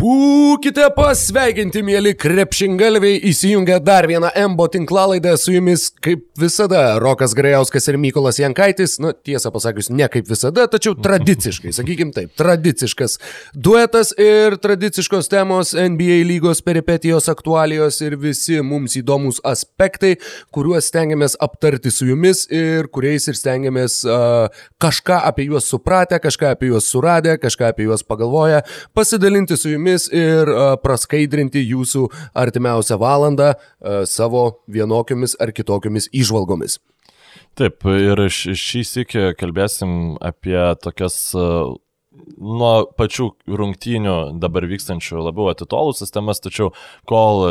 Boo! 0.00 0.39
Būkite 0.60 0.90
pasveikinti, 0.92 1.80
mėly 1.80 2.10
krepšingalviai, 2.20 3.16
įsijungę 3.30 3.78
dar 3.80 4.04
vieną 4.04 4.28
MBO 4.52 4.66
tinklalaidę. 4.68 5.30
Su 5.40 5.54
jumis, 5.54 5.86
kaip 6.04 6.26
visada, 6.36 6.98
Rokas 7.00 7.32
Grajauskas 7.32 7.88
ir 7.88 7.96
Mykolas 7.96 8.36
Jankaitis, 8.42 8.98
nu 9.00 9.14
tiesą 9.16 9.48
pasakius, 9.54 9.88
ne 9.88 10.04
kaip 10.12 10.28
visada, 10.28 10.66
tačiau 10.68 10.92
tradiciškai, 11.00 11.72
sakykim 11.72 12.10
taip, 12.12 12.34
tradiciškas 12.36 13.16
duetas 13.56 14.12
ir 14.20 14.58
tradiciškos 14.60 15.30
temos 15.32 15.72
NBA 15.72 16.18
lygos 16.28 16.60
peripetijos 16.66 17.30
aktualijos 17.32 18.02
ir 18.04 18.18
visi 18.20 18.60
mums 18.60 18.98
įdomus 19.00 19.40
aspektai, 19.48 20.18
kuriuos 20.52 20.92
stengiamės 20.92 21.38
aptarti 21.40 21.88
su 21.88 22.10
jumis 22.10 22.44
ir 22.52 22.90
kuriais 22.92 23.30
ir 23.32 23.40
stengiamės 23.40 24.02
uh, 24.04 24.52
kažką 24.76 25.22
apie 25.32 25.48
juos 25.48 25.72
supratę, 25.72 26.20
kažką 26.20 26.52
apie 26.52 26.68
juos 26.74 26.92
suradę, 26.92 27.38
kažką 27.40 27.72
apie 27.72 27.88
juos 27.88 28.04
pagalvoję, 28.04 28.60
pasidalinti 28.92 29.56
su 29.56 29.72
jumis 29.72 30.10
jumis 30.10 30.10
ir 30.50 30.76
praskaidrinti 30.84 31.62
jūsų 31.64 32.06
artimiausią 32.38 32.98
valandą 33.00 33.52
savo 34.10 34.44
vienokiomis 34.68 35.36
ar 35.40 35.54
kitokiomis 35.56 36.10
išvalgomis. 36.12 36.78
Taip, 37.58 37.84
ir 37.86 38.26
šį 38.30 38.82
sėkį 38.86 39.22
kalbėsim 39.38 40.16
apie 40.22 40.58
tokias 40.82 41.16
nuo 42.40 42.70
pačių 42.98 43.26
rungtynių 43.60 44.16
dabar 44.42 44.66
vykstančių 44.70 45.22
labiau 45.28 45.50
atitolusias 45.52 46.12
temas, 46.14 46.40
tačiau 46.42 46.70
kol, 47.08 47.46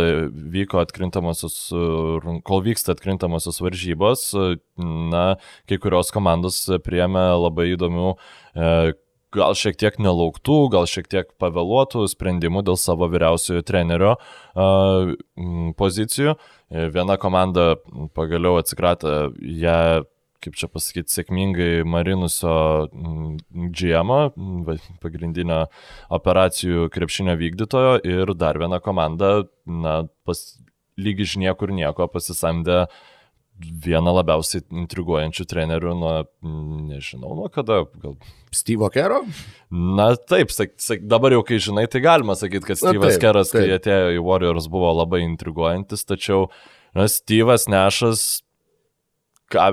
kol 2.47 2.63
vyksta 2.65 2.95
atkrintamosios 2.95 3.61
varžybos, 3.63 4.25
na, 5.13 5.25
kai 5.69 5.79
kurios 5.81 6.11
komandos 6.15 6.65
priemė 6.85 7.27
labai 7.39 7.71
įdomių 7.75 8.15
gal 9.35 9.55
šiek 9.57 9.77
tiek 9.79 9.97
nelauktų, 10.01 10.57
gal 10.73 10.87
šiek 10.89 11.09
tiek 11.11 11.33
pavėluotų 11.41 12.05
sprendimų 12.11 12.63
dėl 12.67 12.77
savo 12.79 13.09
vyriausiojo 13.11 13.65
trenerio 13.65 14.15
uh, 14.17 15.13
pozicijų. 15.79 16.37
Viena 16.69 17.17
komanda 17.21 17.75
pagaliau 18.17 18.59
atsikratė 18.61 19.33
ją 19.61 20.05
kaip 20.39 20.55
čia 20.55 20.69
pasakyti, 20.71 21.11
sėkmingai 21.11 21.83
marinusio 21.83 22.87
GM, 23.75 24.13
pagrindinio 25.03 25.65
operacijų 26.15 26.87
krepšinio 26.95 27.35
vykdytojo 27.41 27.97
ir 28.07 28.31
dar 28.39 28.55
viena 28.61 28.79
komanda, 28.79 29.49
na, 29.67 29.97
pas, 30.23 30.39
lygi 30.95 31.27
iš 31.27 31.35
niekur 31.43 31.75
nieko 31.75 32.07
pasisamdė 32.13 32.85
uh, 32.85 33.01
vieną 33.59 34.13
labiausiai 34.15 34.63
intriguojančių 34.83 35.45
trenerių 35.49 35.93
nuo, 35.99 36.13
nežinau, 36.89 37.33
nuo 37.37 37.49
kada, 37.53 37.81
gal. 38.01 38.15
Steve'o 38.55 38.89
Kero? 38.93 39.21
Na 39.69 40.09
taip, 40.15 40.53
sak, 40.55 40.73
sak, 40.81 41.03
dabar 41.09 41.35
jau 41.35 41.43
kai 41.45 41.59
žinai, 41.61 41.85
tai 41.91 42.01
galima 42.05 42.37
sakyti, 42.39 42.71
kad 42.71 42.81
Steve'as 42.81 43.19
Keras, 43.21 43.53
kai 43.53 43.67
atėjo 43.75 44.15
į 44.17 44.25
Warriors, 44.25 44.69
buvo 44.71 44.91
labai 45.01 45.21
intriguojantis, 45.27 46.07
tačiau 46.09 46.47
na, 46.97 47.09
Steve'as 47.11 47.67
Nešas, 47.71 48.27
ką 49.53 49.71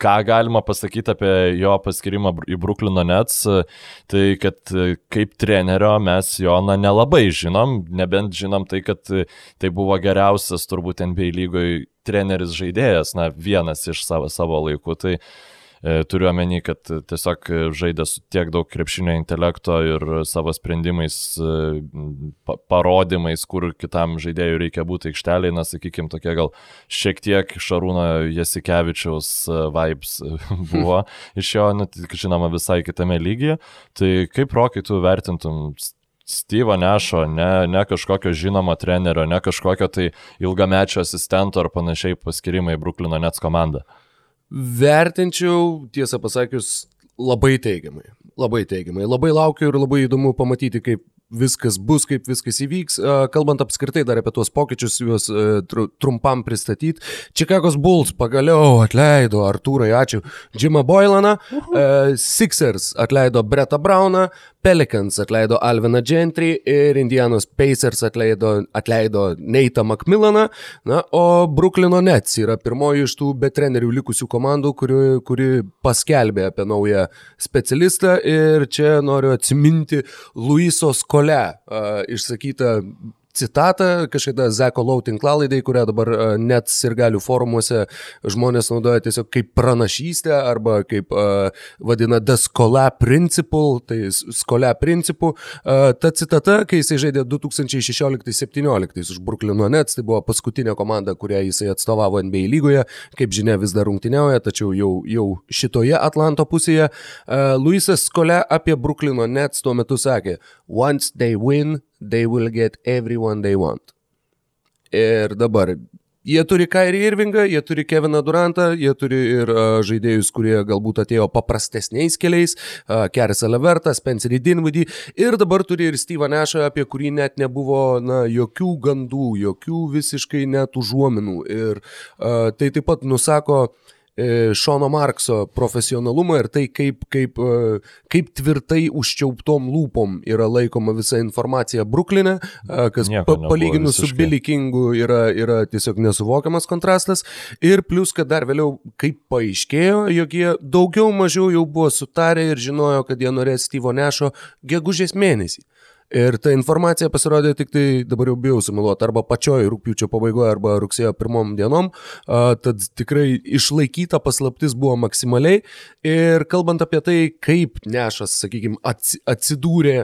ką 0.00 0.14
galima 0.24 0.62
pasakyti 0.64 1.12
apie 1.12 1.32
jo 1.60 1.74
paskirimą 1.84 2.32
į 2.48 2.56
Bruklino 2.60 3.02
Nets, 3.04 3.42
tai 4.10 4.24
kad 4.40 4.72
kaip 5.12 5.34
trenerio 5.40 5.92
mes 6.02 6.32
jo 6.40 6.56
na, 6.64 6.78
nelabai 6.80 7.26
žinom, 7.34 7.82
nebent 7.92 8.36
žinom 8.36 8.66
tai, 8.70 8.80
kad 8.86 9.04
tai 9.04 9.72
buvo 9.74 9.98
geriausias 10.00 10.64
turbūt 10.70 11.04
NBA 11.12 11.32
lygoje 11.36 11.82
treneris 12.06 12.56
žaidėjas, 12.56 13.14
na 13.18 13.30
vienas 13.34 13.86
iš 13.90 14.04
savo, 14.06 14.28
savo 14.32 14.60
laikų. 14.66 14.98
Tai 15.00 15.16
E, 15.80 16.02
turiu 16.04 16.28
omeny, 16.28 16.58
kad 16.60 16.90
tiesiog 17.08 17.46
žaidė 17.72 18.04
su 18.04 18.20
tiek 18.28 18.50
daug 18.52 18.66
krepšinio 18.68 19.14
intelekto 19.16 19.78
ir 19.88 20.02
savo 20.28 20.52
sprendimais, 20.52 21.14
e, 21.40 22.50
parodymais, 22.68 23.46
kur 23.48 23.70
kitam 23.72 24.18
žaidėjui 24.20 24.58
reikia 24.66 24.84
būti 24.84 25.08
aikšteliai, 25.08 25.54
na, 25.56 25.64
sakykime, 25.64 26.12
tokie 26.12 26.34
gal 26.36 26.52
šiek 26.92 27.22
tiek 27.24 27.54
Šarūno 27.56 28.04
Jasikevičiaus 28.28 29.30
e, 29.48 29.62
vibes 29.78 30.18
buvo 30.74 31.00
iš 31.40 31.54
jo, 31.56 31.70
net, 31.80 31.96
žinoma, 32.12 32.52
visai 32.52 32.82
kitame 32.84 33.16
lygyje. 33.22 33.56
Tai 33.96 34.12
kaip 34.36 34.52
rokai 34.60 34.84
tu 34.84 35.00
vertintum 35.00 35.72
Steve'o 36.30 36.76
Nešo, 36.78 37.24
ne, 37.26 37.66
ne 37.66 37.82
kažkokio 37.84 38.32
žinomo 38.32 38.74
trenerio, 38.78 39.26
ne 39.26 39.40
kažkokio 39.42 39.88
tai 39.90 40.10
ilgamečio 40.38 41.02
asistento 41.02 41.60
ar 41.60 41.70
panašiai 41.74 42.14
paskirimai 42.14 42.76
Bruklino 42.78 43.18
Nets 43.18 43.42
komandą? 43.42 43.82
Vertinčiau, 44.50 45.88
tiesą 45.94 46.20
pasakius, 46.22 46.86
labai 47.18 47.56
teigiamai. 47.62 48.06
Labai 48.38 48.64
teigiamai. 48.64 49.08
Labai 49.10 49.32
laukiu 49.34 49.68
ir 49.68 49.78
labai 49.78 50.04
įdomu 50.06 50.32
pamatyti, 50.38 50.82
kaip 50.82 51.02
viskas 51.30 51.78
bus, 51.78 52.06
kaip 52.08 52.26
viskas 52.28 52.58
įvyks. 52.64 52.98
Kalbant 53.34 53.62
apskritai 53.62 54.02
dar 54.06 54.18
apie 54.20 54.32
tuos 54.34 54.50
pokyčius, 54.52 54.98
juos 55.02 55.28
trumpam 56.02 56.42
pristatyti. 56.46 57.02
Chicago's 57.36 57.78
Bulls 57.80 58.12
pagaliau 58.16 58.80
atleido 58.84 59.44
Artūrai, 59.46 59.92
ačiū, 59.94 60.22
Jimą 60.58 60.82
Boylaną, 60.86 61.36
uh 61.38 61.68
-huh. 61.70 62.16
Sixers 62.16 62.94
atleido 62.98 63.42
Bretą 63.42 63.78
Brauną, 63.78 64.28
Pelicans 64.62 65.16
atleido 65.22 65.56
Alviną 65.64 66.02
Gentry 66.04 66.50
ir 66.68 66.98
Indianos 67.00 67.46
Pacers 67.46 68.02
atleido, 68.04 68.64
atleido 68.76 69.34
Neitą 69.38 69.84
Macmillaną, 69.88 70.48
na, 70.84 71.00
o 71.12 71.46
Brooklyno 71.48 72.02
Nets 72.04 72.36
yra 72.42 72.58
pirmoji 72.60 73.06
iš 73.06 73.16
tų 73.20 73.32
be 73.40 73.52
trenerių 73.54 73.94
likusių 74.00 74.28
komandų, 74.30 74.74
kuri, 74.76 75.00
kuri 75.24 75.48
paskelbė 75.84 76.50
apie 76.50 76.68
naują 76.68 77.06
specialistą. 77.40 78.18
Ir 78.20 78.66
čia 78.68 78.98
noriu 79.04 79.32
atsiminti 79.32 80.02
Luisos 80.36 81.00
Kolė 81.06 81.20
kole 81.20 81.40
uh, 81.70 82.02
išsakyta 82.08 82.80
citatą 83.36 84.08
kažkada 84.10 84.48
Zeko 84.50 84.82
Lau 84.86 85.00
tinklalaidai, 85.04 85.60
kurią 85.64 85.84
dabar 85.88 86.10
net 86.40 86.70
ir 86.86 86.94
galių 86.98 87.20
forumuose 87.22 87.84
žmonės 88.26 88.70
naudoja 88.72 89.02
tiesiog 89.04 89.28
kaip 89.32 89.52
pranašystę 89.58 90.32
arba 90.34 90.80
kaip 90.88 91.12
uh, 91.14 91.50
vadina 91.78 92.20
the 92.20 92.36
skola 92.40 92.88
principle, 92.90 93.80
tai 93.86 94.10
skola 94.10 94.72
principų. 94.78 95.32
Uh, 95.34 95.90
ta 96.00 96.12
citata, 96.14 96.60
kai 96.68 96.80
jisai 96.82 97.00
žaidė 97.04 97.24
2016-2017 97.30 99.14
už 99.14 99.20
Brooklyno 99.24 99.68
Nets, 99.72 99.98
tai 99.98 100.04
buvo 100.06 100.22
paskutinė 100.26 100.74
komanda, 100.78 101.14
kurią 101.18 101.42
jisai 101.48 101.70
atstovavo 101.74 102.22
NBA 102.26 102.46
lygoje, 102.52 102.86
kaip 103.18 103.36
žinia 103.36 103.58
vis 103.60 103.74
dar 103.76 103.88
rungtyniauja, 103.90 104.42
tačiau 104.46 104.72
jau, 104.76 104.92
jau 105.08 105.28
šitoje 105.52 105.96
Atlanto 105.98 106.46
pusėje. 106.48 106.90
Uh, 107.26 107.54
Luisas 107.60 108.06
Skola 108.08 108.42
apie 108.50 108.76
Brooklyno 108.76 109.28
Nets 109.30 109.62
tuo 109.64 109.76
metu 109.76 109.98
sakė, 110.00 110.38
once 110.66 111.12
they 111.16 111.36
win, 111.36 111.80
they 112.00 112.26
will 112.26 112.50
get 112.50 112.76
everyone 112.84 113.42
they 113.42 113.56
want. 113.56 113.94
Ir 114.90 115.36
dabar 115.38 115.76
Jie 116.20 116.42
turi 116.44 116.66
Kairį 116.68 116.98
Irvingą, 117.08 117.46
jie 117.48 117.62
turi 117.64 117.80
Keviną 117.88 118.20
Durantą, 118.20 118.66
jie 118.76 118.90
turi 118.92 119.20
ir 119.38 119.48
uh, 119.54 119.78
žaidėjus, 119.80 120.28
kurie 120.36 120.58
galbūt 120.68 120.98
atėjo 121.00 121.24
paprastesniais 121.32 122.18
keliais, 122.20 122.52
uh, 122.58 123.06
Kerisą 123.08 123.48
Levertą, 123.48 123.94
Spencerį 123.96 124.42
Dinvidį 124.44 124.84
ir 125.16 125.38
dabar 125.40 125.64
turi 125.64 125.88
ir 125.88 125.96
Steve'ą 125.96 126.28
Nešą, 126.28 126.66
apie 126.68 126.84
kurį 126.84 127.14
net 127.16 127.40
nebuvo 127.40 128.02
na, 128.04 128.26
jokių 128.28 128.74
gandų, 128.84 129.30
jokių 129.46 129.86
visiškai 129.96 130.44
net 130.58 130.76
užuominų. 130.76 131.38
Ir 131.56 131.80
uh, 131.80 132.52
tai 132.52 132.68
taip 132.68 132.84
pat 132.92 133.08
nusako 133.08 133.62
uh, 133.70 133.96
Šono 134.56 134.88
Markso 134.92 135.44
profesionalumą 135.54 136.38
ir 136.40 136.48
tai, 136.52 136.64
kaip, 136.72 137.04
kaip, 137.12 137.38
e, 137.38 137.80
kaip 138.12 138.30
tvirtai 138.36 138.82
užčiauptom 138.90 139.68
lūpom 139.72 140.18
yra 140.28 140.48
laikoma 140.50 140.94
visa 140.96 141.20
informacija 141.22 141.84
Bruklinė, 141.88 142.36
e, 142.40 142.88
kas 142.94 143.10
pa, 143.26 143.36
palyginus 143.46 144.00
su 144.00 144.10
Billy 144.16 144.40
Kingu 144.44 144.90
yra, 144.98 145.22
yra 145.32 145.62
tiesiog 145.70 146.00
nesuvokiamas 146.02 146.68
kontrastas. 146.70 147.24
Ir 147.64 147.84
plus, 147.86 148.14
kad 148.16 148.30
dar 148.30 148.46
vėliau, 148.48 148.78
kaip 149.00 149.20
paaiškėjo, 149.32 150.06
jog 150.16 150.38
jie 150.40 150.54
daugiau 150.60 151.10
mažiau 151.14 151.50
jau 151.54 151.66
buvo 151.66 151.90
sutarę 151.94 152.50
ir 152.52 152.60
žinojo, 152.60 153.04
kad 153.08 153.20
jie 153.20 153.32
norės 153.34 153.68
Steve'o 153.68 153.94
Nešo 153.96 154.34
gegužės 154.66 155.16
mėnesį. 155.18 155.64
Ir 156.10 156.38
ta 156.42 156.50
informacija 156.50 157.10
pasirodė 157.12 157.52
tik 157.58 157.70
tai, 157.70 157.84
dabar 158.08 158.32
jau 158.32 158.36
bijau 158.42 158.58
sumiluoti, 158.64 159.06
arba 159.06 159.22
pačioj 159.26 159.68
rūpiučio 159.70 160.08
pabaigoje, 160.10 160.48
arba 160.50 160.74
rugsėjo 160.82 161.12
pirmom 161.14 161.54
dienom. 161.58 161.92
A, 162.26 162.56
tad 162.58 162.82
tikrai 162.98 163.36
išlaikyta 163.38 164.18
paslaptis 164.24 164.74
buvo 164.74 164.96
maksimaliai. 165.04 165.62
Ir 166.06 166.46
kalbant 166.50 166.82
apie 166.82 167.02
tai, 167.06 167.18
kaip 167.38 167.78
Nešas, 167.86 168.34
sakykime, 168.42 168.80
atsidūrė 168.82 169.96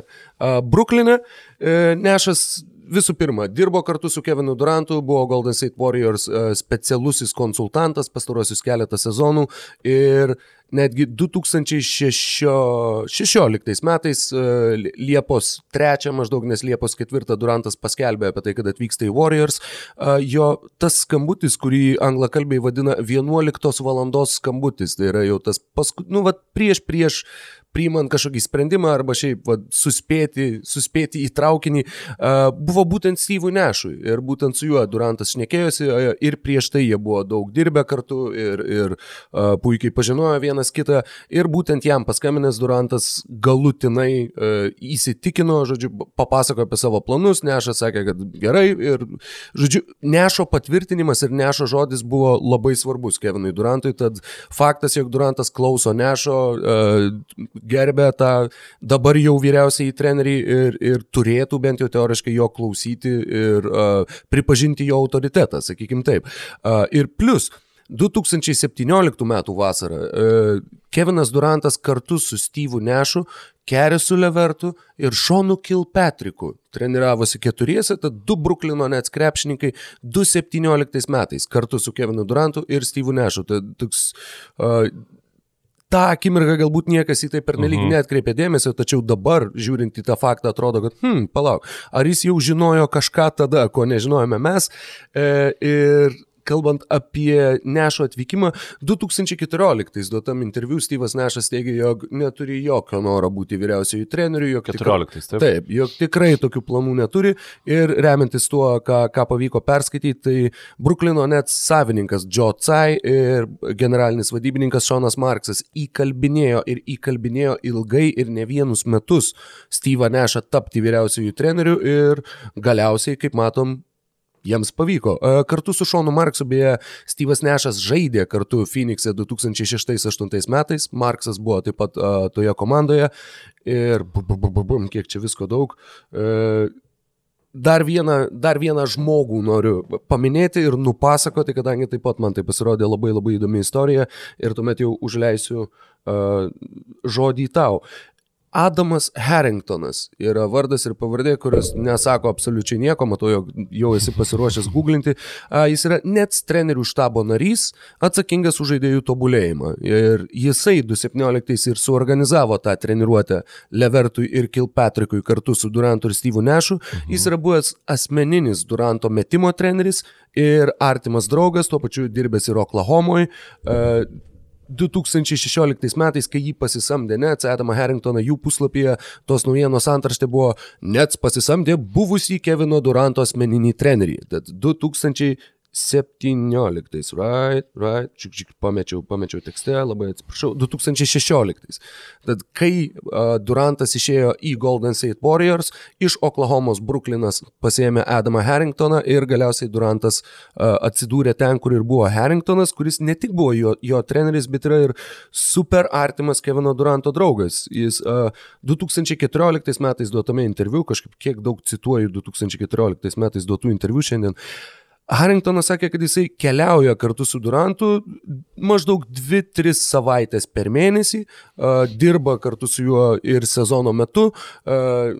Bruklinė, 0.70 1.19
e, 1.58 1.76
Nešas 1.99 2.47
visų 2.87 3.15
pirma, 3.19 3.49
dirbo 3.50 3.83
kartu 3.87 4.09
su 4.12 4.23
Kevinu 4.25 4.55
Durantu, 4.59 5.03
buvo 5.05 5.27
Golden 5.31 5.55
State 5.56 5.77
Warriors 5.81 6.29
e, 6.29 6.31
specialusis 6.59 7.35
konsultantas 7.37 8.11
pastarosius 8.12 8.62
keletą 8.65 8.97
sezonų 9.00 9.44
ir 9.87 10.37
netgi 10.75 11.06
2016 11.06 13.85
metais 13.87 14.33
e, 14.33 14.37
Liepos 14.99 15.61
3 15.75 16.12
maždaug, 16.17 16.44
nes 16.49 16.62
Liepos 16.67 16.97
4 16.99 17.37
Durantas 17.38 17.77
paskelbė 17.79 18.27
apie 18.33 18.43
tai, 18.47 18.53
kad 18.59 18.67
atvyksta 18.71 19.03
į 19.06 19.15
Warriors. 19.15 19.56
E, 19.61 19.62
jo 20.27 20.47
tas 20.82 20.94
skambutis, 21.05 21.55
kurį 21.62 21.85
anglakalbiai 22.03 22.61
vadina 22.62 22.93
11 22.99 23.82
valandos 23.87 24.31
skambutis, 24.41 24.97
tai 24.99 25.06
yra 25.12 25.23
jau 25.27 25.39
tas 25.43 25.59
paskutinis, 25.79 26.12
nu, 26.19 26.21
va, 26.27 26.32
prieš 26.56 26.79
prieš 26.87 27.15
priimant 27.76 28.08
kažkokį 28.12 28.40
sprendimą 28.40 28.94
arba 28.96 29.14
šiaip 29.17 29.44
va, 29.44 29.58
suspėti, 29.75 30.62
suspėti 30.64 31.26
į 31.26 31.32
traukinį, 31.37 31.84
buvo 32.56 32.87
būtent 32.88 33.20
Steve'ui 33.20 33.52
Nešui. 33.52 33.94
Ir 34.06 34.23
būtent 34.25 34.56
su 34.56 34.70
juo 34.70 34.84
Durantas 34.88 35.34
šnekėjosi 35.34 35.90
ir 36.25 36.38
prieš 36.40 36.70
tai 36.73 36.87
jie 36.87 36.96
buvo 36.96 37.23
daug 37.28 37.50
dirbę 37.55 37.84
kartu 37.88 38.31
ir, 38.32 38.62
ir 38.64 38.96
puikiai 39.62 39.93
pažinojo 39.94 40.40
vienas 40.43 40.73
kitą. 40.75 41.02
Ir 41.28 41.50
būtent 41.52 41.84
jam 41.87 42.06
paskambinęs 42.08 42.61
Durantas 42.62 43.08
galutinai 43.28 44.31
įsitikino, 44.81 45.61
žodžiu, 45.69 45.93
papasakojo 46.19 46.69
apie 46.69 46.81
savo 46.81 47.02
planus, 47.05 47.44
Nešas 47.46 47.82
sakė, 47.82 48.06
kad 48.08 48.25
gerai. 48.40 48.67
Ir, 48.72 49.05
žodžiu, 49.58 49.84
Nešo 50.06 50.49
patvirtinimas 50.49 51.25
ir 51.26 51.34
Nešo 51.37 51.69
žodis 51.70 52.05
buvo 52.06 52.37
labai 52.40 52.76
svarbus 52.79 53.20
Kevinui 53.22 53.52
Durantui, 53.56 53.93
tad 53.96 54.22
faktas, 54.55 54.96
jog 54.96 55.11
Durantas 55.12 55.52
klauso 55.52 55.93
Nešo, 55.96 56.38
gerbė 57.69 58.11
tą 58.19 58.33
dabar 58.81 59.19
jau 59.21 59.37
vyriausiai 59.43 59.95
trenerį 59.97 60.37
ir, 60.57 60.81
ir 60.81 61.05
turėtų 61.15 61.61
bent 61.63 61.85
jau 61.85 61.91
teoriškai 61.93 62.35
jo 62.37 62.49
klausyti 62.53 63.13
ir 63.43 63.71
uh, 63.71 64.19
pripažinti 64.33 64.89
jo 64.89 65.03
autoritetą, 65.05 65.63
sakykim 65.65 66.05
taip. 66.07 66.27
Uh, 66.63 66.85
ir 66.95 67.11
plus, 67.19 67.51
2017 67.89 69.23
m. 69.23 69.35
vasarą 69.55 69.97
uh, 69.97 70.63
Kevinas 70.91 71.31
Durantas 71.31 71.77
kartu 71.77 72.19
su 72.19 72.39
Steve'u 72.39 72.81
Nešu, 72.81 73.25
Kerisu 73.67 74.17
Levertu 74.17 74.73
ir 74.99 75.13
Šonu 75.13 75.57
Kilpatricku 75.57 76.55
treniravosi 76.73 77.39
keturiese, 77.43 77.97
tad 78.01 78.23
du 78.27 78.37
Bruklino 78.37 78.89
net 78.89 79.11
krepšininkai 79.13 79.73
2017 80.03 81.11
metais 81.13 81.47
kartu 81.47 81.79
su 81.79 81.93
Kevinu 81.93 82.25
Durantu 82.25 82.65
ir 82.69 82.87
Steve'u 82.87 83.13
Nešu. 83.13 83.45
Tai 83.45 83.61
toks 83.79 84.09
uh, 84.59 84.89
tą 85.96 86.04
akimirką 86.12 86.58
galbūt 86.60 86.90
niekas 86.93 87.25
į 87.26 87.32
tai 87.37 87.43
pernelyg 87.46 87.81
mhm. 87.81 87.96
netkreipė 87.96 88.37
dėmesio, 88.37 88.75
tačiau 88.76 89.02
dabar, 89.04 89.48
žiūrint 89.56 89.96
į 89.96 90.06
tą 90.06 90.19
faktą, 90.20 90.52
atrodo, 90.52 90.84
kad, 90.84 90.96
hm, 91.02 91.26
palauk, 91.32 91.66
ar 91.96 92.08
jis 92.08 92.26
jau 92.28 92.37
žinojo 92.50 92.88
kažką 92.93 93.31
tada, 93.43 93.66
ko 93.72 93.88
nežinojome 93.88 94.40
mes. 94.43 94.69
E, 95.16 95.28
ir 95.64 96.16
kalbant 96.46 96.84
apie 96.93 97.58
Nešo 97.64 98.06
atvykimą, 98.06 98.52
2014 98.87 100.10
duotam 100.12 100.43
interviu 100.44 100.78
Steve'as 100.82 101.16
Nešas 101.19 101.50
teigia, 101.52 101.75
jog 101.81 102.06
neturi 102.14 102.60
jokio 102.64 103.00
noro 103.04 103.31
būti 103.34 103.58
vyriausiųjų 103.60 104.08
trenerių, 104.12 104.50
jog, 104.56 104.70
14, 104.76 105.31
taip. 105.32 105.43
Taip, 105.43 105.70
jog 105.72 105.94
tikrai 105.98 106.32
tokių 106.40 106.62
planų 106.66 106.96
neturi 107.00 107.34
ir 107.69 107.94
remiantis 108.04 108.48
tuo, 108.52 108.69
ką, 108.87 109.06
ką 109.14 109.26
pavyko 109.31 109.62
perskaityti, 109.66 110.20
tai 110.26 110.37
Bruklino 110.82 111.26
net 111.31 111.50
savininkas 111.52 112.26
Joe 112.31 112.54
Tsai 112.58 112.96
ir 112.96 113.48
generalinis 113.78 114.32
vadybininkas 114.34 114.87
Šonas 114.88 115.19
Marksas 115.20 115.62
įkalbinėjo 115.76 116.62
ir 116.70 116.82
įkalbinėjo 116.96 117.58
ilgai 117.66 118.08
ir 118.14 118.31
ne 118.32 118.46
vienus 118.48 118.87
metus 118.87 119.32
Steve'ą 119.72 120.10
Nešą 120.12 120.46
tapti 120.50 120.82
vyriausiųjų 120.84 121.34
trenerių 121.37 121.76
ir 121.87 122.22
galiausiai, 122.62 123.19
kaip 123.20 123.37
matom, 123.37 123.81
jiems 124.46 124.72
pavyko. 124.76 125.16
E, 125.19 125.34
kartu 125.50 125.75
su 125.76 125.87
Šonu 125.88 126.14
Marksu, 126.14 126.46
beje, 126.48 126.76
Steve'as 127.08 127.44
Nešas 127.46 127.81
žaidė 127.82 128.26
kartu 128.31 128.64
Phoenix'e 128.70 129.14
2006-2008 129.19 130.50
metais, 130.52 130.88
Marksas 130.93 131.40
buvo 131.43 131.60
taip 131.66 131.78
pat 131.81 131.98
uh, 131.98 132.26
toje 132.32 132.52
komandoje 132.58 133.10
ir 133.66 134.04
bum, 134.04 134.25
bum, 134.28 134.48
bum, 134.48 134.66
bum, 134.66 134.90
kiek 134.93 135.08
čia 135.10 135.20
visko 135.22 135.48
daug. 135.50 135.75
Uh, 136.14 136.70
dar 137.56 137.84
vieną, 137.88 138.16
dar 138.31 138.60
vieną 138.60 138.84
žmogų 138.93 139.40
noriu 139.44 139.76
paminėti 140.10 140.66
ir 140.69 140.76
nupasakoti, 140.76 141.54
kadangi 141.56 141.88
taip 141.88 142.04
pat 142.04 142.20
man 142.20 142.37
tai 142.37 142.44
pasirodė 142.46 142.88
labai 142.88 143.14
labai 143.16 143.37
įdomi 143.38 143.62
istorija 143.64 144.06
ir 144.43 144.56
tuomet 144.56 144.82
jau 144.84 144.93
užleisiu 145.00 145.64
uh, 145.64 146.50
žodį 147.16 147.48
tau. 147.56 147.81
Adamas 148.56 149.11
Harringtonas 149.20 150.06
yra 150.17 150.47
vardas 150.49 150.87
ir 150.88 150.94
pavardė, 150.97 151.35
kuris 151.41 151.75
nesako 151.76 152.31
absoliučiai 152.32 152.79
nieko, 152.81 153.05
matau, 153.08 153.29
jog 153.29 153.50
jau 153.75 153.91
esi 153.99 154.14
pasiruošęs 154.17 154.70
googlinti. 154.73 155.12
Jis 155.69 155.85
yra 155.88 155.99
net 156.08 156.38
trenerių 156.49 156.87
štabo 156.88 157.20
narys, 157.29 157.67
atsakingas 158.00 158.56
už 158.64 158.70
žaidėjų 158.75 159.03
tobulėjimą. 159.11 159.75
Ir 159.85 160.25
jisai 160.32 160.79
2017 160.88 161.75
ir 161.75 161.82
suorganizavo 161.82 162.56
tą 162.64 162.73
treniruotę 162.81 163.43
Levertui 163.76 164.31
ir 164.32 164.49
Kilpatrickui 164.49 165.20
kartu 165.26 165.53
su 165.55 165.69
Durantu 165.73 166.08
ir 166.08 166.17
Steve'u 166.17 166.44
Nešu. 166.47 166.79
Mhm. 166.81 167.11
Jis 167.12 167.26
yra 167.29 167.37
buvęs 167.37 167.75
asmeninis 167.93 168.64
Duranto 168.64 169.11
metimo 169.12 169.53
treneris 169.53 170.00
ir 170.32 170.73
artimas 170.81 171.29
draugas, 171.29 171.69
tuo 171.69 171.82
pačiu 171.85 172.08
dirbęs 172.08 172.49
ir 172.49 172.62
Oklahomoje. 172.64 173.29
2016 174.69 175.97
metais, 176.01 176.29
kai 176.31 176.43
jį 176.43 176.55
pasisamdė 176.59 177.19
Nets, 177.21 177.47
Adamą 177.49 177.77
Harringtoną, 177.79 178.23
jų 178.25 178.39
puslapyje 178.43 178.97
tos 179.29 179.47
naujienos 179.47 179.89
antraštė 179.91 180.29
buvo 180.31 180.55
Nets 180.83 181.21
pasisamdė 181.21 181.77
buvusį 181.77 182.41
Kevino 182.45 182.81
Duranto 182.85 183.25
asmeninį 183.25 183.75
trenerį. 183.79 184.19
Tad 184.31 184.51
2000 184.51 185.37
17, 185.76 187.12
right, 187.12 187.67
right, 187.76 188.08
čik, 188.17 188.32
čik, 188.32 188.52
pamečiau, 188.64 189.02
pamečiau 189.05 189.43
tekste, 189.44 189.75
labai 189.76 190.08
atsiprašau, 190.14 190.55
2016. 190.56 191.81
Tad 192.25 192.44
kai 192.56 192.70
uh, 192.88 193.34
Durantas 193.37 193.93
išėjo 193.99 194.32
į 194.40 194.55
Golden 194.62 194.96
State 194.96 195.20
Warriors, 195.20 195.69
iš 196.00 196.17
Oklahomos 196.25 196.81
Brooklynas 196.81 197.43
pasėmė 197.61 198.06
Adamą 198.08 198.40
Harringtoną 198.46 199.02
ir 199.05 199.26
galiausiai 199.28 199.69
Durantas 199.69 200.23
uh, 200.23 200.78
atsidūrė 200.88 201.37
ten, 201.37 201.61
kur 201.61 201.76
ir 201.76 201.84
buvo 201.84 202.08
Harringtonas, 202.08 202.72
kuris 202.72 203.02
ne 203.05 203.12
tik 203.12 203.37
buvo 203.37 203.52
jo, 203.52 203.76
jo 203.84 204.00
treneris, 204.00 204.49
bet 204.49 204.70
yra 204.70 204.81
ir 204.87 204.96
super 205.29 205.90
artimas 205.93 206.40
Kevino 206.40 206.72
Duranto 206.72 207.12
draugas. 207.12 207.67
Jis 207.69 208.00
uh, 208.00 208.32
2014 208.64 209.84
metais 209.84 210.14
duotame 210.14 210.49
interviu, 210.49 210.87
kažkaip 210.88 211.20
kiek 211.20 211.44
daug 211.44 211.61
cituoju 211.69 212.17
2014 212.17 213.20
metais 213.20 213.44
duotų 213.44 213.76
interviu 213.76 214.08
šiandien, 214.08 214.32
uh, 214.32 214.75
Harringtonas 215.06 215.69
sakė, 215.70 215.91
kad 215.93 216.03
jisai 216.03 216.26
keliauja 216.35 216.97
kartu 216.99 217.26
su 217.29 217.38
Durantu 217.43 218.00
maždaug 218.58 219.05
2-3 219.06 219.76
savaitės 219.79 220.49
per 220.50 220.70
mėnesį, 220.75 221.23
uh, 221.23 221.85
dirba 221.87 222.41
kartu 222.43 222.67
su 222.70 222.82
juo 222.88 223.05
ir 223.23 223.47
sezono 223.47 223.94
metu, 223.94 224.32
uh, 224.32 225.14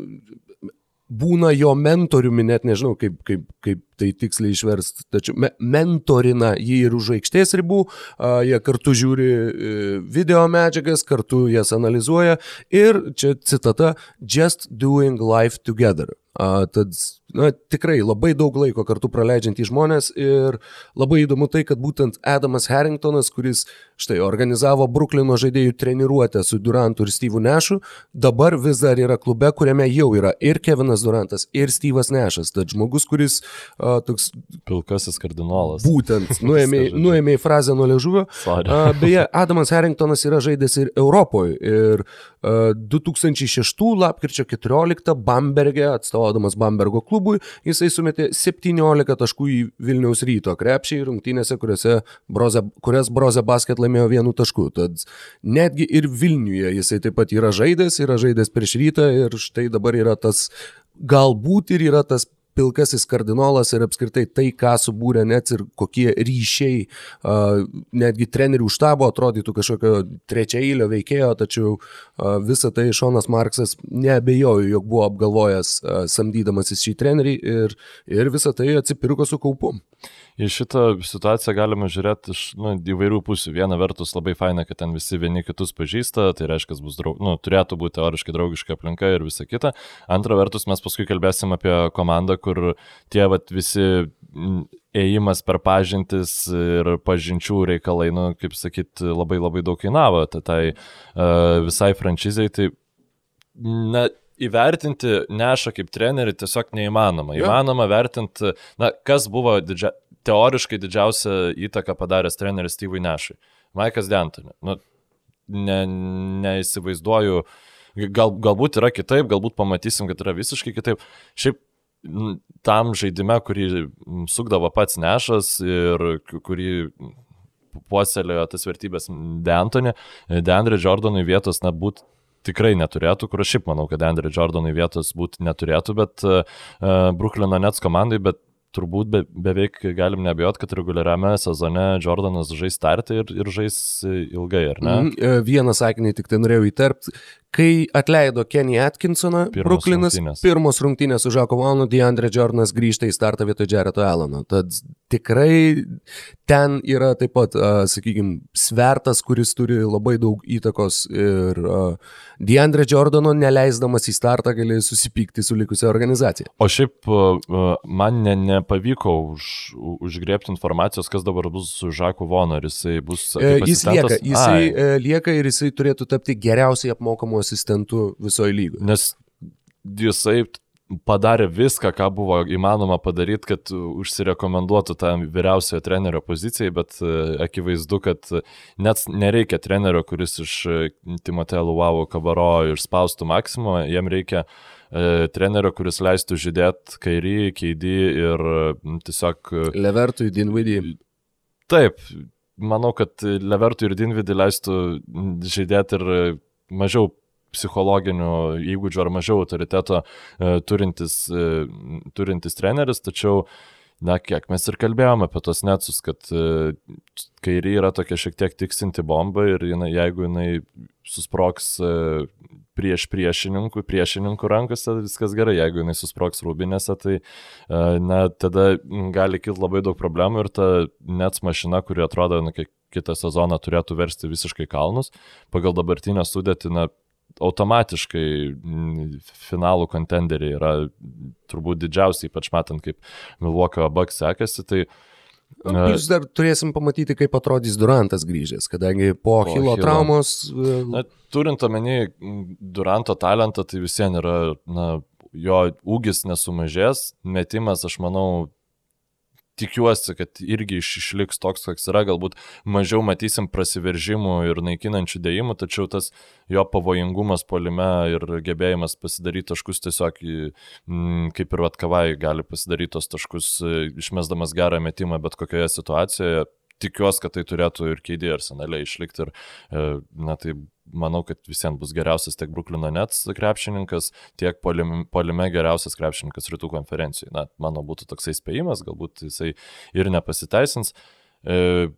būna 1.07 1.53
jo 1.55 1.75
mentoriumi, 1.79 2.49
net 2.51 2.67
nežinau 2.67 2.97
kaip, 2.99 3.21
kaip, 3.27 3.47
kaip 3.63 3.86
tai 4.01 4.13
tiksliai 4.13 4.55
išverst, 4.57 5.07
tačiau 5.15 5.37
me, 5.41 5.53
mentorina 5.61 6.55
jį 6.59 6.83
ir 6.89 6.97
už 6.97 7.15
aikštės 7.19 7.57
ribų, 7.61 7.83
uh, 7.87 8.41
jie 8.47 8.61
kartu 8.65 8.97
žiūri 8.97 9.31
uh, 9.33 9.97
video 10.17 10.45
medžiagas, 10.53 11.07
kartu 11.07 11.47
jas 11.53 11.75
analizuoja 11.77 12.39
ir 12.75 13.03
čia 13.17 13.35
citata, 13.41 13.95
just 14.21 14.71
doing 14.71 15.21
life 15.21 15.63
together. 15.65 16.13
Uh, 16.37 16.67
tad 16.69 16.93
na, 17.33 17.49
tikrai 17.73 18.03
labai 18.05 18.35
daug 18.37 18.57
laiko 18.61 18.85
kartu 18.85 19.09
praleidžiantys 19.09 19.71
žmonės 19.71 20.11
ir 20.21 20.59
labai 20.99 21.23
įdomu 21.23 21.49
tai, 21.49 21.63
kad 21.65 21.81
būtent 21.81 22.19
Adamas 22.21 22.69
Harringtonas, 22.69 23.31
kuris 23.33 23.65
štai 23.97 24.19
organizavo 24.21 24.85
Bruklino 24.93 25.39
žaidėjų 25.41 25.73
treniruotę 25.81 26.43
su 26.45 26.59
Durantu 26.61 27.07
ir 27.07 27.13
Steve'u 27.15 27.41
Nešu, 27.41 27.79
dabar 28.13 28.59
vis 28.61 28.83
dar 28.85 29.01
yra 29.01 29.17
klube, 29.17 29.49
kuriame 29.57 29.89
jau 29.89 30.11
yra 30.19 30.35
ir 30.45 30.61
Kevinas 30.61 31.07
Durantas, 31.07 31.49
ir 31.57 31.73
Steve'as 31.73 32.13
Nešas. 32.13 32.53
Tad 32.53 32.75
žmogus, 32.75 33.09
kuris 33.09 33.41
uh, 33.87 34.03
toks... 34.05 34.29
Pilkasis 34.69 35.17
kardinolas. 35.23 35.87
Būtent, 35.87 36.37
nuėmė, 36.49 36.91
nuėmė 36.93 37.39
frazę 37.41 37.77
nuo 37.79 37.89
ležuvio. 37.89 38.27
Uh, 38.45 38.93
beje, 39.01 39.25
Adamas 39.43 39.73
Harringtonas 39.73 40.27
yra 40.29 40.43
žaidęs 40.45 40.79
ir 40.85 40.93
Europoje. 40.99 41.57
Ir 41.57 42.05
uh, 42.05 42.75
2006 42.77 43.87
lapkričio 43.97 44.45
14 44.53 45.17
Bamberge 45.17 45.89
atstovavo 45.95 46.27
vadovaudamas 46.27 46.57
Bambergo 46.57 47.01
klubui, 47.01 47.41
jisai 47.65 47.89
sumetė 47.91 48.31
17 48.35 49.17
taškų 49.21 49.49
į 49.49 49.59
Vilniaus 49.79 50.23
ryto 50.27 50.55
krepšį 50.57 51.03
rungtynėse, 51.07 51.59
broze, 52.29 52.63
kurias 52.83 53.11
Broze 53.11 53.43
Basket 53.43 53.79
laimėjo 53.79 54.09
vienu 54.11 54.33
tašku. 54.37 54.71
Tad 54.75 55.05
netgi 55.43 55.87
ir 55.87 56.09
Vilniuje 56.09 56.75
jisai 56.77 57.01
taip 57.01 57.17
pat 57.17 57.33
yra 57.33 57.53
žaidęs, 57.55 58.01
yra 58.03 58.19
žaidęs 58.19 58.51
prieš 58.51 58.77
rytą 58.81 59.11
ir 59.15 59.39
štai 59.39 59.69
dabar 59.73 59.97
yra 59.97 60.17
tas, 60.17 60.51
galbūt 60.97 61.75
ir 61.77 61.89
yra 61.91 62.03
tas 62.07 62.27
pilkasis 62.57 63.07
kardinolas 63.09 63.73
ir 63.77 63.85
apskritai 63.87 64.27
tai, 64.27 64.49
ką 64.57 64.75
subūrė 64.81 65.25
net 65.29 65.53
ir 65.55 65.65
kokie 65.79 66.09
ryšiai, 66.17 66.87
netgi 68.03 68.29
trenerių 68.33 68.69
štabo 68.73 69.09
atrodytų 69.13 69.55
kažkokio 69.57 69.95
trečia 70.31 70.63
eilio 70.63 70.89
veikėjo, 70.93 71.33
tačiau 71.43 71.77
visą 72.47 72.73
tai 72.75 72.89
Šonas 72.97 73.31
Marksas 73.33 73.77
neabejoju, 73.85 74.71
jog 74.73 74.87
buvo 74.89 75.07
apgalvojęs 75.11 75.75
samdydamasis 76.13 76.85
šį 76.87 76.97
trenerį 77.03 77.37
ir, 77.57 77.77
ir 78.09 78.33
visą 78.35 78.55
tai 78.57 78.73
atsipirko 78.81 79.29
su 79.29 79.41
kaupu 79.43 79.77
į 80.37 80.49
šitą 80.53 80.83
situaciją 81.07 81.55
galima 81.57 81.89
žiūrėti 81.93 82.35
iš 82.35 82.43
nu, 82.61 82.75
įvairių 82.77 83.23
pusių. 83.25 83.55
Viena 83.57 83.79
vertus 83.81 84.13
labai 84.17 84.37
faina, 84.39 84.67
kad 84.69 84.81
ten 84.83 84.93
visi 84.97 85.19
vieni 85.21 85.43
kitus 85.47 85.73
pažįsta, 85.77 86.29
tai 86.37 86.51
reiškia, 86.51 86.79
bus 86.85 86.99
draug, 87.01 87.21
nu, 87.23 87.37
turėtų 87.41 87.79
būti 87.81 87.97
teoriškai 87.99 88.35
draugiška 88.37 88.77
aplinka 88.77 89.15
ir 89.15 89.25
visa 89.27 89.49
kita. 89.49 89.73
Antra 90.13 90.37
vertus, 90.39 90.69
mes 90.69 90.85
paskui 90.85 91.09
kalbėsim 91.09 91.57
apie 91.57 91.75
komandą, 91.97 92.37
kur 92.41 92.75
tie 93.13 93.25
vat, 93.33 93.49
visi 93.55 93.87
ėjimas 94.97 95.43
per 95.47 95.61
pažintis 95.65 96.35
ir 96.53 96.97
pažinčių 97.05 97.63
reikalai, 97.73 98.11
nu, 98.15 98.29
kaip 98.37 98.57
sakyt, 98.57 99.01
labai 99.01 99.41
labai 99.41 99.65
daug 99.65 99.81
kainavo. 99.81 100.25
Tai, 100.31 100.45
tai 100.45 100.61
uh, 100.73 101.65
visai 101.67 101.93
franšizai, 101.97 102.49
tai 102.53 102.71
na, 103.57 104.07
įvertinti 104.37 105.23
nešą 105.33 105.73
kaip 105.77 105.91
trenerių 105.95 106.35
tiesiog 106.37 106.73
neįmanoma. 106.77 107.37
Įmanoma 107.39 107.87
vertinti, 107.91 108.53
na, 108.81 108.93
kas 109.07 109.31
buvo 109.33 109.57
didžia, 109.65 109.95
teoriškai 110.27 110.81
didžiausią 110.83 111.37
įtaką 111.69 111.97
padaręs 111.99 112.39
treneris 112.41 112.77
Steve'ui 112.77 113.03
Nešui. 113.05 113.37
Maikas 113.77 114.11
Dentonė. 114.11 114.55
Nu, 114.65 114.79
ne, 115.49 115.79
neįsivaizduoju, 116.47 117.45
gal, 118.17 118.35
galbūt 118.49 118.81
yra 118.81 118.91
kitaip, 118.95 119.29
galbūt 119.31 119.57
pamatysim, 119.59 120.09
kad 120.11 120.21
yra 120.25 120.37
visiškai 120.37 120.75
kitaip. 120.77 121.05
Šiaip 121.39 121.61
tam 122.67 122.93
žaidime, 122.99 123.39
kurį 123.43 123.87
sukdavo 124.31 124.71
pats 124.75 124.99
Nešas 125.03 125.57
ir 125.65 126.05
kurį 126.47 126.91
puoselėjo 127.93 128.47
tas 128.53 128.67
vertybės 128.67 129.09
Dentonė, 129.47 129.97
Deandre 130.29 130.79
Jordanui 130.81 131.27
vietos, 131.29 131.61
na, 131.65 131.75
būt 131.75 132.05
tikrai 132.47 132.75
neturėtų, 132.79 133.29
kur 133.31 133.43
aš 133.43 133.57
šiaip 133.57 133.71
manau, 133.71 133.87
kad 133.91 134.05
Andre 134.07 134.31
Jordanui 134.33 134.73
vietos 134.77 135.13
būti 135.19 135.43
neturėtų, 135.47 135.97
bet 135.99 136.27
uh, 136.27 136.43
Bruklino 137.17 137.59
Nets 137.63 137.83
komandai, 137.83 138.21
bet 138.23 138.41
turbūt 138.77 139.11
be, 139.13 139.23
beveik 139.49 139.81
galim 139.97 140.23
nebijot, 140.27 140.61
kad 140.61 140.75
reguliariame 140.77 141.35
sezone 141.41 141.87
Jordanas 142.05 142.53
žais 142.57 142.77
startį 142.79 143.23
ir, 143.23 143.35
ir 143.43 143.53
žais 143.55 143.79
ilgai, 144.07 144.67
ar 144.75 144.83
ne? 144.85 144.97
Mm, 145.09 145.43
vieną 145.47 145.77
sakinį 145.77 146.15
tik 146.21 146.31
tai 146.31 146.41
norėjau 146.43 146.69
įterpti. 146.71 147.17
Kai 147.57 147.87
atleido 147.97 148.45
Kenny 148.45 148.77
Atkinsoną, 148.85 149.47
Brooklynas, 149.55 150.19
rungtynės. 150.19 150.43
pirmos 150.45 150.81
rungtynės 150.85 151.25
su 151.25 151.31
Žako 151.33 151.57
Vanu, 151.57 151.87
DeAndre 151.89 152.29
Jordanas 152.29 152.75
grįžta 152.77 153.09
į 153.09 153.15
startą 153.17 153.47
vietoj 153.49 153.71
Jareto 153.71 154.03
Alano. 154.05 154.43
Tad 154.45 154.75
tikrai 155.09 155.87
ten 156.45 156.81
yra 156.85 157.15
taip 157.17 157.33
pat, 157.33 157.57
sakykime, 157.89 158.43
svertas, 158.53 159.23
kuris 159.25 159.55
turi 159.57 159.79
labai 159.87 160.19
daug 160.21 160.43
įtakos 160.45 161.07
ir 161.09 161.61
DeAndre 162.37 162.85
Jordano 162.91 163.33
neleisdamas 163.33 164.11
į 164.11 164.17
startą 164.19 164.53
gali 164.59 164.77
susipykti 164.85 165.45
su 165.47 165.57
likusia 165.57 165.89
organizacija. 165.89 166.51
O 166.61 166.69
šiaip 166.69 167.09
man 167.89 168.21
ne, 168.27 168.37
nepavyko 168.37 169.17
už, 169.33 169.49
užgriepti 170.05 170.53
informacijos, 170.53 171.09
kas 171.09 171.25
dabar 171.25 171.49
bus 171.55 171.73
su 171.79 171.89
Žaku 171.95 172.29
Vonu, 172.29 172.61
ar 172.61 172.69
jisai 172.69 172.99
bus... 173.01 173.31
Jis 173.65 173.87
lieka, 173.89 174.21
jisai 174.21 174.69
Ai. 174.69 175.01
lieka 175.01 175.33
ir 175.33 175.49
jisai 175.49 175.73
turėtų 175.73 176.05
tapti 176.11 176.37
geriausiai 176.37 176.93
apmokamu 176.93 177.46
asistentu 177.47 178.11
visoje 178.23 178.57
lygoje. 178.57 178.85
Nes 178.91 179.13
jisai 179.87 180.43
padarė 181.07 181.49
viską, 181.51 181.91
ką 181.97 182.07
buvo 182.15 182.39
įmanoma 182.47 182.99
padaryti, 183.03 183.49
kad 183.51 183.73
užsirekomenduotų 183.75 184.95
tą 184.99 185.13
vyriausiojo 185.35 185.83
trenerio 185.85 186.21
pozicijai, 186.23 186.71
bet 186.75 187.01
e, 187.03 187.09
akivaizdu, 187.47 187.99
kad 188.05 188.31
net 188.79 189.03
nereikia 189.11 189.59
trenerio, 189.63 190.05
kuris 190.07 190.39
iš 190.45 190.55
e, 190.71 190.79
Timoteo 191.27 191.65
Luavo 191.67 192.07
kabaro 192.11 192.69
išspaustų 192.75 193.29
maksimumą, 193.33 193.81
jam 193.91 194.11
reikia 194.13 194.45
e, 194.45 195.27
trenerio, 195.35 195.75
kuris 195.75 195.99
leistų 196.07 196.39
žydėti 196.47 197.03
kairį, 197.03 197.37
keidį 197.59 197.99
ir 198.23 198.47
tiesiog... 199.09 199.55
Levertui, 199.75 200.31
Dinvidį. 200.35 200.97
Taip, 201.73 201.99
manau, 202.63 202.95
kad 202.95 203.27
Levertui 203.27 203.91
ir 203.91 203.99
Dinvidį 203.99 204.39
leistų 204.39 204.81
žydėti 205.51 205.99
ir 205.99 206.11
mažiau 206.71 207.11
psichologinių 207.57 208.33
įgūdžių 208.75 209.05
ar 209.05 209.13
mažiau 209.19 209.41
autoriteto 209.43 210.03
e, 210.03 210.59
turintis, 210.67 211.25
e, 211.31 211.65
turintis 212.17 212.59
treneris, 212.59 213.03
tačiau 213.05 213.47
Na, 214.05 214.19
kiek 214.21 214.45
mes 214.53 214.61
ir 214.69 214.77
kalbėjome 214.77 215.25
apie 215.25 215.41
tos 215.41 215.63
netsus, 215.65 216.03
kad 216.05 216.27
e, 216.29 216.75
kairį 217.41 217.71
yra 217.79 217.89
tokia 217.97 218.19
šiek 218.21 218.35
tiek 218.37 218.53
tiksinti 218.61 219.01
bomba 219.01 219.47
ir 219.49 219.65
jinai, 219.65 219.89
jeigu 219.89 220.27
jinai 220.27 220.59
susproks 221.09 221.71
prieš 222.77 223.07
priešininkų, 223.09 223.87
priešininkų 223.89 224.51
rankose, 224.53 224.99
viskas 225.01 225.33
gerai, 225.39 225.57
jeigu 225.57 225.81
jinai 225.81 225.97
susproks 225.97 226.45
rūbinėse, 226.45 226.93
tai 227.01 227.17
na, 228.05 228.27
tada 228.29 228.75
gali 229.17 229.41
kilti 229.41 229.65
labai 229.65 229.81
daug 229.87 229.97
problemų 229.97 230.45
ir 230.45 230.53
ta 230.53 230.69
nets 231.01 231.41
mašina, 231.41 231.81
kuri 231.81 232.05
atrodo, 232.05 232.43
na, 232.45 232.53
kitą 232.95 233.17
sezoną 233.19 233.59
turėtų 233.63 233.97
versti 233.99 234.31
visiškai 234.31 234.69
kalnus, 234.71 235.13
pagal 235.55 235.75
dabartinę 235.77 236.25
sudėtį, 236.27 236.73
na, 236.75 236.89
automatiškai 237.45 238.29
mm, 238.53 239.19
finalų 239.49 239.89
kontenderiai 239.93 240.57
yra 240.57 240.73
turbūt 241.51 241.83
didžiausiai, 241.83 242.31
ypač 242.31 242.51
matant, 242.55 242.83
kaip 242.85 242.99
Milwaukee 243.45 243.89
Bucks 243.93 244.23
sekasi. 244.23 244.65
Tai, 244.67 244.85
Jūs 245.67 246.09
dar 246.11 246.25
turėsim 246.27 246.73
pamatyti, 246.75 247.15
kaip 247.19 247.35
atrodys 247.39 247.77
Durantas 247.79 248.25
grįžęs, 248.27 248.67
kadangi 248.71 249.13
po, 249.15 249.41
po 249.47 249.53
Hilo 249.55 249.77
traumos. 249.79 250.49
E, 250.51 250.79
na, 250.91 251.05
turint 251.33 251.63
omeny 251.67 252.09
mm, 252.09 252.59
Duranto 252.75 253.15
talentą, 253.19 253.65
tai 253.67 253.83
visiems 253.85 254.21
yra, 254.21 254.37
na, 254.67 254.89
jo 255.37 255.61
ūgis 255.97 256.25
nesumažės, 256.29 257.13
metimas, 257.23 257.85
aš 257.87 257.99
manau, 258.03 258.49
tikiuosi, 259.61 260.15
kad 260.19 260.43
irgi 260.45 260.81
išliks 260.81 261.41
toks, 261.43 261.67
koks 261.69 261.89
yra, 261.93 262.05
galbūt 262.09 262.37
mažiau 262.69 263.03
matysim 263.07 263.49
prasiveržimų 263.53 264.37
ir 264.51 264.61
naikinančių 264.67 265.23
dėjimų, 265.27 265.57
tačiau 265.63 265.89
tas 265.91 266.13
jo 266.53 266.65
pavojingumas 266.73 267.47
polime 267.49 267.89
ir 268.15 268.27
gebėjimas 268.47 268.99
pasidaryti 269.01 269.53
taškus 269.55 269.83
tiesiog, 269.89 270.21
m, 270.87 271.33
kaip 271.37 271.57
ir 271.57 271.65
Vatkavai 271.67 272.05
gali 272.21 272.47
pasidaryti 272.47 272.97
tos 272.99 273.11
taškus, 273.13 273.51
išmesdamas 273.97 274.55
gerą 274.57 274.81
metimą 274.85 275.21
bet 275.25 275.39
kokioje 275.41 275.69
situacijoje, 275.79 276.47
tikiuosi, 276.83 277.23
kad 277.25 277.37
tai 277.37 277.45
turėtų 277.49 277.93
ir 277.95 278.03
keidė 278.05 278.35
arsenaliai 278.37 278.85
išlikti 278.85 279.27
ir, 279.27 279.33
e, 279.71 279.85
na, 280.29 280.37
tai 280.41 280.57
manau, 280.93 281.23
kad 281.27 281.41
visiems 281.49 281.81
bus 281.81 281.93
geriausias 281.97 282.39
tiek 282.39 282.51
Bruklino 282.55 282.91
Nets 282.95 283.25
krepšininkas, 283.37 284.13
tiek 284.41 284.61
polime, 284.63 285.49
geriausias 285.55 285.99
krepšininkas 285.99 286.51
rytų 286.53 286.71
konferencijai. 286.73 287.33
Na, 287.35 287.47
mano 287.63 287.85
būtų 287.87 288.09
toksai 288.13 288.37
spėjimas, 288.37 288.85
galbūt 288.87 289.27
jisai 289.29 289.55
ir 289.97 290.13
nepasiteisins. 290.13 290.95
E, 291.47 291.89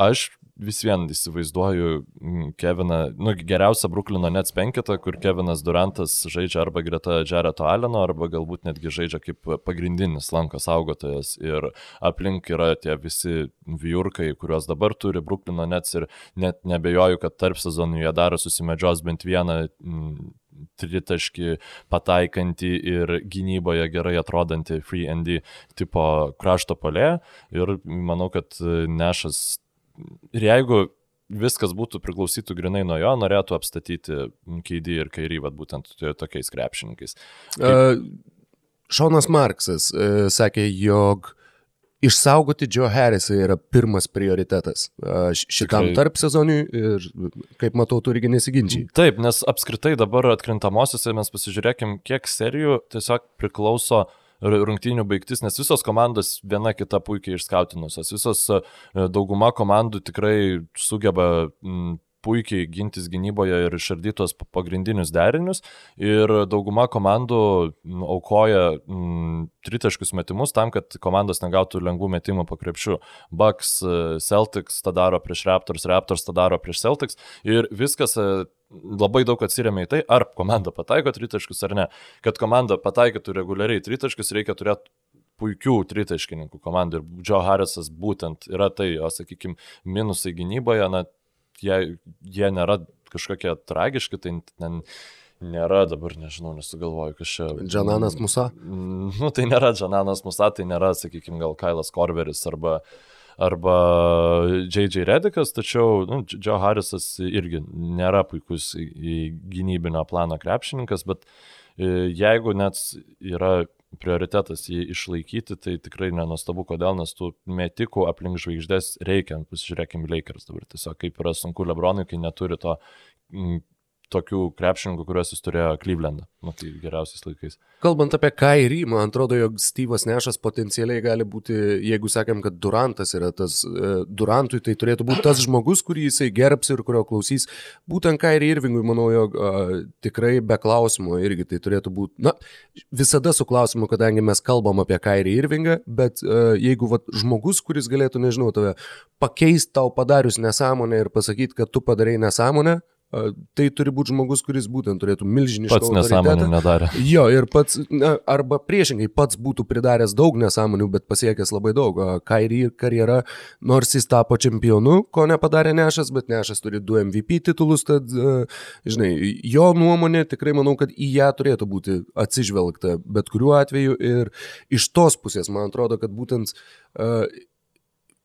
aš 0.00 0.28
vis 0.54 0.84
vien 0.86 1.08
įsivaizduoju 1.10 1.88
mm, 2.04 2.50
Keviną, 2.60 2.98
nu, 3.18 3.34
geriausią 3.34 3.88
Bruklino 3.90 4.30
Nets 4.30 4.54
penketą, 4.54 4.96
kur 5.02 5.18
Kevinas 5.22 5.64
Durantas 5.66 6.14
žaidžia 6.30 6.60
arba 6.62 6.84
greta 6.86 7.20
Jareto 7.26 7.66
Alleno, 7.66 8.04
arba 8.06 8.28
galbūt 8.30 8.68
netgi 8.68 8.92
žaidžia 8.94 9.18
kaip 9.22 9.50
pagrindinis 9.66 10.30
lanko 10.34 10.60
saugotojas. 10.62 11.34
Ir 11.42 11.72
aplink 12.04 12.50
yra 12.54 12.74
tie 12.78 12.94
visi 13.00 13.48
vyurkai, 13.66 14.30
kuriuos 14.38 14.70
dabar 14.70 14.94
turi 14.94 15.22
Bruklino 15.24 15.66
Nets 15.66 15.98
ir 15.98 16.06
net 16.38 16.62
nebejoju, 16.62 17.18
kad 17.24 17.36
tarp 17.40 17.58
sezonų 17.58 18.04
jie 18.04 18.14
daro 18.14 18.38
susimedžios 18.38 19.02
bent 19.06 19.26
vieną 19.26 19.64
mm, 19.66 20.32
tritaškį 20.78 21.56
pataikantį 21.90 22.70
ir 22.92 23.16
gynyboje 23.26 23.88
gerai 23.90 24.14
atrodantį 24.20 24.78
free 24.86 25.10
ND 25.10 25.40
tipo 25.74 26.06
krašto 26.38 26.78
polė. 26.78 27.18
Ir 27.50 27.76
manau, 27.84 28.30
kad 28.30 28.54
Nešas 28.62 29.58
ir 30.34 30.46
jeigu 30.48 30.84
viskas 31.34 31.72
būtų 31.76 32.00
priklausytų 32.04 32.56
grinai 32.58 32.84
nuo 32.86 32.98
jo, 33.00 33.14
norėtų 33.18 33.56
apstatyti 33.56 34.26
Keidį 34.66 34.98
ir 35.04 35.10
Kairį, 35.12 35.40
vad 35.46 35.56
būtent 35.58 35.94
tokiais 36.20 36.52
krepšininkais. 36.52 37.16
Kaip... 37.56 38.04
Šonas 38.92 39.30
Marksas 39.32 39.88
uh, 39.94 40.26
sakė, 40.30 40.66
jog 40.68 41.32
išsaugoti 42.04 42.68
Joe 42.68 42.90
Harrisą 42.92 43.38
yra 43.46 43.56
pirmas 43.56 44.04
prioritetas 44.12 44.90
uh, 45.00 45.30
šitam 45.32 45.88
Tikrai... 45.88 45.94
tarp 45.96 46.20
sezoniui 46.20 46.66
ir, 46.68 47.06
kaip 47.62 47.78
matau, 47.80 48.02
turi 48.04 48.20
nesiginčiai. 48.28 48.90
Taip, 48.94 49.22
nes 49.24 49.40
apskritai 49.48 49.94
dabar 49.98 50.28
atkrintamosiose 50.34 51.16
mes 51.16 51.32
pasižiūrėkim, 51.32 51.96
kiek 52.04 52.28
serijų 52.28 52.82
tiesiog 52.92 53.24
priklauso 53.40 54.04
uh, 54.04 54.20
rungtynių 54.42 55.04
baigtis, 55.08 55.42
nes 55.44 55.58
visos 55.58 55.84
komandos 55.86 56.38
viena 56.42 56.74
kita 56.76 57.00
puikiai 57.04 57.38
išskautinusios, 57.38 58.12
visos 58.14 58.44
e, 58.50 58.60
dauguma 59.12 59.52
komandų 59.56 60.02
tikrai 60.04 60.38
sugeba 60.78 61.48
puikiai 62.24 62.66
gintis 62.70 63.08
gynyboje 63.12 63.60
ir 63.66 63.76
išardytos 63.76 64.34
pagrindinius 64.54 65.12
derinius. 65.14 65.62
Ir 66.00 66.30
dauguma 66.50 66.86
komandų 66.92 67.40
aukoja 67.84 68.64
m, 68.80 69.46
tritaškius 69.66 70.14
metimus 70.16 70.54
tam, 70.56 70.72
kad 70.74 70.96
komandos 71.04 71.42
negautų 71.44 71.82
lengvų 71.84 72.10
metimų 72.16 72.46
po 72.48 72.58
krepšių. 72.60 72.98
Bucks, 73.34 73.76
e, 73.84 74.00
Celtics 74.24 74.80
tą 74.84 74.94
daro 74.96 75.20
prieš 75.22 75.44
Raptors, 75.50 75.86
Raptors 75.90 76.26
tą 76.26 76.36
daro 76.36 76.60
prieš 76.62 76.82
Celtics. 76.84 77.20
Ir 77.46 77.68
viskas 77.74 78.16
e, 78.20 78.28
labai 78.72 79.24
daug 79.28 79.40
atsiriamia 79.44 79.86
į 79.86 79.92
tai, 79.94 80.02
ar 80.08 80.26
komanda 80.38 80.72
pataiko 80.74 81.12
tritaškius 81.14 81.64
ar 81.68 81.78
ne. 81.78 81.88
Kad 82.24 82.40
komanda 82.40 82.80
pataikytų 82.80 83.36
reguliariai 83.40 83.84
tritaškius, 83.84 84.34
reikia 84.36 84.56
turėti 84.58 84.92
puikių 85.40 85.80
tritaškininkų 85.90 86.60
komandų 86.62 87.00
ir 87.00 87.26
Joe 87.26 87.42
Harrisas 87.44 87.90
būtent 87.90 88.46
yra 88.50 88.70
tai, 88.70 88.94
o 89.02 89.10
sakykime, 89.10 89.58
minusai 89.84 90.34
gynyboje, 90.36 90.86
na, 90.92 91.04
jie, 91.62 91.98
jie 92.24 92.50
nėra 92.54 92.80
kažkokie 93.14 93.54
tragiški, 93.68 94.18
tai 94.18 94.38
ten 94.58 94.80
nėra 95.44 95.84
dabar, 95.90 96.14
nežinau, 96.18 96.54
nesugalvoju, 96.56 97.16
kas 97.18 97.32
čia. 97.36 97.48
Džananas 97.62 98.16
Musa? 98.20 98.48
Nu, 98.64 99.30
tai 99.34 99.48
nėra 99.50 99.74
Džananas 99.76 100.24
Musa, 100.26 100.50
tai 100.54 100.66
nėra, 100.68 100.94
sakykime, 100.98 101.40
gal 101.42 101.56
Kailas 101.58 101.92
Korveris 101.94 102.42
arba, 102.50 102.78
arba 103.36 103.74
J.J. 104.68 105.04
Redikas, 105.08 105.52
tačiau 105.56 106.04
nu, 106.10 106.22
Joe 106.34 106.60
Harrisas 106.62 107.14
irgi 107.18 107.62
nėra 107.66 108.24
puikus 108.28 108.72
gynybinio 108.78 110.04
plano 110.10 110.38
krepšininkas, 110.40 111.04
bet 111.10 111.26
e, 111.26 111.28
jeigu 111.78 112.54
net 112.56 112.78
yra 113.20 113.64
prioritetas 114.02 114.66
jį 114.68 114.88
išlaikyti, 114.94 115.56
tai 115.60 115.76
tikrai 115.82 116.10
nenuostabu, 116.14 116.64
kodėl, 116.66 116.96
nes 116.98 117.14
tų 117.14 117.32
metikų 117.46 118.08
aplink 118.10 118.40
žvaigždės 118.42 118.96
reikia. 119.06 119.40
Pasižiūrėkime, 119.50 120.08
Lakers 120.10 120.48
dabar 120.48 120.66
tiesiog 120.70 120.98
kaip 121.02 121.20
yra 121.22 121.34
sunku 121.36 121.66
Lebronui, 121.68 122.06
kai 122.10 122.18
neturi 122.22 122.58
to 122.60 122.76
tokių 124.12 124.40
krepšininkų, 124.58 125.04
kuriuos 125.08 125.32
jis 125.32 125.42
turėjo 125.44 125.74
Klyvlendą, 125.82 126.26
nu, 126.44 126.52
tai 126.56 126.70
geriausiais 126.82 127.24
laikais. 127.26 127.56
Kalbant 127.84 128.14
apie 128.16 128.30
Kairį, 128.32 128.80
man 128.88 129.10
atrodo, 129.10 129.36
jog 129.38 129.56
Steve'as 129.60 130.06
Nešas 130.08 130.38
potencialiai 130.40 131.02
gali 131.04 131.26
būti, 131.28 131.54
jeigu 131.84 132.10
sakėm, 132.12 132.40
kad 132.44 132.56
Durantas 132.62 133.14
yra 133.16 133.30
tas, 133.36 133.60
e, 133.64 133.92
Durantui 134.08 134.60
tai 134.64 134.76
turėtų 134.80 135.06
būti 135.08 135.24
tas 135.26 135.42
žmogus, 135.44 135.82
kurį 135.84 136.06
jisai 136.08 136.30
gerbs 136.34 136.72
ir 136.72 136.84
kurio 136.86 137.04
klausys. 137.08 137.48
Būtent 137.90 138.20
Kairį 138.22 138.52
Irvingui, 138.56 138.84
manau, 138.86 139.08
jog 139.12 139.36
a, 139.36 139.52
tikrai 140.04 140.38
be 140.44 140.58
klausimo 140.60 141.18
irgi 141.20 141.48
tai 141.50 141.60
turėtų 141.64 141.92
būti, 141.94 142.24
na, 142.24 142.34
visada 142.94 143.34
su 143.36 143.48
klausimu, 143.48 143.88
kadangi 143.90 144.24
mes 144.24 144.40
kalbam 144.44 144.84
apie 144.84 145.00
Kairį 145.02 145.36
Irvingą, 145.42 145.78
bet 145.86 146.24
a, 146.24 146.54
jeigu 146.60 146.88
va, 146.92 147.02
žmogus, 147.12 147.60
kuris 147.64 147.90
galėtų, 147.92 148.22
nežinau, 148.24 148.52
tave 148.54 148.76
pakeisti 149.22 149.74
tau 149.76 149.92
padarius 149.94 150.40
nesąmonę 150.40 151.04
ir 151.04 151.12
pasakyti, 151.12 151.56
kad 151.58 151.72
tu 151.72 151.84
padarai 151.84 152.16
nesąmonę, 152.22 152.80
tai 153.56 153.68
turi 153.70 153.92
būti 153.94 154.12
žmogus, 154.12 154.42
kuris 154.46 154.66
būtent 154.70 155.00
turėtų 155.02 155.28
milžinišką 155.28 155.78
pats 155.78 155.92
nesąmonę 155.94 156.48
nedarė. 156.50 156.90
Jo, 157.06 157.26
ir 157.32 157.46
pats, 157.50 157.78
na, 157.92 158.16
arba 158.30 158.58
priešingai, 158.58 159.08
pats 159.12 159.38
būtų 159.40 159.66
pridaręs 159.70 160.16
daug 160.18 160.36
nesąmonių, 160.40 160.90
bet 160.96 161.06
pasiekęs 161.10 161.54
labai 161.54 161.74
daug. 161.76 162.00
Kairį 162.26 162.62
karjera, 162.80 163.22
nors 163.62 163.94
jis 163.96 164.08
tapo 164.10 164.38
čempionu, 164.40 165.02
ko 165.14 165.28
nepadarė 165.30 165.74
Nešas, 165.76 166.12
bet 166.14 166.32
Nešas 166.32 166.64
turi 166.64 166.82
du 166.82 166.98
MVP 167.00 167.40
titulus, 167.50 167.86
tad, 167.86 168.10
žinai, 168.88 169.12
jo 169.46 169.70
nuomonė 169.78 170.26
tikrai 170.34 170.56
manau, 170.56 170.76
kad 170.80 170.92
į 170.94 171.12
ją 171.18 171.30
turėtų 171.38 171.70
būti 171.70 172.00
atsižvelgta 172.18 172.98
bet 173.04 173.30
kuriuo 173.32 173.54
atveju 173.58 173.96
ir 174.00 174.30
iš 174.72 174.88
tos 174.94 175.16
pusės 175.20 175.50
man 175.52 175.70
atrodo, 175.70 175.98
kad 176.00 176.12
būtent 176.14 176.54
uh, 176.54 177.24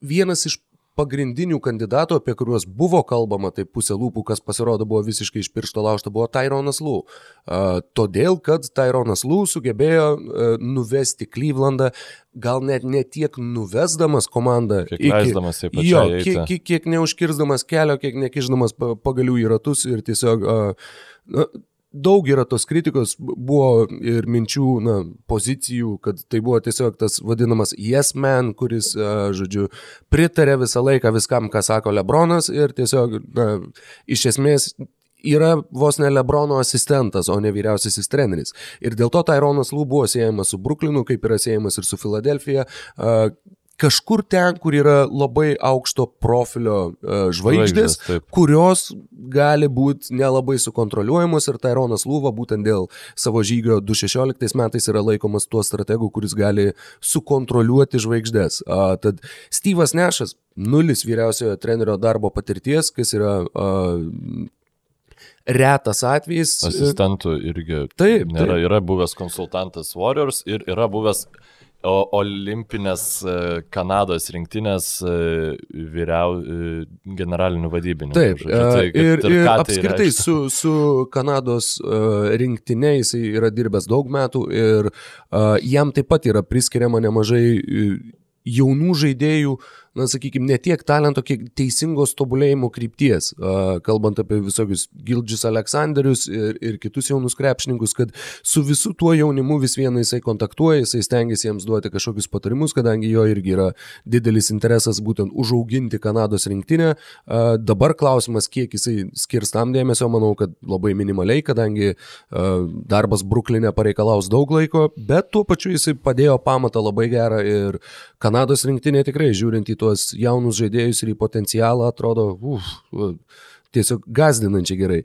vienas 0.01 0.45
iš 0.49 0.59
pagrindinių 0.99 1.59
kandidatų, 1.63 2.19
apie 2.19 2.35
kuriuos 2.37 2.65
buvo 2.67 3.01
kalbama, 3.07 3.53
tai 3.55 3.65
pusė 3.65 3.97
lūpų, 3.99 4.25
kas 4.27 4.43
pasirodo 4.43 4.87
buvo 4.89 5.01
visiškai 5.07 5.43
iš 5.43 5.51
piršto 5.55 5.83
laužta, 5.85 6.11
buvo 6.13 6.27
Tyronas 6.31 6.81
Lū. 6.83 6.99
Uh, 7.01 7.79
todėl, 7.97 8.39
kad 8.43 8.67
Tyronas 8.75 9.23
Lū 9.27 9.41
sugebėjo 9.49 10.07
uh, 10.15 10.49
nuvesti 10.59 11.27
Klyvlandą, 11.29 11.91
gal 12.35 12.63
net 12.65 12.85
ne 12.87 13.03
tiek 13.03 13.39
nuvesdamas 13.39 14.29
komandą, 14.31 14.83
kiek 14.89 15.05
leisdamas 15.07 15.63
į 15.63 15.71
pačią. 15.73 15.87
Jo, 15.87 16.03
kiek, 16.25 16.41
kiek, 16.49 16.65
kiek 16.71 16.91
neužkirzdamas 16.95 17.65
kelio, 17.69 17.97
kiek 18.01 18.19
nekiždamas 18.27 18.75
pagalių 18.77 19.39
į 19.45 19.49
ratus 19.55 19.87
ir 19.89 20.03
tiesiog 20.05 20.45
uh, 20.45 20.91
na, 21.29 21.47
daug 21.91 22.27
yra 22.29 22.45
tos 22.45 22.67
kritikos, 22.69 23.15
buvo 23.19 23.87
ir 24.01 24.27
minčių, 24.29 24.67
na, 24.85 24.97
pozicijų, 25.29 25.95
kad 26.05 26.21
tai 26.29 26.41
buvo 26.45 26.59
tiesiog 26.63 26.99
tas 27.01 27.17
vadinamas 27.25 27.73
yes 27.77 28.13
man, 28.13 28.53
kuris, 28.57 28.91
žodžiu, 28.95 29.67
pritarė 30.13 30.59
visą 30.61 30.83
laiką 30.85 31.13
viskam, 31.15 31.49
ką 31.49 31.63
sako 31.65 31.95
Lebronas 31.97 32.51
ir 32.53 32.75
tiesiog, 32.77 33.19
na, 33.33 33.49
iš 34.05 34.29
esmės 34.33 34.69
yra 35.25 35.55
vos 35.71 35.99
ne 35.99 36.09
Lebrono 36.13 36.59
asistentas, 36.61 37.29
o 37.29 37.39
ne 37.41 37.51
vyriausiasis 37.51 38.07
treneris. 38.07 38.53
Ir 38.79 38.95
dėl 38.95 39.11
to 39.11 39.23
Tyronas 39.27 39.73
Lū 39.75 39.85
buvo 39.89 40.07
siejamas 40.07 40.53
su 40.53 40.61
Brooklynu, 40.61 41.03
kaip 41.07 41.25
yra 41.27 41.39
siejamas 41.41 41.79
ir 41.81 41.87
su 41.87 41.99
Filadelfija 41.99 42.65
kažkur 43.79 44.23
ten, 44.27 44.57
kur 44.61 44.75
yra 44.75 45.03
labai 45.07 45.53
aukšto 45.55 46.05
profilio 46.21 46.77
uh, 46.91 47.29
žvaigždės, 47.35 47.97
žvaigždės 47.99 48.27
kurios 48.35 48.89
gali 49.33 49.69
būti 49.71 50.13
nelabai 50.19 50.57
sukontroliuojamos 50.61 51.49
ir 51.51 51.59
Tyronas 51.63 52.05
Lūva 52.09 52.33
būtent 52.35 52.67
dėl 52.67 52.89
savo 53.19 53.43
žygio 53.45 53.79
2016 53.85 54.57
metais 54.59 54.89
yra 54.91 55.03
laikomas 55.05 55.47
tuo 55.49 55.63
strategu, 55.65 56.11
kuris 56.13 56.35
gali 56.37 56.71
sukontroliuoti 56.99 58.01
žvaigždės. 58.03 58.61
Uh, 58.67 58.93
tad 59.01 59.23
Steve'as 59.53 59.95
Nešas, 59.97 60.35
nulis 60.59 61.05
vyriausiojo 61.07 61.57
trenerio 61.61 61.97
darbo 62.01 62.31
patirties, 62.33 62.91
kas 62.95 63.15
yra 63.17 63.39
uh, 63.47 64.47
retas 65.49 66.03
atvejis. 66.07 66.57
Asistentų 66.67 67.35
irgi. 67.51 67.85
Taip. 67.99 68.31
Nėra, 68.33 68.55
taip. 68.55 68.65
Yra 68.67 68.81
buvęs 68.85 69.15
konsultantas 69.17 69.95
Warriors 69.97 70.43
ir 70.49 70.65
yra 70.69 70.89
buvęs 70.91 71.25
O 71.87 71.93
olimpinės 72.19 73.03
e, 73.23 73.33
Kanados 73.71 74.25
rinktinės 74.35 74.87
e, 74.99 75.13
vyriau 75.93 76.35
e, 76.35 76.71
generalinių 77.15 77.71
vadybininkų. 77.71 78.17
Taip, 78.17 78.41
žodžiu, 78.43 78.65
tai, 78.75 78.83
ir, 78.89 78.99
ir, 78.99 79.23
ir 79.23 79.45
tai 79.47 79.53
apskritai 79.53 80.09
su, 80.11 80.35
su 80.51 80.73
Kanados 81.13 81.77
rinktinė 82.41 82.97
jisai 82.97 83.23
yra 83.31 83.47
dirbęs 83.55 83.87
daug 83.87 84.11
metų 84.11 84.43
ir 84.51 84.91
jam 85.63 85.95
taip 85.95 86.11
pat 86.11 86.27
yra 86.27 86.43
priskiriama 86.43 86.99
nemažai 87.05 87.45
jaunų 88.49 88.95
žaidėjų 88.99 89.55
uh, 89.55 89.78
na, 89.97 90.07
sakykime, 90.09 90.47
ne 90.49 90.57
tiek 90.61 90.83
talento, 90.87 91.23
kiek 91.25 91.47
teisingos 91.57 92.13
tobulėjimo 92.19 92.69
krypties, 92.73 93.31
kalbant 93.85 94.19
apie 94.21 94.39
visokius 94.45 94.87
Gildžius 95.05 95.45
Aleksandrius 95.49 96.27
ir, 96.29 96.57
ir 96.61 96.77
kitus 96.81 97.09
jaunus 97.11 97.37
krepšininkus, 97.39 97.95
kad 97.97 98.13
su 98.43 98.63
visu 98.65 98.93
tuo 98.97 99.13
jaunimu 99.17 99.59
vis 99.63 99.77
viena 99.79 100.03
jisai 100.03 100.21
kontaktuoja, 100.25 100.83
jisai 100.83 101.01
stengiasi 101.05 101.49
jiems 101.49 101.67
duoti 101.67 101.91
kažkokius 101.93 102.29
patarimus, 102.31 102.75
kadangi 102.77 103.11
jo 103.11 103.25
irgi 103.29 103.55
yra 103.55 103.69
didelis 104.05 104.51
interesas 104.53 105.01
būtent 105.03 105.33
užauginti 105.33 105.99
Kanados 106.01 106.47
rinktinę. 106.49 106.93
Dabar 107.63 107.95
klausimas, 107.97 108.49
kiek 108.51 108.73
jisai 108.77 109.09
skirs 109.17 109.53
tam 109.55 109.73
dėmesio, 109.75 110.09
manau, 110.11 110.33
kad 110.39 110.53
labai 110.65 110.93
minimaliai, 110.97 111.43
kadangi 111.45 111.93
darbas 112.29 113.23
Bruklinė 113.25 113.73
pareikalaus 113.75 114.29
daug 114.31 114.51
laiko, 114.53 114.89
bet 114.95 115.31
tuo 115.33 115.45
pačiu 115.47 115.73
jisai 115.75 115.95
padėjo 115.97 116.37
pamatą 116.45 116.83
labai 116.83 117.09
gerą 117.11 117.41
ir 117.45 117.79
Kanados 118.19 118.65
rinktinė 118.67 119.05
tikrai 119.07 119.31
žiūrint 119.35 119.69
į 119.71 119.78
tuos 119.79 120.09
jaunus 120.17 120.59
žaidėjus 120.59 121.03
ir 121.03 121.13
į 121.13 121.17
potencialą 121.19 121.89
atrodo 121.89 122.29
uf, 122.35 122.69
tiesiog 123.75 124.05
gazdinančiai 124.05 124.79
gerai. 124.79 125.01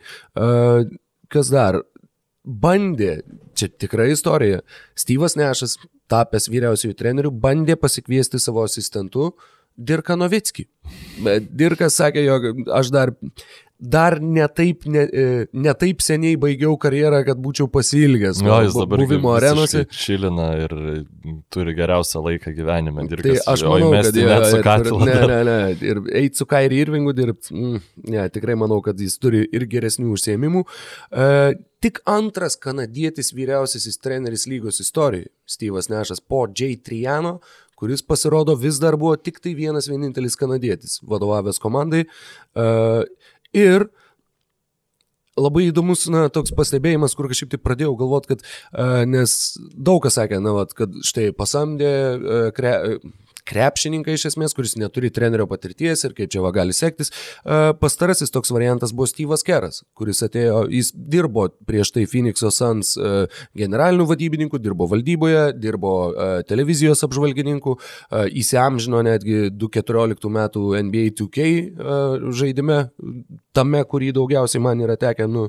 Kas 1.33 1.51
dar? 1.53 1.81
Bandė, 2.45 3.23
čia 3.57 3.71
tikra 3.73 4.05
istorija, 4.13 4.61
Styvas 5.01 5.33
Nešas, 5.41 5.79
tapęs 6.13 6.51
vyriausiųjų 6.53 6.97
trenerių, 6.99 7.31
bandė 7.41 7.79
pasikviesti 7.81 8.37
savo 8.43 8.67
asistentu 8.69 9.31
Dirką 9.75 10.15
Novickį. 10.21 10.67
Bet 11.25 11.49
Dirkas 11.57 11.97
sakė, 11.99 12.23
jog 12.27 12.45
aš 12.77 12.93
dar 12.95 13.15
dar 13.79 14.17
netaip, 14.23 14.85
ne, 14.87 15.03
e, 15.11 15.47
netaip 15.53 16.03
seniai 16.05 16.37
baigiau 16.41 16.77
karjerą, 16.81 17.21
kad 17.27 17.41
būčiau 17.43 17.67
pasilgęs. 17.73 18.41
Jo, 18.45 18.61
jis 18.65 18.77
dabar 18.79 19.03
buvimo 19.03 19.33
arenose. 19.35 19.85
Šilina 19.91 20.51
ir 20.63 20.75
turi 21.53 21.75
geriausią 21.77 22.23
laiką 22.25 22.55
gyvenime 22.55 23.07
dirbti. 23.11 23.35
Tai 23.35 23.55
aš 23.55 23.65
manau, 23.69 23.91
kad 23.97 24.15
jie, 24.15 24.29
ir, 24.29 24.91
ne, 25.03 25.19
ne, 25.33 25.41
ne, 25.49 25.59
ir 25.91 26.03
eiti 26.23 26.41
su 26.41 26.47
Kairi 26.51 26.79
Irvingu 26.85 27.15
dirbti, 27.17 27.51
mm, 27.55 27.83
ne, 28.15 28.29
tikrai 28.35 28.57
manau, 28.61 28.79
kad 28.85 29.01
jis 29.01 29.19
turi 29.23 29.43
ir 29.51 29.67
geresnių 29.71 30.15
užsiemimų. 30.15 30.65
Uh, 31.11 31.51
tik 31.85 32.01
antras 32.09 32.57
kanadietis 32.61 33.35
vyriausiasis 33.37 34.01
treneris 34.01 34.47
lygos 34.49 34.81
istorijoje, 34.85 35.33
Steve'as 35.51 35.91
Nešas 35.93 36.23
po 36.25 36.47
J. 36.47 36.77
Triano, 36.81 37.41
kuris 37.75 38.03
pasirodo 38.07 38.55
vis 38.57 38.79
dar 38.81 38.97
buvo 38.97 39.17
tik 39.21 39.43
tai 39.45 39.53
vienas 39.59 39.91
vienintelis 39.91 40.39
kanadietis, 40.41 41.01
vadovavęs 41.05 41.61
komandai. 41.61 42.05
Uh, 42.55 43.03
Ir 43.55 43.89
labai 45.39 45.69
įdomus, 45.69 46.07
na, 46.13 46.29
toks 46.33 46.55
pastebėjimas, 46.55 47.17
kur 47.19 47.29
kažkaip 47.31 47.55
tai 47.55 47.59
pradėjau 47.63 47.97
galvoti, 47.99 48.35
kad, 48.35 48.45
uh, 48.45 49.03
nes 49.09 49.35
daug 49.59 50.03
kas 50.05 50.19
sakė, 50.21 50.39
na, 50.43 50.55
vat, 50.55 50.75
kad 50.79 50.95
štai 51.07 51.33
pasamdė 51.35 51.91
uh, 51.91 52.49
kre, 52.55 52.75
krepšininką 53.49 54.15
iš 54.15 54.27
esmės, 54.31 54.55
kuris 54.57 54.77
neturi 54.81 55.11
trenerio 55.15 55.47
patirties 55.51 56.05
ir 56.07 56.15
kaip 56.17 56.33
čia 56.33 56.41
va 56.45 56.53
gali 56.55 56.75
sektis. 56.77 57.13
Pastarasis 57.81 58.33
toks 58.35 58.53
variantas 58.55 58.95
buvo 58.97 59.09
Steve'as 59.11 59.45
Keras, 59.47 59.83
kuris 59.97 60.23
atėjo, 60.25 60.65
jis 60.73 60.93
dirbo 60.95 61.47
prieš 61.69 61.93
tai 61.95 62.07
Phoenix'o 62.11 62.51
Suns 62.55 62.95
generaliniu 63.57 64.09
vadybininku, 64.09 64.61
dirbo 64.63 64.89
valdyboje, 64.91 65.45
dirbo 65.61 65.95
televizijos 66.49 67.05
apžvalgininku, 67.07 67.77
įsiamžino 68.41 69.05
netgi 69.05 69.51
2014 69.53 70.33
metų 70.39 70.65
NBA 70.89 71.13
2K 71.21 71.49
žaidime, 72.35 72.81
tame, 73.55 73.85
kurį 73.87 74.11
daugiausiai 74.17 74.63
man 74.65 74.81
yra 74.83 74.97
tekę 74.99 75.29
nu, 75.31 75.47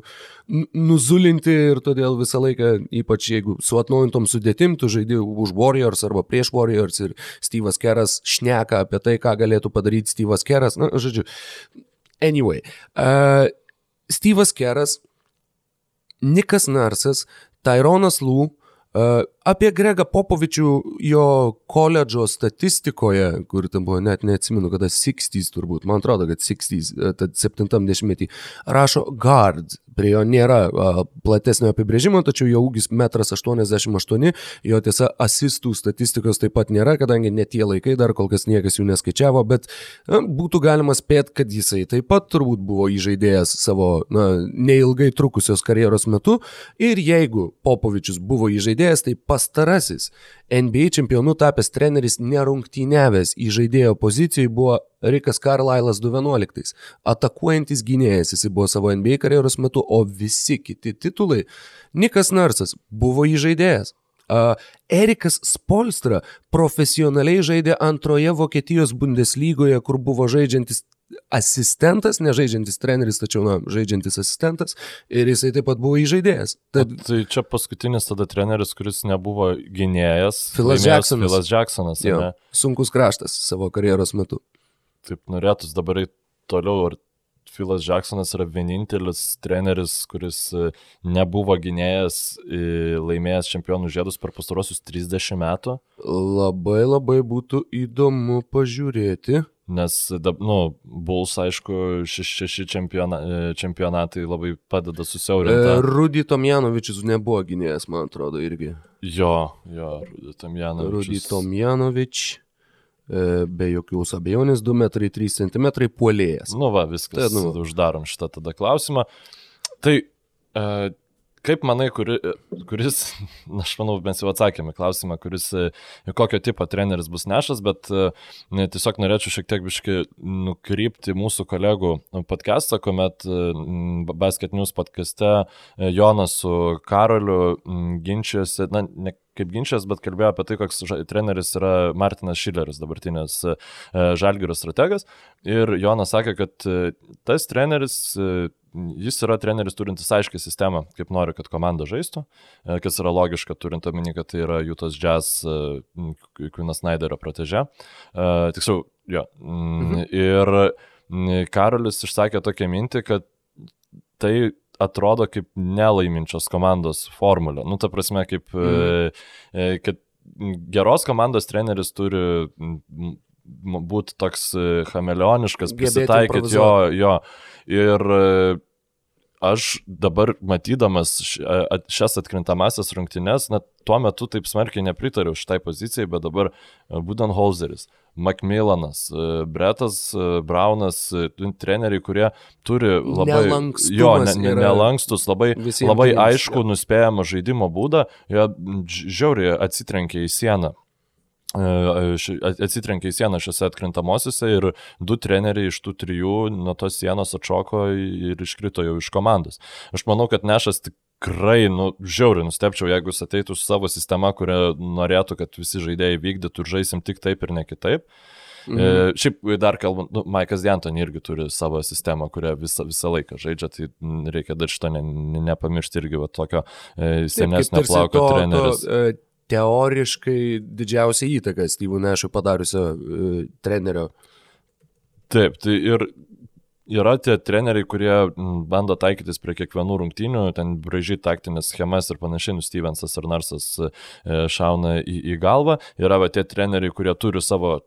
nuzulinti 0.78 1.54
ir 1.72 1.80
todėl 1.86 2.20
visą 2.20 2.38
laiką, 2.44 2.76
ypač 3.02 3.32
jeigu 3.32 3.56
su 3.66 3.80
atnaujintom 3.82 4.28
sudėtim, 4.30 4.76
tu 4.78 4.92
žaidži 4.92 5.18
už 5.24 5.56
Warriors 5.58 6.04
arba 6.06 6.22
prieš 6.28 6.52
Warriors 6.54 7.02
ir 7.02 7.16
Steve'as 7.40 7.80
Keras 7.80 7.85
šneka 8.26 8.82
apie 8.86 9.00
tai, 9.04 9.16
ką 9.22 9.36
galėtų 9.40 9.72
padaryti 9.74 10.12
Steve'as 10.12 10.46
Keras, 10.48 10.80
na, 10.82 10.90
žodžiu. 10.94 11.26
Anyway, 12.24 12.64
uh, 12.98 13.48
Steve'as 14.12 14.54
Keras 14.56 15.00
Nikas 16.26 16.66
Narsas, 16.72 17.26
Tyronas 17.66 18.22
Lū, 18.24 18.50
Apie 19.46 19.70
Gregą 19.76 20.08
Popovičių 20.10 20.70
jo 21.06 21.26
koledžo 21.70 22.26
statistikoje, 22.30 23.28
kur 23.50 23.68
ten 23.70 23.86
buvo, 23.86 24.00
net 24.02 24.26
neatsimenu, 24.26 24.72
kada 24.74 24.90
60s 24.90 25.54
turbūt, 25.54 25.86
man 25.86 26.02
atrodo, 26.02 26.26
kad 26.30 26.42
60s, 26.42 26.96
tad 27.20 27.38
70-metį, 27.38 28.30
rašo 28.66 29.06
guard, 29.22 29.78
prie 29.96 30.12
jo 30.12 30.24
nėra 30.28 30.58
a, 30.68 31.04
platesnio 31.26 31.72
apibrėžimo, 31.72 32.22
tačiau 32.26 32.50
jo 32.50 32.62
ūgis 32.68 32.90
1,88 32.92 34.18
m, 34.18 34.34
jo 34.68 34.80
tiesa 34.84 35.10
asistų 35.22 35.74
statistikos 35.78 36.42
taip 36.42 36.56
pat 36.58 36.72
nėra, 36.74 36.98
kadangi 37.00 37.32
net 37.34 37.54
tie 37.56 37.64
laikai 37.68 37.96
dar 38.00 38.16
kol 38.18 38.30
kas 38.32 38.48
niekas 38.50 38.80
jų 38.80 38.88
neskaičiavo, 38.90 39.44
bet 39.48 39.70
a, 39.70 40.22
būtų 40.26 40.62
galima 40.66 40.96
spėti, 40.98 41.36
kad 41.42 41.54
jisai 41.54 41.86
taip 41.90 42.10
pat 42.12 42.28
turbūt 42.34 42.64
buvo 42.66 42.90
įžaidėjęs 42.92 43.56
savo 43.62 43.90
na, 44.14 44.28
neilgai 44.52 45.12
trukusios 45.16 45.64
karjeros 45.66 46.10
metu. 46.12 46.40
Ir 46.82 47.00
jeigu 47.00 47.50
Popovičius 47.66 48.20
buvo 48.20 48.50
įžaidėjęs, 48.52 49.06
tai 49.08 49.16
pastarasis 49.36 50.12
NBA 50.52 50.90
čempionu 50.96 51.34
tapęs 51.36 51.72
treneris 51.76 52.16
nerungtynevęs 52.24 53.34
į 53.36 53.50
žaidėjo 53.58 53.96
pozicijoje 54.00 54.52
buvo 54.60 54.78
Rikas 55.04 55.42
Carlislas 55.44 56.00
2011. 56.04 56.72
Atakuojantis 57.14 57.84
gynėjas 57.84 58.32
jis 58.36 58.48
buvo 58.48 58.70
savo 58.72 58.94
NBA 58.96 59.20
karjeros 59.26 59.60
metu, 59.60 59.84
o 59.84 60.04
visi 60.08 60.58
kiti 60.64 60.96
titulai 60.96 61.44
Nikas 61.94 62.32
Narsas 62.32 62.78
buvo 62.90 63.28
įžaidėjas. 63.28 63.94
Uh, 64.26 64.56
Erikas 64.90 65.36
Spolstra 65.46 66.24
profesionaliai 66.50 67.44
žaidė 67.46 67.76
antroje 67.78 68.32
Vokietijos 68.40 68.96
Bundeslygoje, 68.98 69.78
kur 69.86 70.00
buvo 70.02 70.26
žaidžiantis 70.32 70.82
asistentas, 71.34 72.20
nežaidžiantis 72.24 72.80
treneris, 72.82 73.20
tačiau 73.22 73.44
na, 73.46 73.58
žaidžiantis 73.72 74.18
asistentas 74.22 74.76
ir 75.10 75.30
jisai 75.30 75.52
taip 75.56 75.68
pat 75.70 75.82
buvo 75.82 76.00
įžaidėjas. 76.02 76.58
Tad... 76.76 76.96
O 76.96 77.08
tai 77.08 77.22
čia 77.30 77.46
paskutinis 77.46 78.10
tada 78.10 78.28
treneris, 78.30 78.74
kuris 78.78 79.04
nebuvo 79.08 79.52
gynėjas. 79.56 80.48
Filas 80.56 80.86
Jacksonas. 80.88 81.30
Filas 81.30 81.52
Jacksonas. 81.52 82.04
Jo, 82.06 82.22
sunkus 82.56 82.94
kraštas 82.94 83.38
savo 83.46 83.70
karjeros 83.74 84.16
metu. 84.18 84.42
Taip 85.06 85.22
norėtus 85.30 85.76
dabar 85.78 86.08
toliau, 86.50 86.90
ar 86.90 87.00
Filas 87.56 87.86
Jacksonas 87.86 88.34
yra 88.36 88.48
vienintelis 88.50 89.38
treneris, 89.44 89.94
kuris 90.12 90.40
e, 90.52 90.72
nebuvo 91.06 91.56
gynėjas 91.62 92.40
laimėjęs 92.50 93.52
čempionų 93.54 93.92
žiedus 93.94 94.18
per 94.20 94.34
pastarosius 94.36 94.82
30 94.84 95.38
metų. 95.40 95.78
Labai 96.04 96.82
labai 96.84 97.22
būtų 97.24 97.68
įdomu 97.86 98.42
pažiūrėti. 98.52 99.46
Nes, 99.66 99.98
nu, 100.40 100.58
Bulls, 100.84 101.32
aišku, 101.42 102.06
šeši, 102.06 102.68
čempiona, 102.70 103.18
e, 103.18 103.54
čempionatai 103.58 104.28
labai 104.30 104.54
padeda 104.70 105.02
susiaurinti. 105.08 105.72
E, 105.72 105.80
Rudy 105.82 106.22
Tomjanovičius 106.30 107.02
nebuvo 107.08 107.40
gynėjas, 107.48 107.88
man 107.90 108.06
atrodo, 108.06 108.38
irgi. 108.46 108.76
Jo, 109.02 109.56
jo, 109.66 109.92
Rudy 110.12 110.36
Tomjanovičius. 110.38 111.08
Rudy 111.10 111.24
Tomjanovičius. 111.30 112.42
E, 113.06 113.46
be 113.46 113.68
jokios 113.70 114.16
abejonės 114.18 114.64
2 114.66 114.78
metrai 114.82 115.12
3 115.14 115.34
cm 115.36 115.68
puolėjas. 115.94 116.56
Nu 116.58 116.72
va, 116.74 116.88
viskas. 116.90 117.28
Tai, 117.28 117.34
nu. 117.38 117.52
Uždarom 117.62 118.08
šitą 118.10 118.32
tada 118.40 118.54
klausimą. 118.58 119.04
Tai 119.86 119.94
e, 120.02 120.66
kaip 121.46 121.66
manai, 121.68 121.88
kuri, 121.94 122.18
kuris, 122.70 123.02
aš 123.64 123.76
manau, 123.82 123.98
mes 124.06 124.22
jau 124.22 124.30
atsakėme 124.32 124.74
klausimą, 124.76 125.18
kuris, 125.22 125.50
kokio 126.18 126.42
tipo 126.44 126.68
treneris 126.70 127.10
bus 127.12 127.28
nešas, 127.30 127.62
bet 127.66 127.92
e, 127.94 128.08
tiesiog 128.74 129.02
norėčiau 129.04 129.36
šiek 129.38 129.50
tiek 129.52 129.66
biškai 129.66 130.00
nukrypti 130.20 131.16
mūsų 131.18 131.48
kolegų 131.50 131.94
podcastą, 132.30 132.82
kuomet 132.84 133.28
Basket 134.16 134.56
News 134.58 134.74
podcaste 134.76 135.36
Jonas 135.78 136.40
su 136.42 136.56
Karoliu 136.88 137.56
ginčiasi, 138.06 138.68
na, 138.74 138.86
ne 138.90 139.16
kaip 139.36 139.52
ginčijas, 139.52 139.86
bet 139.90 140.02
kalbėjo 140.04 140.32
apie 140.32 140.46
tai, 140.48 140.58
koks 140.60 140.84
treneris 141.10 141.54
yra 141.60 141.74
Martinas 141.98 142.40
Šileris, 142.40 142.80
dabartinis 142.82 143.38
e, 143.44 143.56
Žalgirio 144.20 144.56
strategas. 144.58 145.08
Ir 145.48 145.76
Jonas 145.82 146.14
sakė, 146.16 146.36
kad 146.40 146.68
e, 146.70 146.94
tas 147.28 147.48
treneris, 147.52 147.98
e, 148.16 148.48
jis 149.02 149.22
yra 149.26 149.38
treneris 149.42 149.78
turintis 149.78 150.12
aiškę 150.18 150.40
sistemą, 150.42 150.86
kaip 150.98 151.14
nori, 151.14 151.36
kad 151.38 151.50
komanda 151.52 151.88
žaistų, 151.90 152.26
kas 152.84 153.00
yra 153.04 153.14
logiška, 153.16 153.58
turint 153.60 153.88
omeny, 153.90 154.14
kad 154.18 154.30
tai 154.32 154.44
yra 154.46 154.60
Jutas 154.66 154.98
Jazz, 155.00 155.46
Kvinas 156.56 156.82
Snyderio 156.82 157.18
proteže. 157.22 157.66
Tiksliau, 158.14 158.84
jo. 159.12 159.26
Mhm. 159.40 160.06
Ir 160.12 161.48
Karolis 161.54 162.02
išsakė 162.06 162.42
tokią 162.46 162.70
mintį, 162.72 163.04
kad 163.06 163.26
tai 164.22 164.52
atrodo 164.82 165.28
kaip 165.32 165.48
nelaiminčios 165.56 166.50
komandos 166.52 167.06
formulė. 167.16 167.64
Nu, 167.68 167.78
ta 167.82 167.90
prasme, 167.92 168.26
kaip, 168.30 168.50
e, 168.56 169.70
kad 169.86 170.02
geros 170.74 171.06
komandos 171.08 171.48
treneris 171.50 171.94
turi 171.96 172.24
būti 173.46 174.16
toks 174.20 174.50
e, 174.58 174.68
chameleoniškas, 174.90 175.76
prisitaikyti 175.78 176.56
jo, 176.58 176.70
jo. 176.96 177.18
Ir 177.70 178.06
e, 178.18 178.24
aš 179.52 179.80
dabar 179.86 180.34
matydamas 180.42 181.18
šias 181.92 182.18
atkrintamasias 182.22 182.94
rungtynes, 182.98 183.50
na, 183.54 183.62
tuo 183.86 184.00
metu 184.02 184.28
taip 184.32 184.48
smarkiai 184.50 184.86
nepritariau 184.86 185.38
šitai 185.38 185.60
pozicijai, 185.64 186.08
bet 186.10 186.24
dabar 186.26 186.50
Budenholzeris, 186.90 187.88
Macmillanas, 188.16 189.10
Bretas 189.52 190.00
Braunas, 190.48 191.02
treneriai, 191.62 192.02
kurie 192.04 192.30
turi 192.66 192.96
labai 193.00 193.44
jo, 193.92 194.14
ne, 194.24 194.38
ne, 194.40 194.56
nelankstus, 194.62 195.28
labai, 195.30 195.54
labai 195.84 196.10
aišku 196.30 196.64
nuspėjamą 196.66 197.28
žaidimo 197.28 197.70
būdą, 197.76 198.08
jie 198.32 198.48
žiauriai 199.20 199.60
atsitrenkia 199.68 200.26
į 200.26 200.32
sieną 200.32 200.74
atsitrenkė 201.56 203.12
į 203.12 203.16
sieną 203.20 203.40
šiuose 203.44 203.66
atkrintamosiuose 203.70 204.52
ir 204.58 204.70
du 205.00 205.18
treneriai 205.22 205.72
iš 205.72 205.82
tų 205.86 205.96
trijų 206.04 206.38
nuo 206.54 206.76
tos 206.80 207.00
sienos 207.02 207.36
atšoko 207.38 207.88
ir 207.96 208.46
iškrito 208.46 208.86
jau 208.86 209.00
iš 209.02 209.10
komandos. 209.14 209.62
Aš 209.96 210.06
manau, 210.10 210.30
kad 210.32 210.46
Nešas 210.48 210.84
tikrai, 210.86 211.68
nu, 211.72 211.92
žiauriai 212.00 212.48
nustepčiau, 212.48 212.90
jeigu 212.92 213.14
jis 213.14 213.26
ateitų 213.26 213.58
su 213.58 213.66
savo 213.66 213.90
sistema, 213.92 214.34
kurią 214.36 214.76
norėtų, 214.78 215.40
kad 215.42 215.60
visi 215.60 215.84
žaidėjai 215.84 216.22
vykdytų 216.24 216.66
ir 216.66 216.74
žaisim 216.78 217.04
tik 217.06 217.22
taip 217.24 217.46
ir 217.46 217.56
ne 217.56 217.66
kitaip. 217.68 218.08
Mhm. 218.66 218.80
E, 218.80 219.14
šiaip 219.20 219.44
dar 219.62 219.78
kalbant, 219.78 220.10
nu, 220.16 220.24
Maikas 220.26 220.64
Dianton 220.66 220.98
irgi 220.98 221.22
turi 221.24 221.46
savo 221.54 221.82
sistemą, 221.86 222.32
kurią 222.34 222.56
visą, 222.62 222.88
visą 222.90 223.12
laiką 223.14 223.38
žaidžia, 223.42 223.70
tai 223.70 223.90
reikia 224.34 224.58
dar 224.58 224.72
šito 224.72 224.90
ne, 224.94 225.04
ne, 225.06 225.44
nepamiršti 225.52 226.02
irgi 226.02 226.22
va, 226.22 226.30
tokio 226.34 226.64
e, 226.98 227.28
senesnio 227.32 227.84
plauko 227.86 228.26
treneris. 228.34 228.86
E, 229.46 229.50
teoriškai 229.54 230.60
didžiausią 230.62 231.28
įtaką 231.40 231.68
Steve'ų 231.70 232.00
Nešui 232.02 232.32
padariusio 232.34 232.86
uh, 232.94 233.44
trenerio. 233.62 234.10
Taip, 235.30 235.58
tai 235.62 235.76
ir 235.78 236.06
yra 236.86 237.16
tie 237.18 237.38
treneriai, 237.38 237.86
kurie 237.86 238.14
bando 238.70 238.96
taikytis 238.96 239.40
prie 239.42 239.56
kiekvienų 239.58 239.98
rungtynių, 240.02 240.44
ten 240.58 240.76
bražyti 240.82 241.24
taktinės 241.26 241.72
schemas 241.74 242.12
ir 242.12 242.20
panašiai, 242.22 242.58
nu 242.58 242.62
Stevensas 242.62 243.18
ir 243.18 243.26
Narsas 243.26 243.66
e, 243.80 243.90
šauna 244.54 245.00
į, 245.02 245.16
į 245.34 245.38
galvą. 245.42 245.80
Yra 245.98 246.20
va, 246.22 246.30
tie 246.30 246.46
treneriai, 246.46 246.94
kurie 246.94 247.16
turi 247.18 247.42
savo 247.42 247.80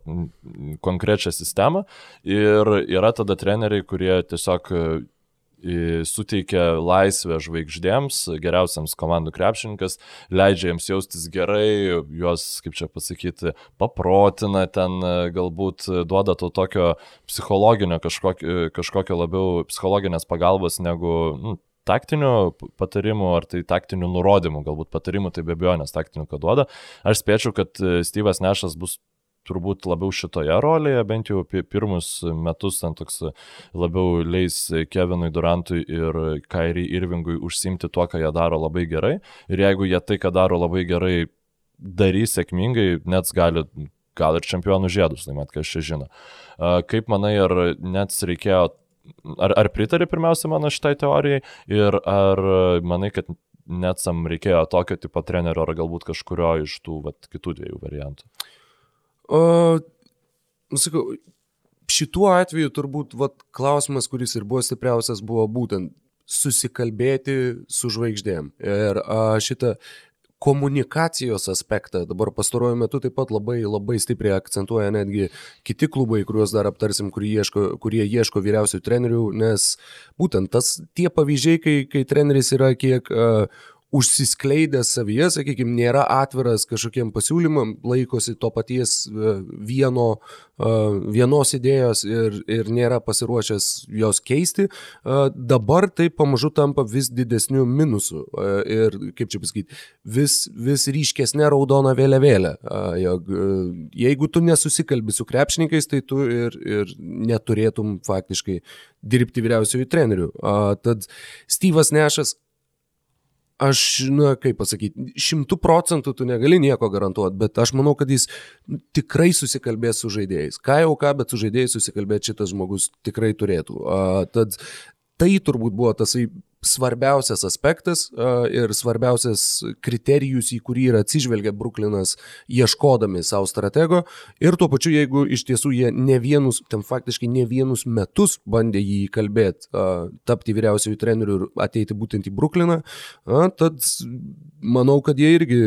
konkrečią 0.83 1.31
sistemą 1.35 1.85
ir 2.27 2.75
yra 2.89 3.15
tada 3.15 3.39
treneriai, 3.39 3.87
kurie 3.87 4.19
tiesiog 4.27 4.75
suteikia 6.09 6.79
laisvę 6.79 7.39
žvaigždėms, 7.43 8.21
geriausiams 8.43 8.95
komandų 8.99 9.33
krepšininkas, 9.35 9.99
leidžia 10.31 10.73
jiems 10.73 10.89
jaustis 10.91 11.29
gerai, 11.35 12.03
juos, 12.15 12.47
kaip 12.65 12.77
čia 12.79 12.89
pasakyti, 12.91 13.55
paprotina, 13.81 14.67
ten 14.71 15.01
galbūt 15.35 15.89
duoda 16.09 16.37
to 16.39 16.51
tokio 16.55 16.93
psichologinio 17.29 17.99
kažkokio, 18.03 18.69
kažkokio 18.77 19.19
labiau 19.19 19.65
psichologinės 19.69 20.29
pagalbos 20.31 20.79
negu 20.85 21.15
nu, 21.43 21.59
taktinių 21.89 22.33
patarimų 22.79 23.29
ar 23.39 23.47
tai 23.49 23.63
taktinių 23.67 24.11
nurodymų, 24.13 24.63
galbūt 24.67 24.91
patarimų, 24.93 25.33
tai 25.35 25.45
be 25.49 25.57
abejo, 25.57 25.79
nes 25.81 25.95
taktinių 25.95 26.29
ką 26.29 26.41
duoda. 26.43 26.69
Aš 27.09 27.23
spėčiau, 27.23 27.55
kad 27.57 27.81
Steve'as 27.81 28.43
Nešas 28.45 28.77
bus 28.79 28.99
turbūt 29.49 29.89
labiau 29.89 30.13
šitoje 30.15 30.61
rolėje, 30.63 31.05
bent 31.09 31.33
jau 31.33 31.43
pirmus 31.49 32.11
metus 32.37 32.83
ten 32.83 32.97
toks 32.99 33.23
labiau 33.75 34.23
leis 34.23 34.61
Kevinui 34.93 35.33
Durantui 35.35 35.83
ir 35.83 36.21
Kairi 36.53 36.87
Irvingui 36.99 37.39
užsimti 37.41 37.91
tuo, 37.91 38.07
ką 38.09 38.21
jie 38.23 38.33
daro 38.37 38.61
labai 38.67 38.87
gerai. 38.91 39.17
Ir 39.49 39.65
jeigu 39.65 39.89
jie 39.89 40.01
tai, 40.05 40.21
ką 40.21 40.33
daro 40.35 40.61
labai 40.61 40.85
gerai, 40.89 41.17
darys 41.79 42.37
sėkmingai, 42.37 43.01
net 43.09 43.31
gali 43.35 43.65
gal 44.19 44.39
ir 44.39 44.47
čempionų 44.47 44.91
žiedus, 44.93 45.27
laimėt, 45.29 45.53
kas 45.55 45.71
čia 45.71 45.85
žino. 45.93 46.09
Kaip 46.91 47.11
manai, 47.13 47.37
ar 47.41 47.55
net 47.79 48.15
reikėjo, 48.31 48.63
ar, 49.39 49.55
ar 49.63 49.71
pritarė 49.75 50.09
pirmiausia 50.11 50.51
mano 50.51 50.73
šitai 50.75 50.97
teorijai 50.99 51.45
ir 51.71 52.01
ar 52.03 52.43
manai, 52.83 53.13
kad 53.15 53.31
net 53.69 54.03
sam 54.03 54.25
reikėjo 54.31 54.65
tokio 54.73 54.97
tipo 55.01 55.23
trenerio 55.27 55.65
ar 55.65 55.75
galbūt 55.77 56.09
kažkurio 56.09 56.57
iš 56.65 56.79
tų 56.85 57.03
vat, 57.09 57.29
kitų 57.31 57.59
dviejų 57.61 57.83
variantų? 57.85 58.29
O, 59.29 59.41
sakau, 60.77 61.05
šituo 61.93 62.29
atveju 62.33 62.73
turbūt 62.75 63.17
vat, 63.19 63.37
klausimas, 63.55 64.09
kuris 64.11 64.37
ir 64.39 64.47
buvo 64.49 64.63
stipriausias, 64.65 65.23
buvo 65.25 65.47
būtent 65.49 65.93
susikalbėti 66.29 67.39
su 67.73 67.89
žvaigždėm. 67.93 68.53
Ir 68.61 69.01
a, 69.05 69.39
šitą 69.41 69.77
komunikacijos 70.39 71.49
aspektą 71.51 72.05
dabar 72.07 72.31
pastaruoju 72.31 72.77
metu 72.79 73.01
taip 73.03 73.17
pat 73.17 73.33
labai, 73.35 73.59
labai 73.67 73.97
stipriai 73.99 74.37
akcentuoja 74.37 74.93
netgi 74.95 75.33
kiti 75.67 75.89
klubai, 75.91 76.21
kuriuos 76.29 76.55
dar 76.55 76.69
aptarsim, 76.71 77.11
kurie 77.15 77.33
ieško, 77.41 77.65
kurie 77.83 78.05
ieško 78.07 78.43
vyriausių 78.45 78.79
trenerių, 78.87 79.25
nes 79.41 79.73
būtent 80.21 80.53
tas 80.55 80.77
tie 80.95 81.09
pavyzdžiai, 81.11 81.63
kai, 81.65 81.77
kai 81.91 82.05
treneris 82.07 82.53
yra 82.55 82.71
kiek 82.79 83.11
uh, 83.11 83.67
užsiskleidęs 83.95 84.91
savyje, 84.93 85.31
sakykime, 85.33 85.73
nėra 85.79 86.03
atviras 86.19 86.67
kažkokiem 86.69 87.09
pasiūlymam, 87.15 87.79
laikosi 87.89 88.35
to 88.37 88.51
paties 88.53 89.07
e, 89.09 89.37
vieno, 89.65 90.09
e, 90.61 90.73
vienos 91.15 91.55
idėjos 91.57 92.03
ir, 92.05 92.37
ir 92.53 92.69
nėra 92.75 92.99
pasiruošęs 93.05 93.69
jos 94.01 94.21
keisti, 94.21 94.67
e, 94.69 95.21
dabar 95.33 95.89
tai 95.89 96.11
pamažu 96.13 96.51
tampa 96.53 96.85
vis 96.89 97.09
didesniu 97.09 97.65
minusu 97.69 98.27
ir, 98.69 98.99
kaip 99.17 99.33
čia 99.33 99.41
pasakyti, 99.41 99.79
vis, 100.05 100.37
vis 100.53 100.85
ryškesnė 100.93 101.49
raudona 101.53 101.95
vėliavėlė. 101.97 102.55
Jeigu 103.97 104.29
tu 104.33 104.43
nesusikalbi 104.45 105.15
su 105.17 105.25
krepšininkais, 105.29 105.89
tai 105.89 106.03
tu 106.05 106.21
ir, 106.29 106.59
ir 106.61 106.93
neturėtum 106.99 107.99
faktiškai 108.07 108.59
dirbti 109.01 109.45
vyriausiųjų 109.45 109.89
trenerių. 109.89 110.29
Tad 110.85 111.09
Steve'as 111.49 111.95
Nešas 111.95 112.37
aš, 113.59 113.81
na, 114.15 114.33
kaip 114.41 114.59
pasakyti, 114.61 115.13
šimtų 115.19 115.59
procentų 115.63 116.15
tu 116.17 116.27
negali 116.29 116.61
nieko 116.63 116.91
garantuoti, 116.93 117.39
bet 117.41 117.59
aš 117.59 117.75
manau, 117.79 117.95
kad 117.99 118.11
jis 118.11 118.29
tikrai 118.97 119.31
susikalbės 119.37 120.05
su 120.05 120.13
žaidėjais. 120.15 120.61
Ką 120.63 120.81
jau 120.85 120.95
ką, 121.01 121.15
bet 121.21 121.35
su 121.35 121.41
žaidėjais 121.43 121.75
susikalbėti 121.79 122.33
šitas 122.33 122.55
žmogus 122.55 122.91
tikrai 123.07 123.35
turėtų. 123.39 123.81
A, 123.83 123.99
tad 124.31 124.57
tai 125.19 125.35
turbūt 125.43 125.75
buvo 125.75 125.93
tasai 125.99 126.29
svarbiausias 126.65 127.45
aspektas 127.47 128.09
ir 128.51 128.73
svarbiausias 128.75 129.63
kriterijus, 129.85 130.51
į 130.57 130.61
kurį 130.67 130.87
yra 130.93 131.03
atsižvelgia 131.05 131.53
Bruklinas 131.57 132.17
ieškodami 132.51 133.23
savo 133.27 133.47
stratego. 133.51 134.03
Ir 134.43 134.59
tuo 134.59 134.71
pačiu, 134.73 134.93
jeigu 134.95 135.25
iš 135.27 135.47
tiesų 135.49 135.73
jie 135.77 135.93
ne 135.95 136.19
vienus, 136.23 136.61
ten 136.71 136.83
faktiškai 136.87 137.31
ne 137.31 137.47
vienus 137.49 137.87
metus 137.87 138.39
bandė 138.49 138.83
jį 138.83 139.01
kalbėti, 139.15 139.71
tapti 140.29 140.57
vyriausiųjų 140.57 141.01
trenerių 141.01 141.39
ir 141.39 141.47
ateiti 141.63 141.97
būtent 141.99 142.27
į 142.31 142.35
Brukliną, 142.35 142.81
tad 143.59 143.79
manau, 144.63 145.01
kad 145.05 145.19
jie 145.21 145.37
irgi 145.39 145.61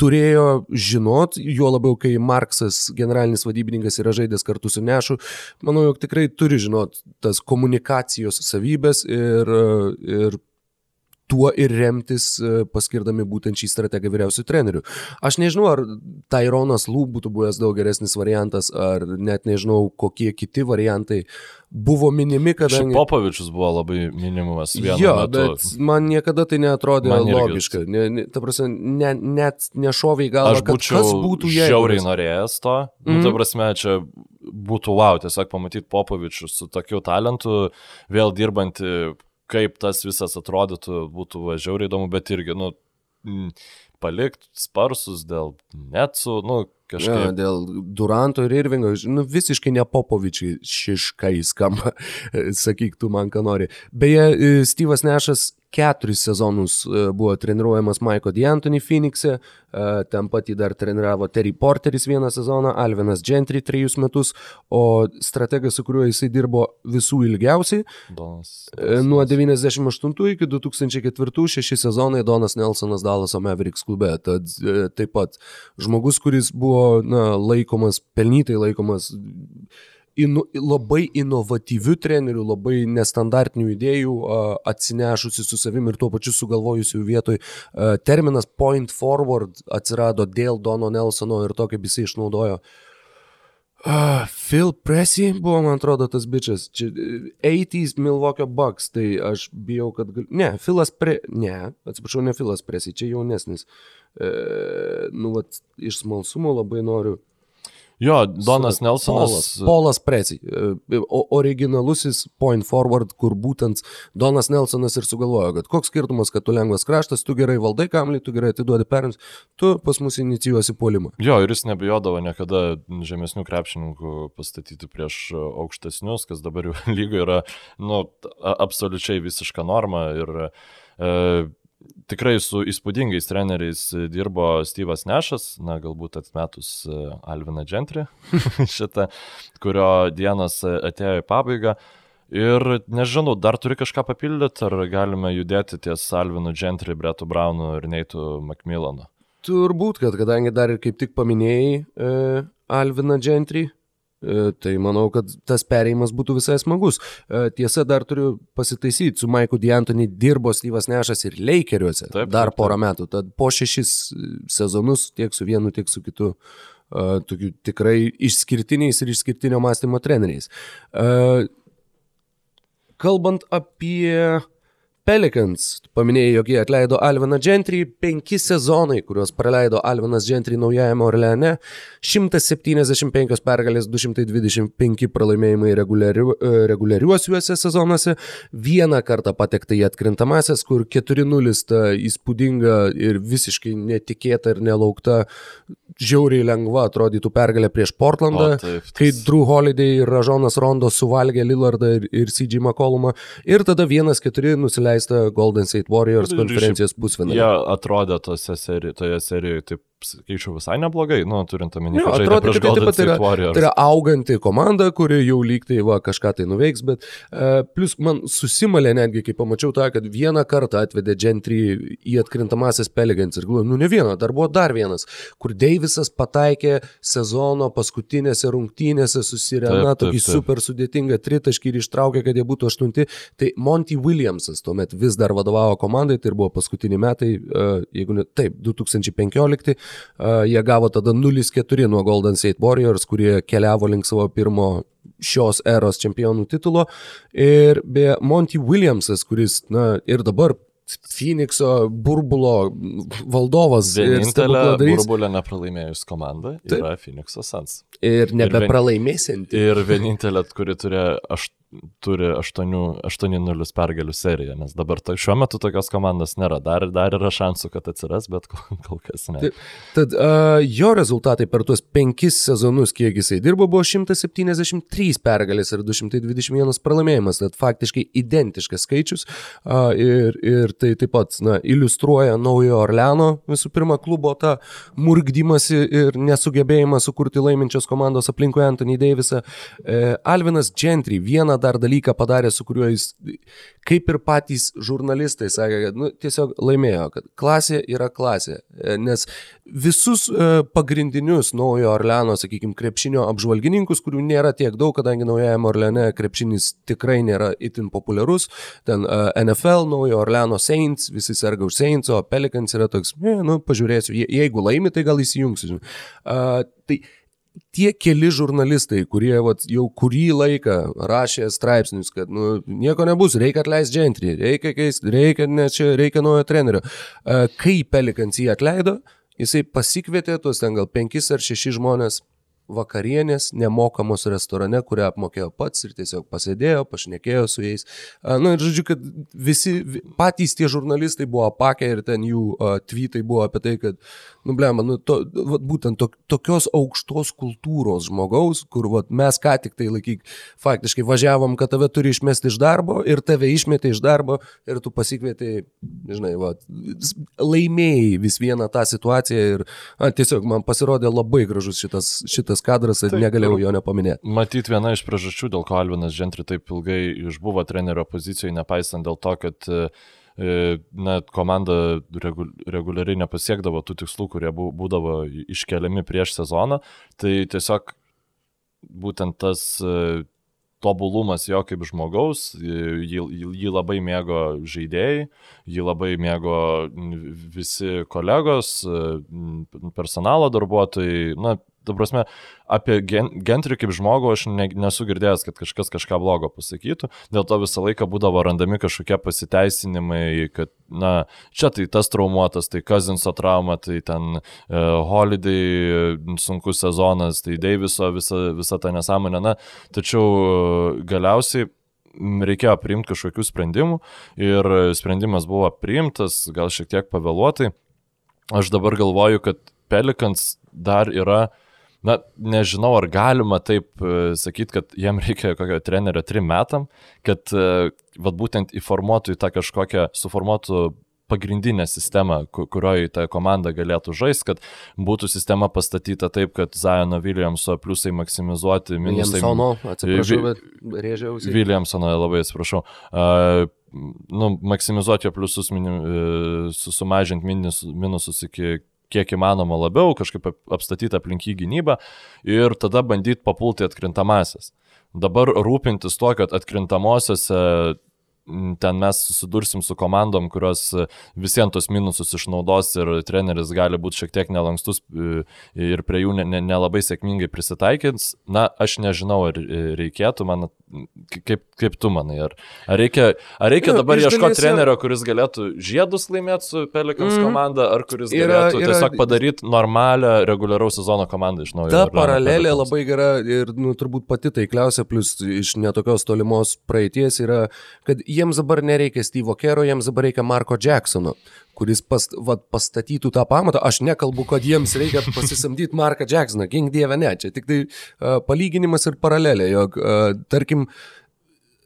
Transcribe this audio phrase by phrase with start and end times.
[0.00, 5.18] turėjo žinot, juo labiau, kai Marksas, generalinis vadybininkas, yra žaidęs kartu su Nešu,
[5.66, 9.52] manau, jog tikrai turi žinot tas komunikacijos savybės ir,
[10.02, 10.40] ir
[11.32, 12.34] tuo ir remtis
[12.74, 14.84] paskirdami būtent šį strategą vyriausių trenerių.
[15.24, 15.84] Aš nežinau, ar
[16.32, 21.22] Tyronas Lū būtų buvęs daug geresnis variantas, ar net nežinau, kokie kiti variantai
[21.72, 22.92] buvo minimi, kadangi...
[22.94, 25.46] Popovičius buvo labai minimumas vienu jo, metu.
[25.54, 27.84] bet man niekada tai neatrodė logiška.
[27.88, 31.72] Ne, ne, ta prasme, ne, net nešoviai galva, Aš būčiau kas būtų jeigu.
[31.72, 32.76] žiauriai norėjęs to.
[33.06, 33.98] Mm nu, ta prasme, čia
[34.42, 37.70] būtų wow, tiesiog pamatyti Popovičius su tokiu talentu,
[38.12, 39.14] vėl dirbantį,
[39.52, 42.72] kaip tas visas atrodytų, būtų va, žiauriai įdomu, bet irgi, nu,
[44.02, 46.62] palikti sparsus dėl netsų, nu,
[46.92, 47.24] kažkaip.
[47.28, 47.64] Ja, dėl
[47.96, 51.94] Duranto ir Irvingo, nu, visiškai ne Popovičiai šiškai skamba,
[52.64, 53.70] sakyk tu man, ką nori.
[53.92, 60.50] Beje, e, Steve'as Nešas keturis sezonus e, buvo treniruojamas Maiko D'Antoni Phoenix'e, e, ten pat
[60.50, 64.34] jį dar treniravo Terry Porteris vieną sezoną, Alvinas Gentry trejus metus,
[64.68, 67.86] o strategas, su kuriuo jisai dirbo visų ilgiausiai,
[68.18, 74.52] Donas, e, nuo 98 iki 2004 šeši sezonai Donas Nelsonas Dalaso Mavericks klube, tad
[74.96, 75.40] taip pat
[75.80, 79.10] žmogus, kuris buvo na, laikomas, pelnytai laikomas
[80.18, 84.14] inu, labai inovatyvių trenerių, labai nestandartinių idėjų
[84.72, 87.42] atsinešusi su savimi ir tuo pačiu sugalvojusių vietoj.
[88.06, 92.60] Terminas point forward atsirado dėl Dono Nelsono ir to, kaip jisai išnaudojo.
[92.60, 92.91] Uh,
[94.48, 96.68] Phil Pressy buvo, man atrodo, tas bičias.
[96.70, 96.90] Čia
[97.42, 100.12] 80s Milwaukee Bucks, tai aš bijau, kad...
[100.14, 100.24] Gal...
[100.30, 101.18] Ne, Philas Pre...
[101.28, 103.66] Ne, atsiprašau, ne Philas Pressy, čia jaunesnis.
[104.14, 104.30] E,
[105.12, 107.18] nu, vat, iš smalsumo labai noriu
[108.02, 109.30] Jo, Donas Nelsonas.
[109.30, 110.98] Polas, Polas Presi, e,
[111.30, 113.84] originalusis point forward, kur būtent
[114.18, 118.24] Donas Nelsonas ir sugalvojo, kad koks skirtumas, kad tu lengvas kraštas, tu gerai valdai kamlį,
[118.26, 119.20] tu gerai atiduodi perims,
[119.54, 121.12] tu pas mus inicijuosi polimą.
[121.22, 122.64] Jo, ir jis nebijodavo niekada
[123.06, 127.40] žemesnių krepšininkų pastatyti prieš aukštesnius, kas dabar jau lygo yra,
[127.78, 128.08] nu,
[128.42, 130.50] absoliučiai visiška norma ir e,
[132.10, 138.06] tikrai su įspūdingais treneriais dirbo Steve'as Nešas, na galbūt atmetus e, Alviną Gentry,
[138.76, 139.08] šitą,
[139.62, 141.76] kurio dienas atėjo į pabaigą.
[142.32, 147.90] Ir nežinau, dar turi kažką papildyti, ar galime judėti ties Alvinu Gentry, Bretu Braunu ir
[147.92, 149.04] Neitu Macmillanu?
[149.44, 152.10] Turbūt, kad kadangi dar ir kaip tik paminėjai e,
[152.72, 153.81] Alviną Gentry, E,
[154.62, 157.00] tai manau, kad tas perėjimas būtų visai smagus.
[157.26, 162.50] E, tiesa, dar turiu pasitaisyti, su Maiku D'Antoni dirbo Styvas Nešas ir Leikeriuose taip, dar
[162.50, 162.58] taip, taip.
[162.60, 163.08] porą metų.
[163.12, 163.96] Tad po šešis
[164.52, 170.48] sezonus tiek su vienu, tiek su kitu uh, tokiu tikrai išskirtiniais ir išskirtinio mąstymo treneriais.
[173.02, 174.40] Kalbant apie
[175.02, 181.50] Pelicans, paminėjai, jog jie atleido Alviną Gentry, penki sezonai, kuriuos praleido Alvinas Gentry naujajame Orleane,
[182.06, 188.14] 175 pergalės, 225 pralaimėjimai reguliariu, e, reguliariuosiuose sezonuose,
[188.54, 195.24] vieną kartą patekta į atkrintamasias, kur 4-0 ta įspūdinga ir visiškai netikėta ir nelaukta,
[195.98, 198.96] žiauriai lengva atrodytų pergalė prieš Portlandą, o, taip, tas...
[198.96, 203.16] kai Drew Holiday ir Ražonas Rondo suvalgė Lillardą ir, ir CJ McCollumą,
[203.48, 207.38] ir tada 1-4 nusileido paleista Golden State Warriors konferencijos pusfinalį.
[207.38, 208.18] Jie atrodė
[208.56, 212.92] seri, toje serijoje taip sakyčiau, visai neblogai, nu, turint omeny, kad žaidė prieš tai Golden
[212.92, 213.56] State Warriors.
[213.56, 217.96] Tai yra auganti komanda, kuri jau lyg tai va, kažką tai nuveiks, bet uh, plus
[218.02, 221.60] man susimalė netgi, kai pamačiau tą, kad vieną kartą atvedė Gentry
[222.02, 225.06] į atkrintamasias Peligans ir galvoju, nu ne vieną, dar buvo dar vienas,
[225.42, 232.46] kur Deivisas pataikė sezono paskutinėse rungtynėse susirena tokį super sudėtingą tritaškį ir ištraukė, kad jie
[232.48, 233.06] būtų aštunti.
[233.40, 238.26] Tai Monty Williamsas tuomet vis dar vadovavo komandai, tai buvo paskutiniai metai, uh, jeigu ne,
[238.38, 239.91] taip, 2015, uh,
[240.48, 244.82] jie gavo tada 0-4 nuo Golden State Warriors, kurie keliavo link savo pirmo
[245.22, 246.86] šios eros čempionų titulo.
[247.32, 250.56] Ir be Monty Williamsas, kuris, na, ir dabar
[251.08, 252.72] Phoenixo burbulo
[253.30, 253.92] valdovas.
[253.96, 257.04] Vienintelė burbulė nepralaimėjus komanda yra Taip.
[257.04, 257.78] Phoenix'o Sans.
[258.04, 259.56] Ir nebepralaimėsinti.
[259.70, 261.46] Ir vienintelė, kuri turėjo aš,
[262.04, 266.58] turi 8-0 pergalių seriją, nes dabar to, šiuo metu tokios komandos nėra.
[266.62, 269.40] Dar, dar yra šansų, kad atsiras, bet kol, kol kas ne.
[269.46, 269.60] Tad,
[269.96, 275.84] tad uh, jo rezultatai per tuos penkis sezonus, kiek jisai dirbo, buvo 173 pergalės ir
[275.86, 277.40] 221 pralaimėjimas.
[277.40, 279.24] Tad faktiškai identiškas skaičius.
[279.64, 284.56] Uh, ir, ir tai taip pat na, iliustruoja naujo Orleano visų pirma klubo tą
[285.00, 289.40] murgdymasi ir nesugebėjimą sukurti laiminčios komandos aplinkui Anthony Davisą.
[289.40, 293.12] Uh, Alvinas Gentry vieną dar dalyką padarė, su kuriuo jis,
[293.88, 298.58] kaip ir patys žurnalistai sakė, kad nu, tiesiog laimėjo, kad klasė yra klasė.
[298.76, 299.24] E, nes
[299.86, 306.06] visus e, pagrindinius naujo Orleano, sakykime, krepšinio apžvalgininkus, kurių nėra tiek daug, kadangi naujajame Orleane
[306.18, 308.48] krepšinis tikrai nėra itin populiarus,
[308.88, 313.38] ten e, NFL, naujo Orleano Saints, visi serga už Saints, o Pelicans yra toks, ne,
[313.46, 315.78] nu, pažiūrėsiu, jeigu laimi, tai gal įsijungsiu.
[316.22, 317.00] Uh, tai
[317.74, 320.76] tie keli žurnalistai, kurie vat, jau kurį laiką
[321.10, 326.24] rašė straipsnius, kad nu, nieko nebus, reikia atleisti džentrį, reikia keisti, reikia, ne čia, reikia
[326.24, 326.82] naujo trenerio.
[327.60, 328.98] Kai Pelikans jį atleido,
[329.40, 332.22] jisai pasikvietė tuos ten gal penkis ar šešis žmonės
[332.72, 337.84] vakarienės nemokamos restorane, kurią apmokėjo pats ir tiesiog pasėdėjo, pašnekėjo su jais.
[338.22, 339.02] Na nu, ir žodžiu, kad
[339.34, 339.74] visi
[340.18, 343.98] patys tie žurnalistai buvo apakę ir ten jų uh, tweetai buvo apie tai, kad,
[344.46, 349.56] nu blema, nu, to, va, būtent to, tokios aukštos kultūros žmogaus, kur va, mes ką
[349.64, 350.22] tik tai laikyk,
[350.62, 354.38] faktiškai važiavom, kad tave turi išmesti iš darbo ir tave išmetė iš darbo
[354.70, 356.54] ir tu pasikvietei, žinai, va,
[357.42, 359.66] laimėjai vis vieną tą situaciją ir
[359.98, 364.20] a, tiesiog man pasirodė labai gražus šitas, šitas tas kadras ir negalėjau jo nepaminėti.
[364.38, 367.00] Matyt, viena iš priežasčių, dėl ko Alvinas Žentri taip ilgai
[367.30, 369.86] išbuvo trenerio pozicijoje, nepaisant dėl to, kad e,
[370.36, 371.74] na, komanda
[372.72, 376.80] reguliariai nepasiekdavo tų tikslų, kurie būdavo iškeliami prieš sezoną,
[377.20, 377.92] tai tiesiog
[378.82, 380.24] būtent tas e,
[380.82, 383.22] tobulumas jo kaip žmogaus, jį,
[383.54, 385.28] jį labai mėgo žaidėjai,
[385.70, 386.56] jį labai mėgo
[387.54, 389.04] visi kolegos, e,
[389.96, 392.24] personalo darbuotojai, na, ta prasme,
[392.70, 397.46] apie gen, Gentrį kaip žmogų aš ne, nesu girdėjęs, kad kažkas kažką blogo pasakytų, dėl
[397.48, 401.12] to visą laiką būdavo randami kažkokie pasiteisinimai, kad, na,
[401.54, 408.12] čia tai tas traumuotas, tai Kazinso trauma, tai ten uh, Holiday sunkus sezonas, tai Daviso
[408.14, 409.56] visa, visa ta nesąmonė, na,
[409.94, 411.70] tačiau uh, galiausiai
[412.18, 413.98] reikėjo priimti kažkokių sprendimų
[414.40, 417.72] ir sprendimas buvo priimtas, gal šiek tiek pavėluotai.
[418.52, 421.48] Aš dabar galvoju, kad Pelikans dar yra
[422.06, 426.88] na, nežinau, ar galima taip e, sakyti, kad jiem reikia kokio trenerio trim metam,
[427.26, 430.90] kad e, vad būtent įformuotų į tą kažkokią, suformuotų
[431.32, 434.62] pagrindinę sistemą, kurioje ta komanda galėtų žaisti, kad
[435.00, 439.40] būtų sistema pastatyta taip, kad Zajono Williamso pliusai maksimizuoti, minusai.
[439.40, 441.54] Williamsono, atsiprašau, bet rėžiausi.
[441.54, 442.82] Williamsono, labai atsiprašau.
[443.08, 443.64] Uh,
[444.28, 448.82] nu, maksimizuoti jo pliusus, minim, uh, sumažinti minus, minusus iki
[449.12, 451.98] kiek įmanoma labiau, kažkaip apstatyti aplink jį gynybą
[452.48, 454.72] ir tada bandyti papulti atkrintamasis.
[455.12, 457.60] Dabar rūpintis tuo, kad atkrintamosiose
[458.78, 461.06] ten mes susidursim su komandom, kurios e,
[461.38, 465.44] visiems tos minusus išnaudos ir treneris gali būti šiek tiek nelankstus e,
[465.78, 468.32] ir prie jų nelabai ne, ne sėkmingai prisitaikins.
[468.50, 470.66] Na, aš nežinau, ar e, reikėtų, man,
[471.46, 472.56] kaip, kaip tu manai, ar,
[472.90, 473.28] ar reikia,
[473.62, 477.46] ar reikia dabar ieškoti trenerio, kuris galėtų žiedus laimėti su Pelikans mm.
[477.46, 481.94] komanda, ar kuris yra, galėtų yra, tiesiog padaryti normalią reguliaraus sezono komandą iš naujo.
[481.94, 487.62] Ta paralelė labai gera ir nu, turbūt pati taikliausia, plus iš netokios tolimos praeities yra,
[488.08, 491.34] kad jiems dabar nereikia Steve'o Kero, jiems dabar reikia Marko Jacksono,
[491.78, 493.82] kuris pas, va, pastatytų tą pamatą.
[493.84, 498.38] Aš nekalbu, kad jiems reikia pasisamdyti Marką Jacksoną, gink dieve ne, čia tik tai uh,
[498.46, 500.88] palyginimas ir paralelė, jog, uh, tarkim,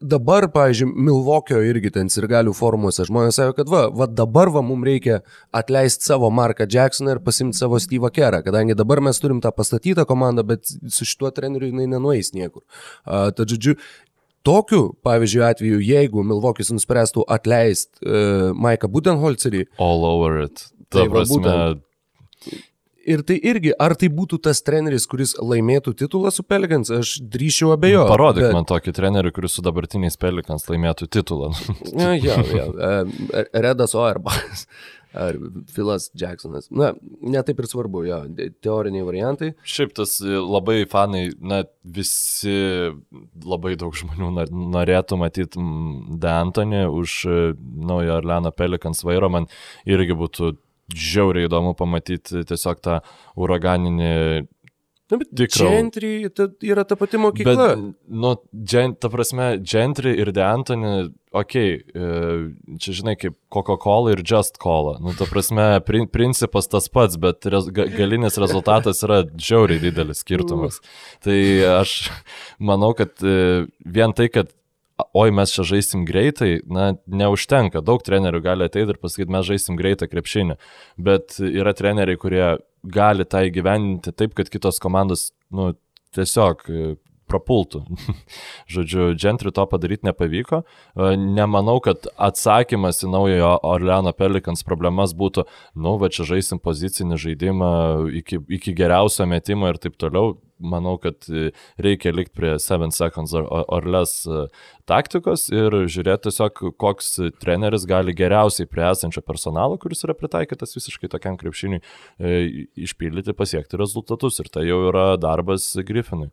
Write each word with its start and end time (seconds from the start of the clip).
dabar, 0.00 0.46
pavyzdžiui, 0.52 0.90
Milvokio 1.06 1.60
irgi 1.64 1.90
ten 1.94 2.10
sirgalių 2.12 2.52
formuose 2.56 3.06
žmonės 3.08 3.38
sako, 3.40 3.54
kad 3.56 3.70
va, 3.72 3.86
va 3.96 4.08
dabar 4.10 4.50
va 4.52 4.62
mums 4.64 4.84
reikia 4.86 5.20
atleisti 5.56 6.10
savo 6.10 6.30
Marką 6.34 6.66
Jacksoną 6.72 7.16
ir 7.16 7.22
pasimti 7.24 7.58
savo 7.58 7.80
Steve'ą 7.80 8.10
Kerą, 8.14 8.42
kadangi 8.44 8.76
dabar 8.76 9.00
mes 9.04 9.20
turim 9.22 9.40
tą 9.44 9.52
pastatytą 9.56 10.04
komandą, 10.08 10.44
bet 10.46 10.68
su 10.68 11.08
šituo 11.08 11.32
treneriu 11.34 11.72
jinai 11.72 11.88
nenueis 11.96 12.34
niekur. 12.36 12.62
Uh, 13.06 13.30
tad 13.36 13.48
žodžiu, 13.52 13.78
Tokiu, 14.46 14.84
pavyzdžiui, 15.06 15.42
atveju, 15.48 15.82
jeigu 15.82 16.22
Milvokis 16.26 16.70
nuspręstų 16.74 17.26
atleisti 17.36 18.06
uh, 18.06 18.54
Maiką 18.54 18.90
Budenholzerį. 18.92 19.66
All 19.82 20.06
over 20.06 20.44
it. 20.46 20.68
Ta 20.86 21.02
tai 21.02 21.10
prasme, 21.10 21.42
būtent, 21.42 21.84
Ir 23.06 23.22
tai 23.22 23.36
irgi, 23.38 23.70
ar 23.78 23.94
tai 23.94 24.08
būtų 24.10 24.40
tas 24.42 24.58
treneris, 24.66 25.04
kuris 25.06 25.36
laimėtų 25.38 25.92
titulą 26.00 26.32
su 26.34 26.42
Pelikans, 26.42 26.90
aš 26.90 27.12
drįšiau 27.22 27.70
abejoti. 27.76 28.10
Parodyk 28.10 28.42
bet... 28.48 28.54
man 28.56 28.66
tokį 28.66 28.94
trenerių, 28.96 29.30
kuris 29.36 29.54
su 29.54 29.62
dabartiniais 29.62 30.18
Pelikans 30.18 30.66
laimėtų 30.66 31.06
titulą. 31.14 31.52
ja, 32.02 32.16
ja, 32.18 32.40
ja. 32.50 33.44
Redas 33.54 33.94
Oerbachas 33.94 34.66
ar 35.16 35.38
Filas 35.72 36.10
Jacksonas. 36.18 36.68
Na, 36.70 36.92
netaip 37.22 37.60
ir 37.62 37.68
svarbu, 37.70 38.04
jo, 38.08 38.20
teoriniai 38.64 39.06
variantai. 39.06 39.52
Šiaip 39.66 39.94
tas 39.96 40.18
e, 40.22 40.36
labai 40.40 40.82
fanai, 40.90 41.30
na, 41.40 41.62
visi 41.82 42.56
labai 43.46 43.76
daug 43.80 43.96
žmonių 43.96 44.30
norėtų 44.76 45.20
matyti 45.20 45.66
Dantonį 46.22 46.84
už 46.92 47.18
e, 47.30 47.40
naujo 47.90 48.20
Orleano 48.20 48.52
Pelikans 48.54 49.04
vairo, 49.06 49.30
man 49.32 49.50
irgi 49.88 50.16
būtų 50.18 50.54
žiauriai 50.94 51.48
įdomu 51.48 51.74
pamatyti 51.78 52.44
tiesiog 52.46 52.82
tą 52.84 53.00
uraganinį 53.42 54.46
Na, 55.10 55.18
bet 55.20 55.28
Tikro. 55.38 55.68
Gentry 55.70 56.30
ta, 56.34 56.48
yra 56.66 56.82
ta 56.84 56.96
pati 56.98 57.18
mokykla. 57.22 57.54
Bet, 57.54 57.84
nu, 58.10 58.32
gen, 58.52 58.96
ta 58.98 59.10
prasme, 59.12 59.52
Gentry 59.62 60.16
ir 60.18 60.32
De 60.34 60.42
Antoni, 60.42 60.90
okei, 61.30 61.76
okay, 61.78 62.80
čia 62.82 62.94
žinai, 63.00 63.14
kaip 63.20 63.36
Coca-Cola 63.54 64.16
ir 64.16 64.24
Just 64.26 64.58
Cola. 64.62 64.96
Nu, 65.02 65.14
ta 65.14 65.28
prasme, 65.30 65.68
prin, 65.86 66.08
principas 66.10 66.66
tas 66.72 66.90
pats, 66.90 67.20
bet 67.22 67.46
rez, 67.46 67.70
galinis 67.70 68.40
rezultatas 68.42 69.04
yra 69.06 69.22
žiauriai 69.30 69.84
didelis 69.86 70.24
skirtumas. 70.26 70.82
Tai 71.22 71.38
aš 71.76 71.96
manau, 72.58 72.90
kad 72.98 73.14
e, 73.22 73.66
vien 73.86 74.16
tai, 74.16 74.26
kad 74.34 74.50
oi 75.14 75.30
mes 75.34 75.52
čia 75.52 75.64
žaisim 75.68 76.06
greitai, 76.08 76.62
na, 76.66 76.94
neužtenka. 77.06 77.82
Daug 77.84 78.02
trenerių 78.04 78.40
gali 78.44 78.66
ateiti 78.66 78.94
ir 78.94 79.00
pasakyti, 79.00 79.32
mes 79.32 79.46
žaisim 79.46 79.78
greitą 79.78 80.08
krepšinį. 80.10 80.56
Bet 80.98 81.38
yra 81.46 81.76
treneriai, 81.76 82.18
kurie 82.20 82.56
gali 82.92 83.26
tą 83.28 83.44
įgyvendinti 83.48 84.14
taip, 84.14 84.36
kad 84.38 84.50
kitos 84.52 84.80
komandos, 84.82 85.30
nu, 85.54 85.72
tiesiog 86.16 86.64
prapultų. 87.30 87.82
Žodžiu, 88.72 89.10
Gentry 89.18 89.52
to 89.54 89.64
padaryti 89.70 90.06
nepavyko. 90.06 90.62
E, 90.62 91.12
nemanau, 91.18 91.78
kad 91.84 92.06
atsakymas 92.14 93.02
į 93.04 93.10
naujojo 93.12 93.52
Orleano 93.66 94.12
Pelikans 94.16 94.64
problemas 94.66 95.14
būtų, 95.18 95.46
nu, 95.74 95.96
va 96.00 96.10
čia 96.12 96.26
žaisim 96.28 96.62
pozicinį 96.62 97.18
žaidimą 97.26 97.70
iki, 98.22 98.40
iki 98.58 98.74
geriausio 98.76 99.26
metimo 99.30 99.70
ir 99.70 99.80
taip 99.82 99.98
toliau. 100.00 100.36
Manau, 100.56 100.94
kad 100.96 101.26
reikia 101.82 102.12
likti 102.14 102.32
prie 102.36 102.54
7 102.62 102.88
seconds 102.94 103.34
or, 103.36 103.44
or 103.68 103.84
less 103.84 104.24
e, 104.24 104.46
taktikos 104.88 105.50
ir 105.52 105.74
žiūrėti 105.84 106.30
tiesiog, 106.30 106.62
koks 106.80 107.10
treneris 107.42 107.84
gali 107.88 108.14
geriausiai 108.16 108.68
prie 108.70 108.86
esančio 108.88 109.20
personalo, 109.26 109.76
kuris 109.82 110.04
yra 110.06 110.16
pritaikytas 110.16 110.72
visiškai 110.78 111.10
tokiam 111.12 111.36
krepšiniui, 111.40 111.82
e, 112.18 112.38
išpildyti, 112.88 113.36
pasiekti 113.36 113.80
rezultatus. 113.80 114.40
Ir 114.40 114.48
tai 114.52 114.64
jau 114.68 114.80
yra 114.88 115.08
darbas 115.20 115.68
Griffinui 115.86 116.30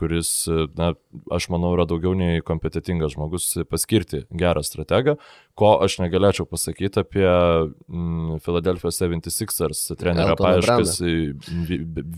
kuris, 0.00 0.30
na, 0.78 0.92
aš 1.32 1.48
manau, 1.52 1.74
yra 1.76 1.86
daugiau 1.88 2.14
nei 2.16 2.40
kompetitingas 2.44 3.14
žmogus 3.16 3.52
paskirti 3.68 4.24
gerą 4.32 4.62
strategą, 4.64 5.16
ko 5.58 5.74
aš 5.84 5.98
negalėčiau 6.00 6.48
pasakyti 6.48 7.02
apie 7.02 7.26
mm, 7.28 8.40
Philadelphia 8.44 8.92
76ers 8.94 9.84
trenerio 10.00 10.38
paieškas 10.40 10.96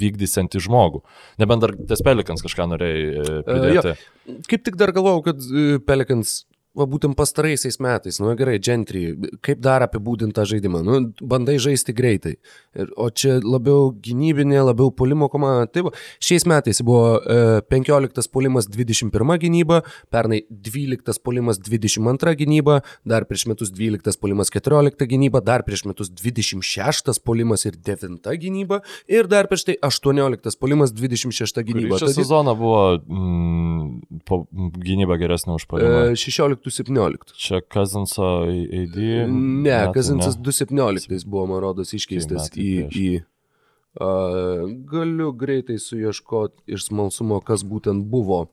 vykdysiantį 0.03 0.62
žmogų. 0.68 1.03
Nebent 1.43 1.66
dar 1.66 1.74
ties 1.91 2.05
Pelikans 2.07 2.45
kažką 2.45 2.68
norėjai 2.74 3.03
e, 3.03 3.37
pridėti. 3.49 3.95
Uh, 3.97 4.07
jo, 4.30 4.39
kaip 4.51 4.66
tik 4.68 4.78
dar 4.80 4.95
galvojau, 4.95 5.24
kad 5.30 5.43
e, 5.43 5.66
Pelikans 5.87 6.43
va 6.79 6.87
būtent 6.89 7.16
pastaraisiais 7.18 7.77
metais, 7.85 8.18
nu 8.23 8.33
gerai, 8.39 8.57
Gentry, 8.62 9.12
kaip 9.45 9.61
dar 9.64 9.85
apibūdinti 9.85 10.37
tą 10.37 10.45
žaidimą, 10.49 10.81
nu, 10.87 11.01
bandai 11.29 11.59
žaisti 11.61 11.93
greitai. 11.97 12.39
Ir, 12.73 12.89
o 12.97 13.11
čia 13.12 13.37
labiau 13.45 13.91
gynybinė, 13.93 14.62
labiau 14.64 14.93
polimo 14.97 15.29
komanda. 15.33 15.68
Taip, 15.68 15.91
šiais 16.23 16.47
metais 16.49 16.81
buvo 16.85 17.18
e, 17.20 17.61
15 17.68 18.31
polimas 18.33 18.68
21 18.73 19.37
gynyba, 19.43 19.83
pernai 20.12 20.43
12 20.49 21.20
polimas 21.25 21.61
22 21.61 22.35
gynyba, 22.41 22.81
dar 23.05 23.29
prieš 23.29 23.47
metus 23.53 23.73
12 23.75 24.16
polimas 24.23 24.53
14 24.55 25.05
gynyba, 25.11 25.45
dar 25.45 25.66
prieš 25.66 25.85
metus 25.91 26.09
26 26.09 27.20
polimas 27.25 27.66
ir 27.68 27.77
9 27.77 28.33
gynyba 28.41 28.81
ir 29.12 29.29
dar 29.29 29.51
prieš 29.51 29.66
tai 29.68 29.77
18 29.85 30.57
polimas 30.61 30.97
26 30.97 31.61
gynyba. 31.68 32.01
Šią 32.01 32.14
sezoną 32.16 32.57
buvo 32.57 32.83
mm, 32.97 34.23
po, 34.29 34.43
gynyba 34.81 35.20
geresnė 35.20 35.61
už 35.61 35.68
polimą. 35.68 36.03
E, 36.12 36.16
16 36.16 36.62
217. 36.65 37.35
Čia 37.39 37.61
Kazinso 37.61 38.31
AD? 38.47 38.97
Ne, 39.33 39.77
Kazinsas 39.95 40.39
217 40.39 41.27
buvo, 41.27 41.47
man 41.53 41.63
rodos, 41.65 41.93
iškeistas 41.97 42.51
į... 42.55 42.71
į 42.89 43.07
uh, 44.01 44.65
galiu 44.91 45.33
greitai 45.37 45.79
suieškoti 45.83 46.75
iš 46.77 46.89
smalsumo, 46.91 47.41
kas 47.45 47.67
būtent 47.67 48.07
buvo 48.13 48.47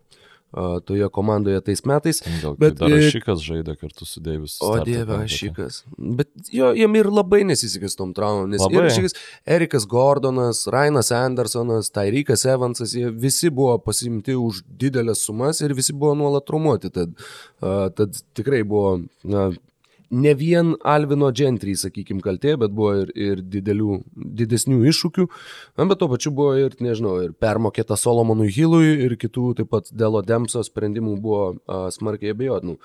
toje 0.85 1.09
komandoje 1.13 1.61
tais 1.61 1.83
metais. 1.85 2.21
Gal, 2.41 2.55
bet 2.59 2.79
dar 2.79 2.93
Šikas 3.11 3.43
žaidė 3.45 3.75
kartu 3.77 4.07
su 4.09 4.21
Deivis. 4.23 4.57
O 4.65 4.71
dieve, 4.85 5.19
Šikas. 5.29 5.83
Bet 5.97 6.31
jo, 6.53 6.71
jam 6.77 6.97
ir 6.97 7.09
labai 7.13 7.43
nesisekė 7.49 7.91
su 7.91 7.99
tom 8.01 8.13
traumom, 8.17 8.49
nes 8.49 8.63
labai. 8.65 8.87
ir 8.87 8.95
Šikas, 8.95 9.17
Erikas 9.57 9.85
Gordonas, 9.89 10.65
Rainas 10.71 11.13
Andersonas, 11.15 11.91
Tyreekas 11.93 12.47
Evansas, 12.49 12.95
jie 12.97 13.11
visi 13.13 13.51
buvo 13.53 13.77
pasimti 13.83 14.37
už 14.37 14.63
didelės 14.81 15.23
sumas 15.27 15.61
ir 15.61 15.75
visi 15.77 15.93
buvo 15.93 16.15
nuolat 16.17 16.47
traumuoti. 16.49 16.93
Tad, 16.93 17.13
tad 17.97 18.21
tikrai 18.37 18.63
buvo 18.67 18.97
na, 19.23 19.49
ne 20.09 20.33
vien 20.33 20.73
Alvino 20.87 21.29
Gentry, 21.35 21.75
sakykime, 21.77 22.21
kaltė, 22.25 22.55
bet 22.59 22.73
buvo 22.75 22.93
ir, 23.03 23.11
ir 23.15 23.43
didelių, 23.43 23.99
didesnių 24.41 24.79
iššūkių, 24.89 25.27
bet 25.79 25.99
tuo 26.01 26.09
pačiu 26.11 26.33
buvo 26.35 26.55
ir, 26.59 26.75
nežinau, 26.83 27.15
ir 27.25 27.35
permokėta 27.37 27.97
Solomonui 27.99 28.49
Hillui 28.53 28.95
ir 29.05 29.15
kitų 29.21 29.53
taip 29.59 29.71
pat 29.73 29.91
Delo 29.93 30.23
Demso 30.25 30.63
sprendimų 30.65 31.15
buvo 31.21 31.43
a, 31.49 31.87
smarkiai 31.93 32.33
abejotinų. 32.35 32.79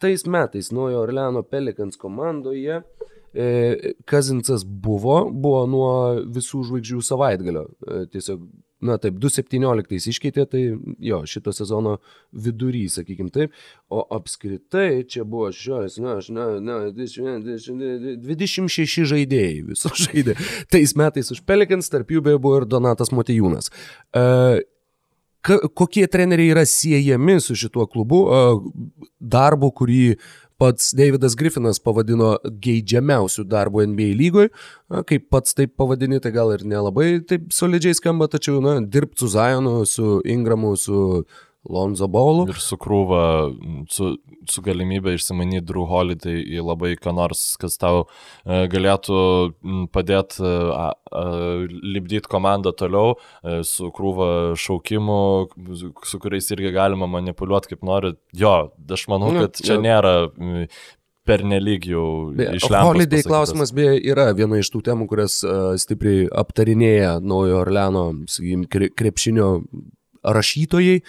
Tais 0.00 0.24
metais 0.24 0.72
nuojo 0.72 1.02
Orleano 1.04 1.42
Pelikans 1.44 2.00
komandoje 2.00 2.80
e, 3.34 3.94
Kazinsas 4.08 4.64
buvo, 4.64 5.22
buvo 5.30 5.66
nuo 5.68 5.92
visų 6.24 6.64
žvaigždžių 6.70 7.04
savaitgalio. 7.04 7.66
E, 7.84 8.04
tiesiog 8.14 8.44
na 8.84 8.96
taip, 9.00 9.14
2.17 9.20 10.08
iškeitė, 10.12 10.44
tai 10.50 10.62
jo, 11.04 11.18
šito 11.28 11.52
sezono 11.56 11.92
vidury, 12.32 12.88
sakykim 12.92 13.28
taip, 13.34 13.50
o 13.92 13.98
apskritai 14.16 15.04
čia 15.10 15.22
buvo 15.28 15.48
16, 15.54 16.00
na, 16.04 16.10
aš, 16.20 16.26
na, 16.34 16.44
na, 16.64 16.76
26 16.94 19.06
žaidėjai 19.12 19.58
viso 19.70 19.88
žaidė. 20.04 20.32
Tais 20.72 20.90
metais 20.98 21.26
už 21.34 21.40
Pelikans, 21.48 21.92
tarp 21.92 22.08
jų 22.10 22.20
beje 22.26 22.38
buvo 22.42 22.56
ir 22.62 22.66
Donatas 22.70 23.10
Motejūnas. 23.14 23.66
Uh, 24.16 24.56
kokie 25.74 26.06
treneriai 26.06 26.52
yra 26.52 26.64
siejami 26.68 27.40
su 27.40 27.56
šituo 27.56 27.86
klubu, 27.88 28.28
darbu, 29.20 29.70
kurį 29.72 30.16
pats 30.60 30.92
Davidas 30.96 31.36
Griffinas 31.40 31.80
pavadino 31.82 32.34
geidžiamiausių 32.64 33.46
darbų 33.48 33.86
NBA 33.94 34.10
lygoje, 34.18 34.50
kaip 35.08 35.28
pats 35.32 35.56
taip 35.56 35.72
pavadini, 35.80 36.20
tai 36.20 36.34
gal 36.36 36.52
ir 36.54 36.66
nelabai 36.68 37.14
taip 37.26 37.48
solidžiai 37.54 37.96
skamba, 37.96 38.28
tačiau, 38.30 38.60
na, 38.64 38.78
dirbti 38.84 39.24
su 39.24 39.30
Zionu, 39.32 39.78
su 39.88 40.18
Ingramu, 40.28 40.74
su 40.76 41.24
Lonzo 41.68 42.08
Baulu. 42.08 42.46
Ir 42.48 42.58
su 42.62 42.78
krūva, 42.80 43.22
su, 43.92 44.14
su 44.48 44.62
galimybė 44.64 45.12
išsimanyti 45.18 45.66
Drew 45.68 45.84
Holiday 45.88 46.40
į 46.56 46.62
labai 46.64 46.94
ką 46.96 47.12
nors, 47.16 47.42
kas 47.60 47.76
tau 47.80 48.06
e, 48.06 48.64
galėtų 48.72 49.18
padėti 49.92 50.40
e, 50.40 51.24
lipdyti 51.96 52.30
komandą 52.32 52.72
toliau, 52.76 53.18
e, 53.44 53.60
su 53.68 53.90
krūva 53.92 54.30
šaukimų, 54.60 55.20
su 56.08 56.22
kuriais 56.22 56.48
irgi 56.56 56.72
galima 56.78 57.10
manipuliuoti 57.10 57.74
kaip 57.74 57.84
nori. 57.84 58.14
Jo, 58.32 58.70
aš 58.96 59.06
manau, 59.12 59.34
nu, 59.36 59.44
kad 59.44 59.60
čia 59.60 59.76
nėra 59.82 60.32
pernelyg 61.28 61.84
jau 61.92 62.08
išleidžiamas. 62.32 62.88
Holiday 62.88 63.22
klausimas 63.26 63.76
beje 63.76 64.00
yra 64.08 64.30
viena 64.34 64.58
iš 64.58 64.72
tų 64.72 64.80
temų, 64.88 65.06
kurias 65.12 65.42
uh, 65.44 65.74
stipriai 65.78 66.24
aptarinėja 66.40 67.18
naujo 67.20 67.60
Orleano, 67.60 68.06
sakykim, 68.32 68.64
krepšinio 68.96 69.50
rašytojai, 70.24 71.00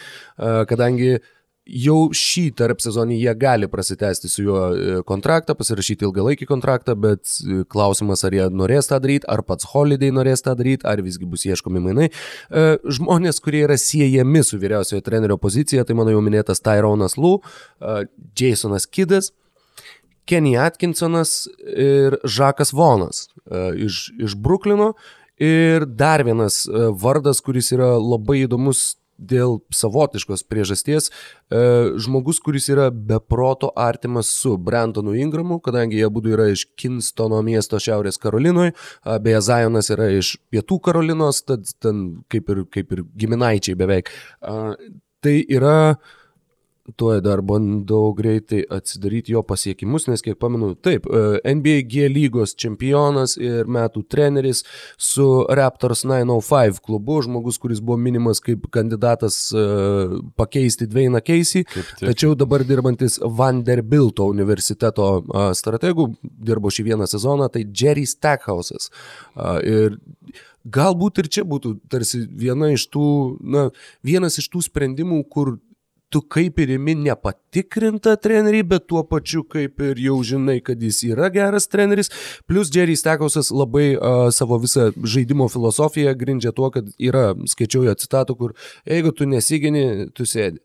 kadangi 0.70 1.20
jau 1.66 2.10
šį 2.16 2.44
tarp 2.58 2.82
sezonį 2.82 3.18
jie 3.22 3.34
gali 3.38 3.68
prasitęsti 3.72 4.30
su 4.32 4.46
juo 4.46 4.62
e, 4.74 4.96
kontraktą, 5.08 5.54
pasirašyti 5.58 6.06
ilgalaikį 6.08 6.48
kontraktą, 6.50 6.96
bet 7.00 7.36
e, 7.42 7.62
klausimas, 7.70 8.24
ar 8.26 8.36
jie 8.36 8.48
norės 8.50 8.90
tą 8.90 8.98
daryti, 9.04 9.28
ar 9.32 9.44
pats 9.46 9.70
Holiday 9.72 10.12
norės 10.14 10.44
tą 10.46 10.56
daryti, 10.58 10.88
ar 10.90 11.04
visgi 11.06 11.30
bus 11.30 11.46
ieškomi 11.46 11.84
mainai. 11.84 12.10
E, 12.10 12.66
žmonės, 12.98 13.42
kurie 13.44 13.64
yra 13.68 13.78
siejami 13.80 14.44
su 14.48 14.60
vyriausiojo 14.62 15.06
trenerio 15.06 15.38
pozicija, 15.42 15.86
tai 15.86 15.98
mano 15.98 16.14
jau 16.16 16.24
minėtas 16.26 16.64
Tyronas 16.66 17.18
Lou, 17.20 17.42
Jasonas 18.38 18.90
Kidas. 18.90 19.32
Kenny 20.30 20.54
Atkinsonas 20.62 21.48
ir 21.66 22.20
Žakas 22.30 22.72
Vonas 22.78 23.26
iš, 23.76 24.12
iš 24.22 24.36
Bruklino. 24.40 24.94
Ir 25.42 25.88
dar 25.98 26.22
vienas 26.24 26.62
vardas, 27.02 27.42
kuris 27.42 27.72
yra 27.74 27.96
labai 27.98 28.44
įdomus 28.44 29.01
dėl 29.22 29.60
savotiškos 29.76 30.44
priežasties 30.50 31.10
e, 31.10 31.14
žmogus, 32.02 32.42
kuris 32.44 32.70
yra 32.74 32.90
beproto 32.92 33.72
artimas 33.78 34.32
su 34.34 34.56
Brentonu 34.58 35.16
Ingramu, 35.18 35.60
kadangi 35.64 36.02
jie 36.02 36.10
būtų 36.12 36.34
yra 36.36 36.48
iš 36.52 36.66
Kinstono 36.80 37.42
miesto 37.46 37.80
Šiaurės 37.82 38.20
Karolinoje, 38.22 38.74
beje, 39.22 39.44
Zajonas 39.46 39.92
yra 39.94 40.10
iš 40.18 40.36
Pietų 40.54 40.80
Karolinos, 40.88 41.44
tad 41.46 41.70
ten 41.82 42.24
kaip 42.32 42.50
ir, 42.54 42.66
kaip 42.74 42.96
ir 42.96 43.06
giminaičiai 43.18 43.78
beveik. 43.80 44.12
Tai 45.22 45.34
yra 45.54 45.76
uh, 45.94 46.18
tuoj 46.98 47.22
dar 47.24 47.42
bandau 47.46 48.12
greitai 48.18 48.62
atsidaryti 48.70 49.36
jo 49.36 49.44
pasiekimus, 49.48 50.08
nes 50.10 50.24
kiek 50.26 50.38
pamenu, 50.42 50.74
taip, 50.76 51.06
e, 51.06 51.40
NBA 51.56 51.86
G 51.92 52.10
lygos 52.12 52.56
čempionas 52.60 53.38
ir 53.40 53.70
metų 53.72 54.04
treneris 54.12 54.64
su 54.98 55.28
Raptors 55.50 56.04
905 56.08 56.82
klubu, 56.86 57.22
žmogus, 57.26 57.60
kuris 57.62 57.82
buvo 57.84 58.00
minimas 58.02 58.42
kaip 58.44 58.68
kandidatas 58.74 59.40
e, 59.54 59.66
pakeisti 60.40 60.90
Dvainą 60.92 61.24
Keisį, 61.26 61.66
tačiau 62.02 62.36
dabar 62.40 62.66
dirbantis 62.68 63.20
Vanderbilto 63.22 64.28
universiteto 64.32 65.12
strategų, 65.58 66.08
dirbo 66.22 66.72
šį 66.74 66.88
vieną 66.92 67.10
sezoną, 67.10 67.50
tai 67.52 67.66
Jerry 67.68 68.08
Stackhausas. 68.10 68.90
Ir 69.66 69.98
galbūt 70.66 71.22
ir 71.22 71.30
čia 71.32 71.44
būtų 71.48 71.76
tarsi 71.92 72.24
viena 72.26 72.72
iš 72.74 72.88
tų, 72.94 73.08
na, 73.42 73.68
vienas 74.06 74.38
iš 74.42 74.50
tų 74.54 74.64
sprendimų, 74.68 75.24
kur 75.32 75.58
tu 76.12 76.22
kaip 76.22 76.60
ir 76.60 76.74
imi 76.76 76.96
nepatikrintą 77.06 78.18
trenerį, 78.22 78.64
bet 78.74 78.88
tuo 78.92 79.04
pačiu 79.08 79.44
kaip 79.48 79.82
ir 79.88 80.02
jau 80.04 80.18
žinai, 80.28 80.60
kad 80.66 80.82
jis 80.84 81.04
yra 81.12 81.32
geras 81.34 81.70
treneris. 81.72 82.12
Plus 82.50 82.72
Jerry 82.74 82.98
Stekosas 83.00 83.52
labai 83.56 83.94
uh, 83.96 84.28
savo 84.36 84.60
visą 84.62 84.90
žaidimo 84.96 85.48
filosofiją 85.52 86.14
grindžia 86.20 86.52
tuo, 86.56 86.72
kad 86.74 86.92
yra, 87.00 87.32
skaičiau 87.54 87.88
jo 87.88 87.96
citatų, 88.04 88.38
kur 88.40 88.58
jeigu 88.86 89.16
tu 89.16 89.30
nesigini, 89.30 90.12
tu 90.16 90.28
sėdi. 90.28 90.60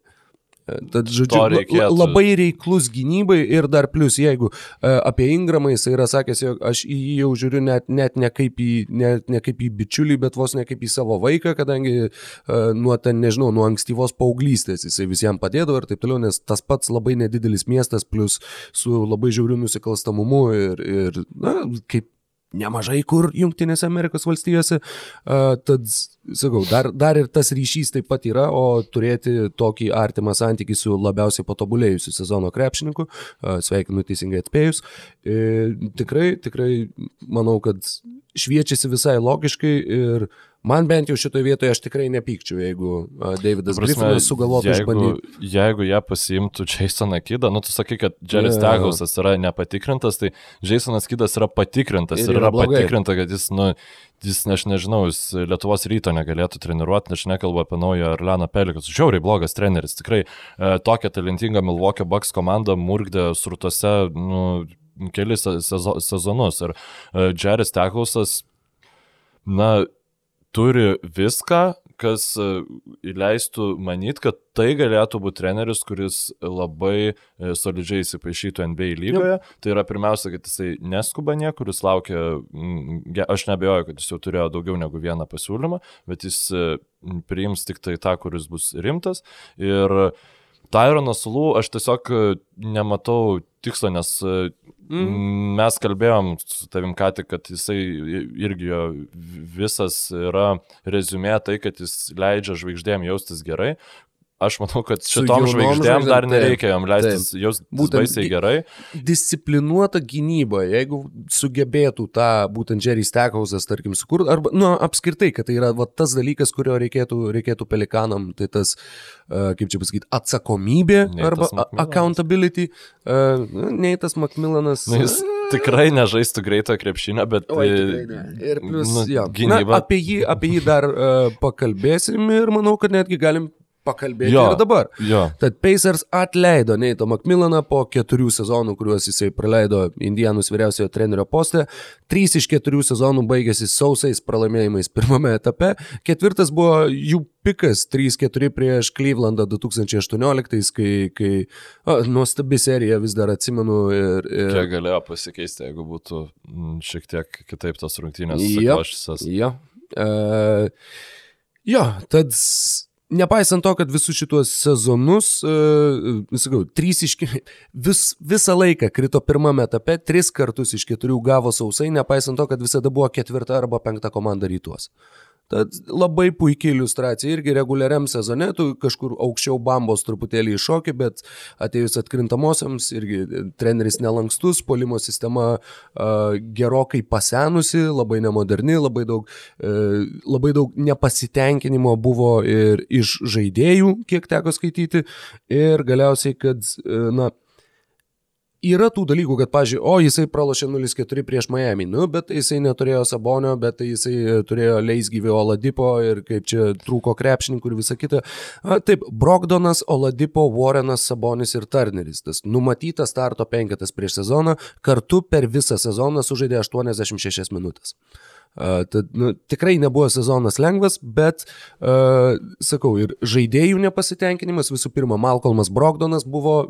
Tad, 0.66 1.06
žodžiu, 1.14 1.44
labai 1.94 2.32
reiklus 2.38 2.88
gynybai 2.90 3.38
ir 3.54 3.68
dar 3.70 3.86
plus, 3.92 4.16
jeigu 4.18 4.48
uh, 4.50 4.96
apie 5.06 5.28
Ingramą 5.30 5.70
jis 5.70 5.86
yra 5.92 6.08
sakęs, 6.10 6.42
jog 6.42 6.64
aš 6.66 6.82
į 6.90 6.96
jį 6.96 7.12
jau 7.20 7.28
žiūriu 7.38 7.60
net, 7.62 7.86
net 7.86 8.18
ne, 8.18 8.30
kaip 8.34 8.58
į, 8.58 8.72
net 8.90 9.30
ne 9.30 9.38
kaip 9.44 9.62
į 9.62 9.70
bičiulį, 9.78 10.16
bet 10.24 10.38
vos 10.38 10.56
ne 10.58 10.66
kaip 10.66 10.82
į 10.82 10.90
savo 10.90 11.20
vaiką, 11.22 11.54
kadangi 11.58 11.94
uh, 12.08 12.10
nuo 12.74 12.98
ten, 12.98 13.22
nežinau, 13.22 13.52
nuo 13.54 13.68
ankstyvos 13.68 14.16
paauglystės 14.18 14.88
jisai 14.88 15.06
visiems 15.12 15.42
padėdavo 15.42 15.84
ir 15.84 15.86
taip 15.92 16.02
toliau, 16.02 16.18
nes 16.26 16.42
tas 16.42 16.64
pats 16.66 16.90
labai 16.90 17.14
nedidelis 17.22 17.68
miestas, 17.70 18.02
plus 18.02 18.40
su 18.74 19.04
labai 19.06 19.30
žiauriu 19.30 19.60
nusikalstamumu 19.62 20.42
ir, 20.56 20.82
ir 20.82 21.22
na, 21.30 21.60
kaip 21.86 22.10
nemažai 22.58 23.00
kur 23.08 23.30
Junktinėse 23.36 23.86
Amerikos 23.88 24.26
valstijose. 24.28 24.80
Tad, 25.26 25.88
sakau, 26.34 26.64
dar, 26.70 26.90
dar 26.92 27.20
ir 27.20 27.30
tas 27.32 27.52
ryšys 27.54 27.92
taip 27.94 28.08
pat 28.10 28.26
yra, 28.28 28.48
o 28.50 28.82
turėti 28.82 29.50
tokį 29.58 29.90
artimą 29.96 30.34
santykį 30.36 30.76
su 30.78 30.96
labiausiai 30.98 31.46
patobulėjusiu 31.46 32.14
sezono 32.14 32.50
krepšininku, 32.54 33.06
sveikinu 33.66 34.04
teisingai 34.06 34.42
atspėjus, 34.44 34.82
e, 35.26 35.38
tikrai, 35.98 36.34
tikrai 36.42 36.70
manau, 37.22 37.58
kad 37.64 37.80
šviečiasi 38.36 38.90
visai 38.92 39.16
logiškai 39.22 39.74
ir 40.00 40.28
Man 40.66 40.88
bent 40.90 41.10
jau 41.10 41.14
šitoje 41.20 41.44
vietoje 41.46 41.70
aš 41.70 41.80
tikrai 41.84 42.08
nepykčiau, 42.10 42.58
jeigu 42.58 43.04
Davidas 43.38 43.78
Griffinas 43.78 44.26
sugalvotų 44.26 44.72
išbandyti. 44.74 45.36
Jeigu 45.52 45.86
jie 45.86 46.00
pasiimtų 46.02 46.66
Jasoną 46.72 47.20
Kidą, 47.22 47.52
nu 47.54 47.62
tu 47.62 47.70
sakai, 47.70 47.98
kad 48.00 48.16
Jerry 48.18 48.50
yeah. 48.50 48.56
Staghausas 48.56 49.14
yra 49.22 49.36
nepatikrintas, 49.38 50.18
tai 50.18 50.32
Jasonas 50.66 51.06
Kidas 51.06 51.38
yra 51.38 51.46
patikrintas 51.46 52.24
ir, 52.24 52.32
ir 52.32 52.40
yra, 52.40 52.50
yra 52.50 52.64
patikrinta, 52.64 53.14
kad 53.18 53.30
jis, 53.30 53.46
nu, 53.54 53.68
jis, 54.26 54.42
aš 54.56 54.66
nežinau, 54.72 55.04
jis 55.06 55.20
Lietuvos 55.46 55.86
ryto 55.92 56.14
negalėtų 56.16 56.58
treniruoti, 56.66 57.14
aš 57.14 57.28
nekalbu 57.30 57.62
apie 57.62 57.78
naują 57.82 58.10
Arleną 58.16 58.50
Pelikas. 58.50 58.90
Žiauriai 58.90 59.22
blogas 59.22 59.54
treneris, 59.54 59.94
tikrai 60.00 60.24
e, 60.24 60.72
tokia 60.82 61.12
talentinga 61.14 61.62
Milwaukee 61.62 62.08
Bucks 62.08 62.34
komanda 62.34 62.74
murgdė 62.74 63.28
surtose, 63.38 63.94
nu, 64.18 64.42
kelis 65.14 65.46
sezo, 65.46 66.00
sezonus 66.02 66.58
ir 66.66 66.74
e, 66.74 67.30
Jerry 67.38 67.68
Staghausas, 67.68 68.40
na, 69.46 69.84
turi 70.56 70.94
viską, 71.16 71.62
kas 72.00 72.24
e, 72.40 72.46
leistų 73.16 73.68
manyti, 73.82 74.22
kad 74.26 74.38
tai 74.56 74.70
galėtų 74.78 75.20
būti 75.24 75.40
treneris, 75.40 75.82
kuris 75.86 76.18
labai 76.40 77.12
e, 77.12 77.16
solidžiai 77.56 78.04
įsipaišytų 78.04 78.68
NBA 78.72 78.90
lygoje. 79.00 79.34
Jau. 79.36 79.56
Tai 79.64 79.74
yra 79.74 79.84
pirmiausia, 79.88 80.32
kad 80.34 80.48
jisai 80.48 80.76
neskuba 80.80 81.36
niekur, 81.38 81.70
jis 81.72 81.82
laukia, 81.86 82.22
aš 83.26 83.46
nebejoju, 83.50 83.88
kad 83.90 84.00
jis 84.00 84.12
jau 84.12 84.20
turėjo 84.22 84.48
daugiau 84.54 84.78
negu 84.80 85.00
vieną 85.02 85.28
pasiūlymą, 85.30 85.80
bet 86.08 86.28
jis 86.28 86.40
e, 86.52 86.64
priims 87.28 87.66
tik 87.68 87.82
tai 87.84 87.98
tą, 88.00 88.16
kuris 88.20 88.48
bus 88.52 88.72
rimtas. 88.76 89.24
Ir 89.60 90.12
Tyronas 90.74 91.22
Lū, 91.28 91.52
aš 91.60 91.70
tiesiog 91.76 92.10
nematau 92.76 93.38
tikslo, 93.66 93.90
nes 93.92 94.10
mm. 94.22 95.12
mes 95.58 95.78
kalbėjom 95.82 96.32
su 96.42 96.70
tavim 96.72 96.94
ką 96.98 97.10
tik, 97.18 97.28
kad 97.34 97.50
jisai 97.52 97.78
irgi 98.46 98.70
jo 98.70 98.82
visas 99.58 99.98
yra 100.14 100.56
rezumė 100.88 101.36
tai, 101.44 101.58
kad 101.62 101.82
jis 101.82 102.14
leidžia 102.16 102.56
žvaigždėm 102.62 103.06
jaustis 103.08 103.44
gerai, 103.46 103.74
Aš 104.36 104.58
manau, 104.60 104.82
kad 104.84 105.00
šitom 105.00 105.46
žvaigždėm 105.48 106.04
dar 106.04 106.26
nereikia 106.28 106.74
jam 106.74 106.84
leistis, 106.84 107.30
jos 107.40 107.62
būtų 107.72 108.02
baisiai 108.02 108.26
gerai. 108.28 108.52
Disciplinuota 108.92 110.02
gynyba, 110.04 110.60
jeigu 110.68 110.98
sugebėtų 111.32 112.04
tą 112.12 112.28
būtent 112.52 112.84
Jerry 112.84 113.06
Stackhausas, 113.08 113.64
tarkim, 113.64 113.94
sukurti, 113.96 114.28
arba, 114.34 114.52
nu, 114.52 114.68
apskritai, 114.84 115.30
kad 115.32 115.48
tai 115.48 115.56
yra 115.56 115.72
va, 115.78 115.88
tas 115.88 116.12
dalykas, 116.18 116.52
kurio 116.52 116.76
reikėtų, 116.84 117.22
reikėtų 117.38 117.64
pelikanam, 117.70 118.28
tai 118.36 118.50
tas, 118.52 118.74
uh, 118.76 119.54
kaip 119.56 119.72
čia 119.72 119.80
pasakyti, 119.80 120.10
atsakomybė 120.20 121.00
Neitas 121.14 121.56
arba 121.56 121.68
accountability. 121.86 122.68
Uh, 123.08 123.48
Neitas 123.72 124.20
Macmillanas. 124.20 124.84
Nu, 124.92 125.00
jis 125.00 125.22
tikrai 125.48 125.88
nežaistų 125.96 126.44
greito 126.44 126.76
krepšinio, 126.76 127.24
bet... 127.24 127.48
Oi, 127.56 127.70
ne. 128.12 128.24
Ir 128.44 128.60
plus, 128.60 128.92
nu, 128.92 129.08
jo. 129.16 129.30
Gynyba. 129.32 129.78
Na, 129.78 129.80
apie, 129.80 129.96
jį, 129.96 130.24
apie 130.28 130.58
jį 130.58 130.66
dar 130.68 130.92
uh, 130.92 131.36
pakalbėsim 131.40 132.28
ir 132.36 132.52
manau, 132.52 132.76
kad 132.76 132.92
netgi 132.92 133.16
galim 133.16 133.48
pakalbėti 133.86 134.34
jo, 134.34 134.44
ir 134.50 134.58
dabar. 134.60 134.90
Jo. 135.06 135.26
Tad 135.40 135.60
Pacers 135.64 136.04
atleido 136.14 136.76
Neito 136.80 137.06
Macmillaną 137.08 137.62
po 137.68 137.84
keturių 137.90 138.28
sezonų, 138.34 138.76
kuriuos 138.78 139.08
jisai 139.10 139.30
praleido 139.34 139.86
Indianus 140.02 140.50
vyriausiojo 140.52 140.90
trenerio 140.92 141.26
poste. 141.28 141.66
Trys 142.10 142.36
iš 142.40 142.50
keturių 142.50 142.82
sezonų 142.86 143.26
baigėsi 143.30 143.68
sausais 143.70 144.22
pralaimėjimais 144.24 144.90
pirmame 144.92 145.36
etape. 145.38 145.74
Ketvirtas 146.06 146.52
buvo 146.54 146.84
jų 146.90 147.24
pikas 147.46 147.84
3-4 147.92 148.50
prieš 148.54 148.90
Clevelandą 148.96 149.46
2018, 149.46 150.72
kai, 150.74 150.90
kai 151.14 151.32
o, 151.86 152.00
nuostabi 152.10 152.58
serija 152.60 152.98
vis 153.02 153.14
dar 153.18 153.30
atsimenu. 153.34 153.78
Ir, 153.94 154.30
ir... 154.30 154.50
Kiek 154.54 154.72
galėjo 154.74 155.00
pasikeisti, 155.06 155.68
jeigu 155.68 155.86
būtų 155.86 156.24
šiek 156.86 157.06
tiek 157.10 157.40
kitaip 157.46 157.78
tos 157.80 158.00
rungtynės 158.02 158.42
susiklošusios. 158.42 159.26
Jo. 159.30 159.54
Uh, 159.94 160.66
jo, 161.66 161.84
tad 162.10 162.34
Nepaisant 163.10 163.62
to, 163.62 163.70
kad 163.78 163.90
visus 163.94 164.16
šituos 164.18 164.50
sezonus, 164.50 165.28
uh, 165.46 166.24
sakau, 166.34 166.64
trys 166.66 167.04
iš, 167.06 167.12
vis, 167.86 168.00
visą 168.18 168.56
laiką 168.58 168.88
krito 168.90 169.20
pirmame 169.22 169.62
etape, 169.62 169.94
tris 170.02 170.32
kartus 170.34 170.74
iš 170.74 170.82
keturių 170.88 171.20
gavo 171.28 171.52
sausai, 171.54 171.92
nepaisant 171.94 172.34
to, 172.40 172.48
kad 172.50 172.64
visada 172.64 172.90
buvo 172.90 173.06
ketvirta 173.14 173.60
arba 173.60 173.78
penkta 173.84 174.10
komanda 174.10 174.50
rytuos. 174.50 174.88
Tad 175.52 175.70
labai 175.86 176.32
puikiai 176.34 176.74
iliustracija. 176.74 177.30
Irgi 177.36 177.54
reguliariam 177.54 178.08
sezone, 178.10 178.48
tu 178.58 178.72
kažkur 178.82 179.12
aukščiau 179.22 179.60
bambos 179.62 180.02
truputėlį 180.06 180.56
iššokį, 180.56 180.94
bet 180.98 181.22
atėjus 181.62 181.94
atkrintamosiams 182.00 182.88
irgi 182.96 183.20
treneris 183.60 184.00
nelankstus, 184.02 184.64
polimo 184.66 184.98
sistema 185.02 185.52
uh, 185.54 186.34
gerokai 186.58 187.04
pasenusi, 187.06 187.84
labai 187.86 188.18
nemoderni, 188.24 188.74
labai 188.88 189.06
daug, 189.06 189.30
uh, 189.62 190.02
labai 190.26 190.50
daug 190.56 190.74
nepasitenkinimo 190.90 191.94
buvo 192.02 192.40
ir 192.42 192.82
iš 192.90 193.20
žaidėjų, 193.36 194.00
kiek 194.10 194.26
teko 194.26 194.50
skaityti, 194.54 195.06
ir 195.54 195.86
galiausiai, 195.86 196.34
kad, 196.34 196.66
uh, 196.82 197.12
na, 197.14 197.30
yra 198.74 198.88
tų 198.94 199.04
dalykų, 199.10 199.36
kad, 199.40 199.50
pažiūrėjau, 199.54 199.84
o 199.86 200.00
jisai 200.04 200.26
pralošė 200.30 200.68
0-4 200.72 201.24
prieš 201.26 201.48
Miami, 201.52 201.86
nu, 201.90 202.06
bet 202.10 202.32
jisai 202.34 202.58
neturėjo 202.64 203.04
Sabonio, 203.08 203.54
bet 203.60 203.82
jisai 203.84 204.42
turėjo 204.48 204.78
Leisgyvį 204.84 205.32
Oladipo 205.32 205.90
ir 206.04 206.22
kaip 206.26 206.48
čia 206.50 206.70
trūko 206.80 207.16
krepšininkų 207.18 207.72
ir 207.72 207.78
visa 207.78 207.98
kita. 207.98 208.22
A, 208.62 208.80
taip, 208.80 209.04
Brogdonas, 209.10 209.84
Oladipo, 209.92 210.46
Warrenas, 210.52 211.06
Sabonis 211.08 211.56
ir 211.58 211.68
Turneris. 211.70 212.22
Tas 212.26 212.42
numatytas 212.44 213.14
starto 213.14 213.46
penketas 213.48 213.94
prieš 213.94 214.20
sezoną, 214.20 214.56
kartu 214.86 215.22
per 215.22 215.48
visą 215.50 215.78
sezoną 215.80 216.24
sužaidė 216.26 216.62
86 216.62 217.54
minutės. 217.54 217.96
Uh, 218.56 218.86
tad, 218.88 219.10
nu, 219.12 219.34
tikrai 219.52 219.74
nebuvo 219.76 220.06
sezonas 220.08 220.56
lengvas, 220.56 220.94
bet, 221.02 221.42
uh, 221.84 222.38
sakau, 222.64 222.94
ir 222.96 223.12
žaidėjų 223.20 223.82
nepasitenkinimas, 223.82 224.72
visų 224.72 224.94
pirma, 224.96 225.18
Malcolmas 225.20 225.68
Brogdonas 225.68 226.24
buvo 226.24 226.62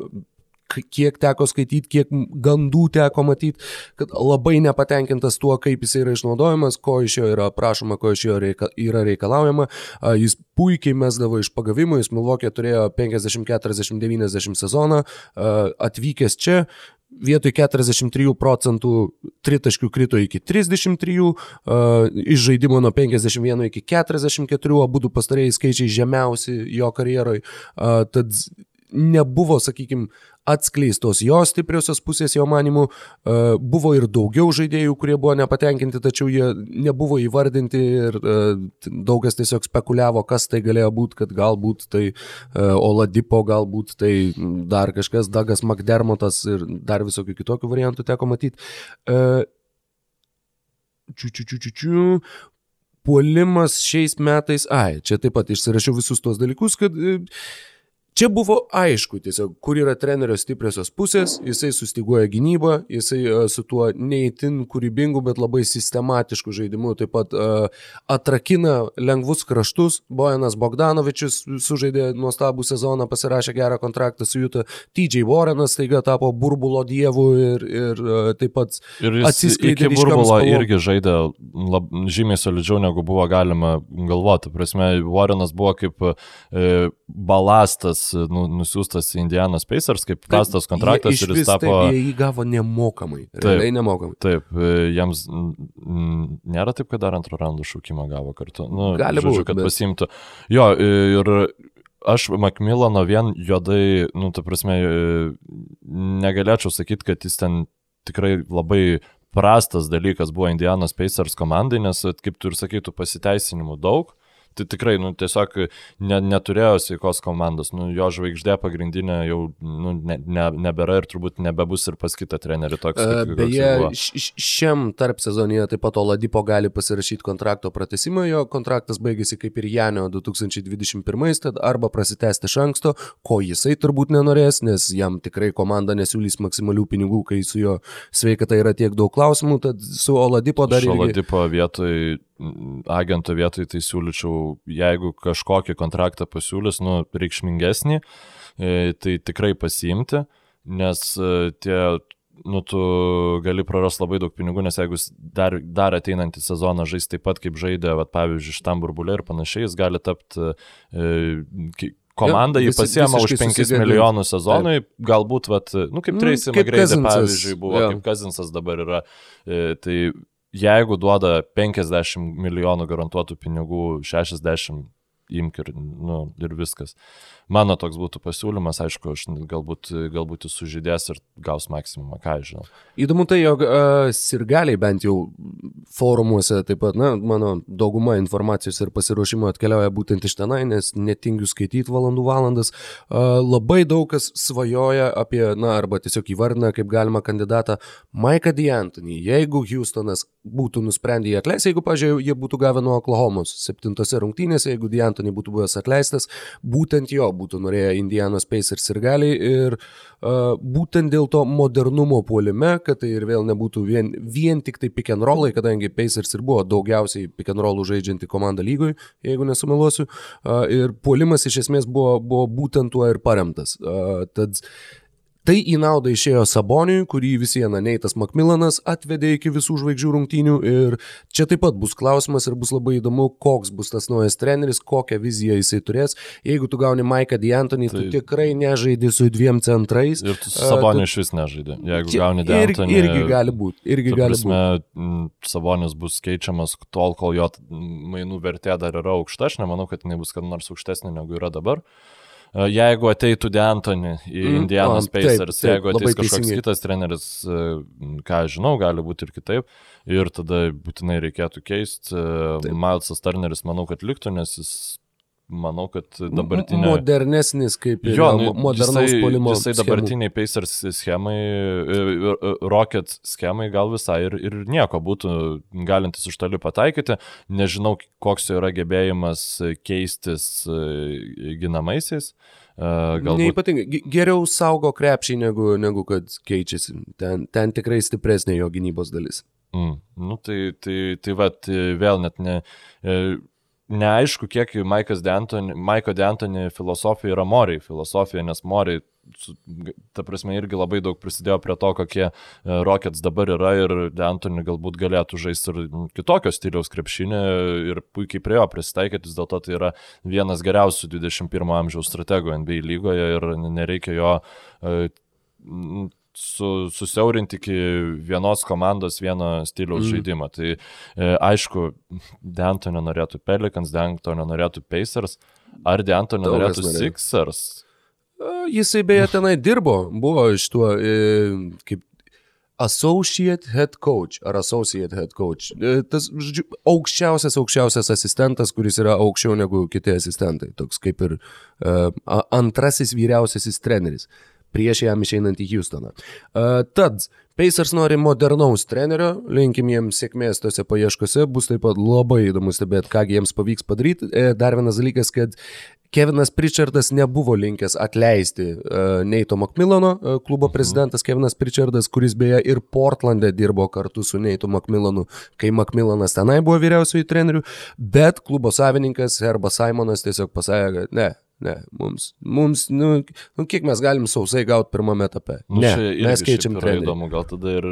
kiek 0.67 1.17
teko 1.21 1.47
skaityti, 1.49 1.89
kiek 1.91 2.11
gandų 2.43 2.87
teko 2.97 3.25
matyti, 3.27 3.61
kad 3.99 4.13
labai 4.13 4.57
nepatenkintas 4.63 5.39
tuo, 5.41 5.55
kaip 5.61 5.85
jis 5.85 5.97
yra 6.01 6.15
išnaudojamas, 6.17 6.79
ko 6.81 6.99
iš 7.05 7.19
jo 7.19 7.31
yra 7.33 7.49
prašoma, 7.55 7.99
ko 8.01 8.13
iš 8.15 8.25
jo 8.27 8.39
reika, 8.43 8.71
yra 8.79 9.05
reikalaujama. 9.07 9.69
Jis 10.19 10.37
puikiai 10.57 10.97
mesdavo 10.97 11.41
iš 11.41 11.51
pagavimų, 11.55 12.01
jis 12.01 12.11
Milvokė 12.15 12.51
turėjo 12.53 12.87
50-40-90 12.97 14.57
sezoną, 14.57 15.03
atvykęs 15.87 16.37
čia, 16.41 16.63
vietoj 17.07 17.53
43 17.55 18.33
procentų 18.37 18.93
tritaškių 19.45 19.89
krito 19.93 20.19
iki 20.21 20.41
33, 20.43 21.17
uh, 21.23 22.07
iš 22.27 22.45
žaidimo 22.49 22.81
nuo 22.83 22.91
51 22.95 23.67
iki 23.69 23.83
44, 23.87 24.81
abu 24.83 25.11
pastarėjai 25.13 25.55
skaičiai 25.55 25.93
žemiausi 26.01 26.57
jo 26.77 26.91
karjeroje. 26.95 27.43
Uh, 27.75 28.03
tad 28.11 28.33
nebuvo, 28.91 29.59
sakykime, 29.59 30.07
atskleistos 30.47 31.19
jo 31.25 31.39
stipriosios 31.47 31.99
pusės, 32.03 32.35
jo 32.37 32.45
manimu, 32.47 32.85
e, 32.87 33.35
buvo 33.59 33.91
ir 33.97 34.07
daugiau 34.07 34.47
žaidėjų, 34.55 34.95
kurie 34.99 35.17
buvo 35.19 35.35
nepatenkinti, 35.39 35.99
tačiau 36.03 36.29
jie 36.31 36.53
nebuvo 36.87 37.19
įvardinti 37.19 37.81
ir 38.07 38.19
e, 38.21 38.37
daug 38.87 39.25
kas 39.25 39.35
tiesiog 39.39 39.67
spekuliavo, 39.67 40.23
kas 40.27 40.47
tai 40.47 40.63
galėjo 40.63 40.91
būti, 40.95 41.19
kad 41.23 41.35
galbūt 41.35 41.87
tai 41.91 42.03
e, 42.07 42.13
Oladipo, 42.55 43.43
galbūt 43.47 43.97
tai 43.99 44.13
dar 44.71 44.95
kažkas, 44.95 45.27
Dagas 45.27 45.65
McDermottas 45.67 46.43
ir 46.47 46.63
dar 46.67 47.03
visokių 47.07 47.35
kitokių 47.41 47.71
variantų 47.71 48.07
teko 48.07 48.29
matyti. 48.31 48.55
Čiu, 51.15 51.31
čiu, 51.31 51.43
čiu, 51.43 51.57
čiu, 51.57 51.71
čiu. 51.71 52.05
Puolimas 53.07 53.77
šiais 53.79 54.17
metais, 54.19 54.65
ai, 54.71 54.99
čia 54.99 55.15
taip 55.19 55.37
pat 55.37 55.47
išsirašiau 55.51 55.95
visus 55.95 56.19
tos 56.23 56.39
dalykus, 56.39 56.75
kad 56.79 56.95
Čia 58.17 58.31
buvo 58.33 58.55
aišku 58.73 59.19
tiesiog, 59.21 59.51
kur 59.61 59.77
yra 59.77 59.93
trenerio 59.99 60.33
stipriosios 60.41 60.89
pusės, 60.89 61.35
jisai 61.45 61.69
sustiguoja 61.75 62.25
gynybą, 62.33 62.79
jisai 62.89 63.19
uh, 63.29 63.43
su 63.45 63.61
tuo 63.61 63.91
neįtin 63.93 64.63
kūrybingu, 64.71 65.21
bet 65.21 65.37
labai 65.37 65.61
sistematišku 65.69 66.49
žaidimu 66.57 66.95
taip 66.97 67.11
pat 67.13 67.35
uh, 67.37 67.67
atrakina 68.09 68.87
lengvus 68.97 69.45
kraštus. 69.45 69.99
Bojanas 70.09 70.55
Bogdanovičius 70.57 71.43
sužaidė 71.61 72.07
nuostabų 72.17 72.65
sezoną, 72.65 73.05
pasirašė 73.11 73.53
gerą 73.53 73.77
kontraktą 73.83 74.25
su 74.25 74.41
Juta. 74.41 74.65
TJ 74.97 75.21
Warrenas 75.29 75.77
taiga 75.77 76.01
tapo 76.01 76.31
burbulo 76.33 76.81
dievu 76.89 77.27
ir, 77.51 77.67
ir 77.69 78.01
uh, 78.01 78.31
taip 78.41 78.57
pat 78.57 78.81
atsiskleidė. 79.29 79.91
Iki 79.91 79.93
burbulo 79.93 80.39
irgi 80.55 80.81
žaidė 80.87 81.15
lab, 81.69 81.93
žymiai 82.09 82.41
solidžiau 82.41 82.81
negu 82.81 83.05
buvo 83.05 83.29
galima 83.29 83.77
galvoti. 84.09 84.49
Prasme, 84.57 84.89
Warrenas 85.05 85.53
buvo 85.53 85.77
kaip 85.77 86.01
e, 86.09 86.17
balastas 87.05 88.06
nu, 88.15 88.45
nusiųstas 88.59 89.09
į 89.15 89.21
Indianos 89.23 89.67
Pacers 89.67 90.05
kaip 90.07 90.23
prastas 90.27 90.67
kontraktas 90.69 91.21
ir 91.23 91.33
jis 91.35 91.47
tapo... 91.49 91.65
Taip, 91.65 91.95
jie 91.95 92.03
jį 92.07 92.13
gavo 92.17 92.45
nemokamai. 92.47 93.23
Taip, 93.35 93.63
nemokamai. 93.75 94.17
Taip, 94.23 94.45
e, 94.53 94.73
jiems 94.95 95.25
nėra 95.27 96.75
taip, 96.77 96.89
kad 96.91 97.03
dar 97.03 97.17
antrą 97.17 97.39
raundų 97.41 97.67
šaukimą 97.67 98.07
gavo 98.11 98.35
kartu. 98.37 98.67
Nu, 98.71 98.91
Gali 98.99 99.23
būti, 99.23 99.45
kad 99.47 99.59
bet... 99.59 99.67
pasimtų. 99.69 100.09
Jo, 100.53 100.69
ir 100.77 101.33
aš 102.07 102.29
Makmilano 102.37 103.03
vien 103.07 103.33
juodai, 103.35 104.07
nu, 104.17 104.31
ta 104.35 104.43
prasme, 104.45 104.77
e, 104.77 105.17
negalėčiau 106.23 106.73
sakyti, 106.73 107.11
kad 107.11 107.27
jis 107.27 107.39
ten 107.41 107.65
tikrai 108.07 108.37
labai 108.43 108.99
prastas 109.35 109.89
dalykas 109.91 110.31
buvo 110.33 110.51
Indianos 110.51 110.95
Pacers 110.97 111.35
komandai, 111.37 111.81
nes, 111.83 112.05
kaip 112.23 112.39
tu 112.39 112.51
ir 112.51 112.57
sakytų, 112.57 112.95
pasiteisinimų 112.95 113.77
daug 113.83 114.13
tai 114.13 114.26
tikrai, 114.65 114.95
nu, 115.01 115.13
tiesiog 115.17 115.55
ne, 115.99 116.19
neturėjo 116.23 116.77
sveikos 116.81 117.21
komandos, 117.25 117.73
nu, 117.75 117.89
jo 117.95 118.09
žvaigždė 118.13 118.57
pagrindinė 118.61 119.19
jau 119.27 119.39
nu, 119.61 119.93
ne, 119.97 120.17
ne, 120.25 120.47
nebėra 120.67 120.99
ir 121.01 121.07
turbūt 121.11 121.41
nebebus 121.43 121.87
ir 121.91 121.97
pas 121.99 122.15
kitą 122.17 122.39
trenerį 122.41 122.79
toks. 122.81 123.03
Uh, 123.03 123.33
beje, 123.37 123.69
šiam 124.41 124.89
tarp 124.97 125.21
sezonėje 125.23 125.67
taip 125.73 125.83
pat 125.85 125.99
Oladipo 126.01 126.43
gali 126.47 126.71
pasirašyti 126.73 127.25
kontrakto 127.25 127.71
pratesimą, 127.73 128.25
jo 128.29 128.43
kontraktas 128.49 129.01
baigėsi 129.03 129.39
kaip 129.41 129.59
ir 129.61 129.69
Janio 129.71 130.07
2021, 130.13 131.41
tad 131.43 131.61
arba 131.61 131.91
prasitęsti 131.93 132.49
iš 132.49 132.57
anksto, 132.63 132.95
ko 133.27 133.39
jisai 133.43 133.75
turbūt 133.79 134.13
nenorės, 134.15 134.61
nes 134.65 134.89
jam 134.95 135.19
tikrai 135.23 135.51
komanda 135.55 135.95
nesiūlys 135.97 136.39
maksimalių 136.43 136.87
pinigų, 136.93 137.23
kai 137.31 137.41
su 137.45 137.61
jo 137.61 137.77
sveikata 138.15 138.59
yra 138.59 138.73
tiek 138.77 138.95
daug 138.97 139.11
klausimų, 139.13 139.59
tad 139.67 139.83
su 139.83 140.15
Oladipo 140.17 140.67
dar... 140.69 140.83
Iš 140.83 140.93
Oladipo 140.95 141.43
vietoj 141.51 142.17
agento 142.91 143.35
vietoj 143.37 143.67
tai 143.71 143.81
siūlyčiau, 143.83 144.57
jeigu 144.69 145.13
kažkokį 145.23 145.77
kontraktą 145.79 146.27
pasiūlys, 146.29 146.81
nu, 146.85 146.99
reikšmingesnį, 147.17 148.01
e, 148.01 148.93
tai 148.97 149.17
tikrai 149.19 149.53
pasiimti, 149.59 150.23
nes 150.67 151.03
e, 151.17 151.51
tie, 151.63 151.79
nu, 152.45 152.63
tu 152.67 152.81
gali 153.45 153.65
prarasti 153.67 154.05
labai 154.05 154.21
daug 154.23 154.33
pinigų, 154.37 154.65
nes 154.65 154.77
jeigu 154.79 154.99
dar, 155.17 155.57
dar 155.61 155.97
ateinantį 155.97 156.43
sezoną 156.45 156.87
žais 156.89 157.09
taip 157.09 157.25
pat 157.27 157.41
kaip 157.43 157.59
žaidė, 157.59 157.95
vat, 157.99 158.13
pavyzdžiui, 158.15 158.59
šitam 158.59 158.83
burbulė 158.83 159.19
ir 159.19 159.25
panašiai, 159.27 159.65
jis 159.65 159.77
gali 159.79 160.03
tapti 160.03 160.51
e, 160.93 161.93
komanda 162.17 162.61
jį 162.63 162.73
pasiema 162.77 163.21
už 163.21 163.35
5 163.37 163.53
susidėdė. 163.53 163.83
milijonus 163.83 164.31
sezonui, 164.33 164.79
Taip. 164.81 164.89
galbūt, 165.09 165.49
vat, 165.51 165.73
nu, 165.93 166.01
kaip 166.05 166.17
Tracy 166.21 166.49
mm, 166.51 166.55
McGrady, 166.55 166.99
pavyzdžiui, 167.05 167.59
buvo, 167.61 167.81
ja. 167.81 167.91
kaip 167.93 168.01
Kazinsas 168.05 168.49
dabar 168.53 168.81
yra. 168.83 169.03
E, 169.45 169.75
tai 169.81 169.97
jeigu 170.55 170.97
duoda 170.97 171.41
50 171.55 172.17
milijonų 172.43 172.87
garantuotų 172.87 173.37
pinigų, 173.41 173.85
60 174.07 174.87
imk 175.29 175.59
ir, 175.59 175.71
nu, 175.75 176.19
ir 176.41 176.53
viskas. 176.57 176.95
Mano 177.51 177.77
toks 177.79 177.95
būtų 177.99 178.19
pasiūlymas, 178.23 178.81
aišku, 178.83 179.13
aš 179.13 179.25
galbūt, 179.47 179.91
galbūt 180.11 180.47
jis 180.47 180.55
sužydės 180.59 181.09
ir 181.13 181.19
gaus 181.43 181.69
maksimumą, 181.71 182.19
ką 182.23 182.37
žinau. 182.43 182.65
Įdomu 182.99 183.23
tai, 183.29 183.39
jog 183.39 183.63
uh, 183.63 184.09
sirgaliai 184.15 184.79
bent 184.79 185.05
jau 185.07 185.29
forumuose, 185.95 186.59
taip 186.67 186.81
pat, 186.81 186.97
na, 186.99 187.13
mano 187.15 187.57
dauguma 187.67 188.17
informacijos 188.19 188.81
ir 188.83 188.91
pasiruošimo 188.95 189.47
atkeliauja 189.51 189.93
būtent 189.95 190.27
iš 190.27 190.37
tenai, 190.39 190.63
nes 190.67 190.91
netingiu 190.95 191.47
skaityti 191.47 191.93
valandų 191.93 192.25
valandas. 192.27 192.73
Uh, 193.07 193.39
labai 193.43 193.83
daug 193.87 194.09
kas 194.11 194.29
svajoja 194.35 195.07
apie, 195.15 195.43
na, 195.59 195.77
arba 195.77 196.01
tiesiog 196.03 196.33
įvardina 196.35 196.73
kaip 196.75 196.91
galima 196.91 197.23
kandidatą 197.23 197.79
Maiką 198.11 198.51
D'Antony. 198.55 199.21
Jeigu 199.23 199.63
Houstonas 199.67 200.25
būtų 200.47 200.83
nusprendę 200.87 201.31
jį 201.31 201.39
atleisti, 201.39 201.71
jeigu, 201.71 201.83
pažiūrėjau, 201.85 202.19
jie 202.27 202.35
būtų 202.35 202.59
gavę 202.61 202.83
nuo 202.83 202.99
Oklahomos 202.99 203.55
septintose 203.63 204.19
rungtynėse, 204.23 204.71
jeigu 204.73 204.91
D'Antony 204.91 205.16
būtų 205.25 205.53
buvęs 205.55 205.77
atleistas, 205.79 206.27
būtent 206.63 207.11
jo 207.11 207.29
būtų 207.33 207.61
norėję 207.63 207.95
Indianos 207.99 208.45
Pacers 208.45 208.89
ir 208.91 208.99
galiai 209.03 209.37
ir 209.37 209.77
uh, 209.77 210.53
būtent 210.59 211.11
dėl 211.13 211.29
to 211.31 211.43
modernumo 211.45 212.21
puolime, 212.27 212.77
kad 212.83 213.01
tai 213.01 213.13
ir 213.15 213.25
vėl 213.29 213.45
nebūtų 213.47 213.85
vien, 213.87 214.11
vien 214.21 214.61
tik 214.61 214.77
tai 214.81 214.89
pick 214.89 215.09
and 215.13 215.25
rollai, 215.25 215.53
kadangi 215.55 215.89
Pacers 215.93 216.35
ir 216.37 216.45
buvo 216.45 216.63
daugiausiai 216.67 217.27
pick 217.29 217.49
and 217.53 217.63
rollų 217.63 217.87
žaidžianti 217.91 218.29
komanda 218.29 218.65
lygoj, 218.65 218.95
jeigu 219.25 219.47
nesumeluosiu, 219.47 220.07
uh, 220.07 220.63
ir 220.69 220.93
puolimas 221.01 221.47
iš 221.49 221.63
esmės 221.65 221.89
buvo, 221.89 222.17
buvo 222.21 222.47
būtent 222.61 222.93
tuo 222.93 223.07
ir 223.09 223.21
paremtas. 223.23 223.77
Uh, 223.81 224.25
tad 224.33 224.61
Tai 225.47 225.55
į 225.55 225.77
naudą 225.79 226.11
išėjo 226.11 226.41
Saboniui, 226.43 227.05
kurį 227.07 227.29
vis 227.39 227.53
viena 227.55 227.79
Neitas 227.79 228.17
Makmilanas 228.19 228.81
atvedė 228.83 229.29
iki 229.37 229.53
visų 229.55 229.77
žvaigždžių 229.79 230.09
rungtynių 230.11 230.55
ir 230.67 230.97
čia 231.31 231.45
taip 231.47 231.61
pat 231.63 231.77
bus 231.79 231.93
klausimas 231.95 232.49
ir 232.49 232.57
bus 232.59 232.73
labai 232.75 232.97
įdomu, 232.97 233.29
koks 233.39 233.71
bus 233.71 233.93
tas 233.93 234.09
naujas 234.11 234.35
treneris, 234.35 234.81
kokią 234.83 235.21
viziją 235.23 235.55
jisai 235.55 235.79
turės. 235.87 236.17
Jeigu 236.43 236.67
tu 236.67 236.81
gauni 236.81 237.05
Maiką 237.07 237.39
D'Antonį, 237.39 237.87
tai... 237.93 238.01
tu 238.01 238.17
tikrai 238.17 238.49
nežaidži 238.59 239.13
su 239.15 239.29
dviem 239.31 239.63
centrais. 239.63 240.25
Ir 240.25 240.35
tu 240.35 240.51
su 240.51 240.59
Saboniu 240.59 241.05
tu... 241.05 241.13
iš 241.13 241.15
vis 241.21 241.33
nežaidži. 241.39 241.79
Jeigu 241.93 242.11
čia, 242.11 242.21
gauni 242.25 242.47
D'Antonį. 242.51 242.99
Ir, 242.99 243.07
irgi 243.07 243.23
gali 243.31 243.55
būti. 243.63 243.81
Irgi 243.95 244.19
gali 244.19 244.41
būti. 244.43 245.47
Sabonis 245.47 245.95
bus 245.95 246.19
keičiamas 246.27 246.75
tol, 246.91 247.15
kol 247.15 247.39
jo 247.39 247.47
mainų 247.71 248.43
vertė 248.43 248.75
dar 248.83 248.99
yra 248.99 249.15
aukšta. 249.15 249.47
Aš 249.47 249.61
nemanau, 249.63 249.87
kad 249.87 250.03
jinai 250.03 250.19
bus 250.19 250.35
kad 250.35 250.43
nors 250.43 250.67
aukštesnė 250.75 251.15
negu 251.15 251.39
yra 251.39 251.55
dabar. 251.55 251.85
E, 251.87 252.16
jeigu 252.55 253.09
ateitų 253.11 253.51
D'Antoni 253.53 254.13
į 254.27 254.43
mm, 254.43 254.59
Indianos 254.61 255.09
Pacers, 255.11 255.59
taip, 255.59 255.61
taip, 255.61 255.71
jeigu 255.73 255.91
ateis 255.91 256.15
kažkoks 256.15 256.35
teisingai. 256.35 256.59
kitas 256.61 256.83
treneris, 256.83 257.25
e, 257.43 257.63
ką 258.27 258.43
žinau, 258.51 258.75
gali 258.81 259.03
būti 259.05 259.27
ir 259.27 259.33
kitaip, 259.35 259.75
ir 260.19 260.31
tada 260.33 260.67
būtinai 260.71 261.19
reikėtų 261.27 261.63
keisti. 261.67 262.15
E, 262.15 262.71
Milesas 262.71 263.23
Turneris 263.23 263.65
manau, 263.67 263.87
kad 263.89 264.05
liktų, 264.05 264.33
nes 264.39 264.57
jis 264.59 264.71
manau, 265.47 265.87
kad 265.91 266.05
dabartinė... 266.19 266.83
Modernesnis 266.83 267.77
kaip 267.79 268.03
ir 268.07 268.19
jo, 268.19 268.27
nu, 268.39 268.51
modernaus 268.59 269.13
polimo. 269.23 269.53
jisai 269.55 269.73
dabartiniai 269.77 270.33
Pacers 270.33 270.75
schemai, 270.97 271.37
e, 271.37 271.99
e, 272.33 272.53
Rocket 272.67 273.17
schemai 273.27 273.69
gal 273.73 273.91
visai 273.93 274.19
ir, 274.27 274.37
ir 274.43 274.59
nieko 274.67 274.99
būtų 275.03 275.31
galintis 275.87 276.27
iš 276.27 276.37
toli 276.41 276.59
pataikyti. 276.61 277.19
Nežinau, 277.47 277.95
koks 278.23 278.51
jo 278.51 278.59
yra 278.59 278.73
gebėjimas 278.75 279.47
keistis 279.87 280.67
ginamaisiais. 281.61 282.33
Galbūt... 282.77 283.41
Neipatingai, 283.41 284.01
geriau 284.13 284.43
saugo 284.49 284.91
krepšį 284.93 285.39
negu, 285.47 285.71
negu 285.81 286.03
kad 286.07 286.27
keičiasi. 286.45 286.99
Ten, 287.17 287.47
ten 287.49 287.73
tikrai 287.73 288.03
stipresnė 288.05 288.59
jo 288.59 288.67
gynybos 288.73 289.09
dalis. 289.15 289.41
Mm. 289.75 289.97
Nu, 290.27 290.37
tai, 290.43 290.73
tai, 290.79 291.17
tai 291.21 291.33
va, 291.37 291.49
vėl 292.03 292.21
net 292.23 292.37
ne, 292.43 292.59
e, 293.03 293.15
neaišku, 293.87 294.47
kiek 294.51 294.73
Maiko 294.85 296.13
Dentoni 296.13 296.69
filosofija 296.75 297.35
yra 297.35 297.45
Moriai 297.47 297.79
filosofija, 297.83 298.43
nes 298.43 298.63
Moriai, 298.67 299.01
ta 300.15 300.23
prasme, 300.27 300.55
irgi 300.55 300.79
labai 300.79 300.99
daug 301.03 301.17
prisidėjo 301.19 301.57
prie 301.63 301.75
to, 301.79 301.91
kokie 301.99 302.23
e, 302.27 302.31
Rockets 302.87 303.23
dabar 303.23 303.51
yra 303.55 303.73
ir 303.79 303.95
Dentoni 304.15 304.63
galbūt 304.67 304.99
galėtų 304.99 305.39
žaisti 305.47 305.73
ir 305.73 305.81
kitokio 306.15 306.53
stiliaus 306.55 306.91
krepšinį 306.93 307.41
ir 307.93 308.03
puikiai 308.15 308.43
prie 308.43 308.59
jo 308.59 308.67
prisitaikyti, 308.71 309.35
dėl 309.35 309.49
to 309.51 309.61
tai 309.63 309.75
yra 309.79 309.93
vienas 310.23 310.63
geriausių 310.67 311.11
21 311.17 311.75
amžiaus 311.81 312.11
strategų 312.11 312.55
NBA 312.63 312.83
lygoje 312.87 313.33
ir 313.37 313.49
nereikia 313.67 314.15
jo 314.15 314.37
e, 314.37 315.09
su, 316.37 316.89
susiaurinti 316.93 317.55
iki 317.55 317.73
vienos 318.21 318.63
komandos, 318.63 319.21
vieno 319.21 319.65
stiliaus 319.65 320.05
mm. 320.05 320.09
žaidimo. 320.09 320.47
Tai 320.53 320.73
e, 320.75 320.77
aišku, 321.41 321.89
Dentonio 322.41 323.01
norėtų 323.01 323.41
Pelicans, 323.41 323.91
Dentonio 323.93 324.45
norėtų 324.45 324.83
Pacers, 324.85 325.37
ar 325.85 326.03
Dentonio 326.05 326.53
norėtų 326.53 326.85
Sixers? 326.91 327.63
Jisai 328.69 329.01
beje 329.07 329.31
tenai 329.33 329.55
dirbo, 329.57 330.03
buvo 330.13 330.51
iš 330.53 330.67
tuo, 330.69 330.91
e, 330.93 331.15
kaip 331.89 332.03
associate 332.77 333.71
head 333.73 333.97
coach 333.97 334.37
ar 334.45 334.59
associate 334.59 335.17
head 335.17 335.33
coach. 335.33 335.71
E, 335.81 336.03
tas, 336.05 336.27
žodžiu, 336.29 336.67
aukščiausias, 336.85 337.57
aukščiausias 337.57 338.13
asistentas, 338.13 338.75
kuris 338.77 339.01
yra 339.01 339.17
aukščiau 339.17 339.57
negu 339.57 339.87
kiti 339.89 340.13
asistentai. 340.13 340.69
Toks 340.77 341.01
kaip 341.01 341.25
ir 341.25 341.33
uh, 341.39 342.11
antrasis 342.53 343.15
vyriausiasis 343.17 343.81
treneris 343.81 344.29
prieš 344.77 345.03
jam 345.07 345.25
išeinant 345.25 345.59
į 345.63 345.71
Houstoną. 345.73 346.13
Uh, 346.53 346.85
tad 346.95 347.25
Pacers 347.57 347.89
nori 347.97 348.19
modernaus 348.21 348.83
trenerio, 348.85 349.31
linkim 349.49 349.89
jiems 349.89 350.19
sėkmės 350.21 350.61
tose 350.61 350.83
paieškose, 350.85 351.47
bus 351.49 351.71
taip 351.71 351.81
pat 351.87 351.97
labai 351.97 352.43
įdomu 352.51 352.69
stebėti, 352.75 353.09
ką 353.09 353.23
jiems 353.31 353.55
pavyks 353.57 353.87
padaryti. 353.87 354.29
E, 354.29 354.51
dar 354.53 354.77
vienas 354.77 354.99
dalykas, 355.01 355.31
kad 355.33 355.55
Kevinas 356.13 356.51
Pritchardas 356.53 357.09
nebuvo 357.11 357.55
linkęs 357.57 357.97
atleisti 357.99 358.67
uh, 358.75 359.25
Neito 359.25 359.57
Macmillano, 359.57 360.13
uh, 360.21 360.37
klubo 360.45 360.69
prezidentas 360.69 361.25
Kevinas 361.25 361.57
Pritchardas, 361.57 362.07
kuris 362.07 362.37
beje 362.37 362.61
ir 362.61 362.79
Portlande 362.79 363.49
dirbo 363.51 363.89
kartu 363.89 364.23
su 364.23 364.39
Neito 364.39 364.69
Macmillanu, 364.69 365.25
kai 365.57 365.73
Macmillanas 365.73 366.37
tenai 366.37 366.61
buvo 366.61 366.77
vyriausiųjų 366.85 367.27
trenerių, 367.27 367.65
bet 367.97 368.45
klubo 368.45 368.69
savininkas 368.71 369.41
Herbas 369.41 369.81
Simonas 369.81 370.23
tiesiog 370.23 370.53
pasakė, 370.53 370.93
kad 371.01 371.17
ne, 371.17 371.31
Ne, 371.63 371.73
mums, 371.97 372.29
mums 372.37 372.85
nu, 372.93 373.23
nu, 373.57 373.65
kiek 373.65 373.85
mes 373.87 374.01
galim 374.03 374.27
sausai 374.29 374.61
gauti 374.69 374.91
pirmame 374.93 375.25
etape. 375.25 375.63
Nu, 375.65 375.81
ne, 375.81 375.93
mes 376.27 376.43
keičiam 376.45 376.77
trenerį. 376.77 377.01
Įdomu, 377.01 377.29
gal 377.33 377.47
tada 377.49 377.73
ir 377.79 377.87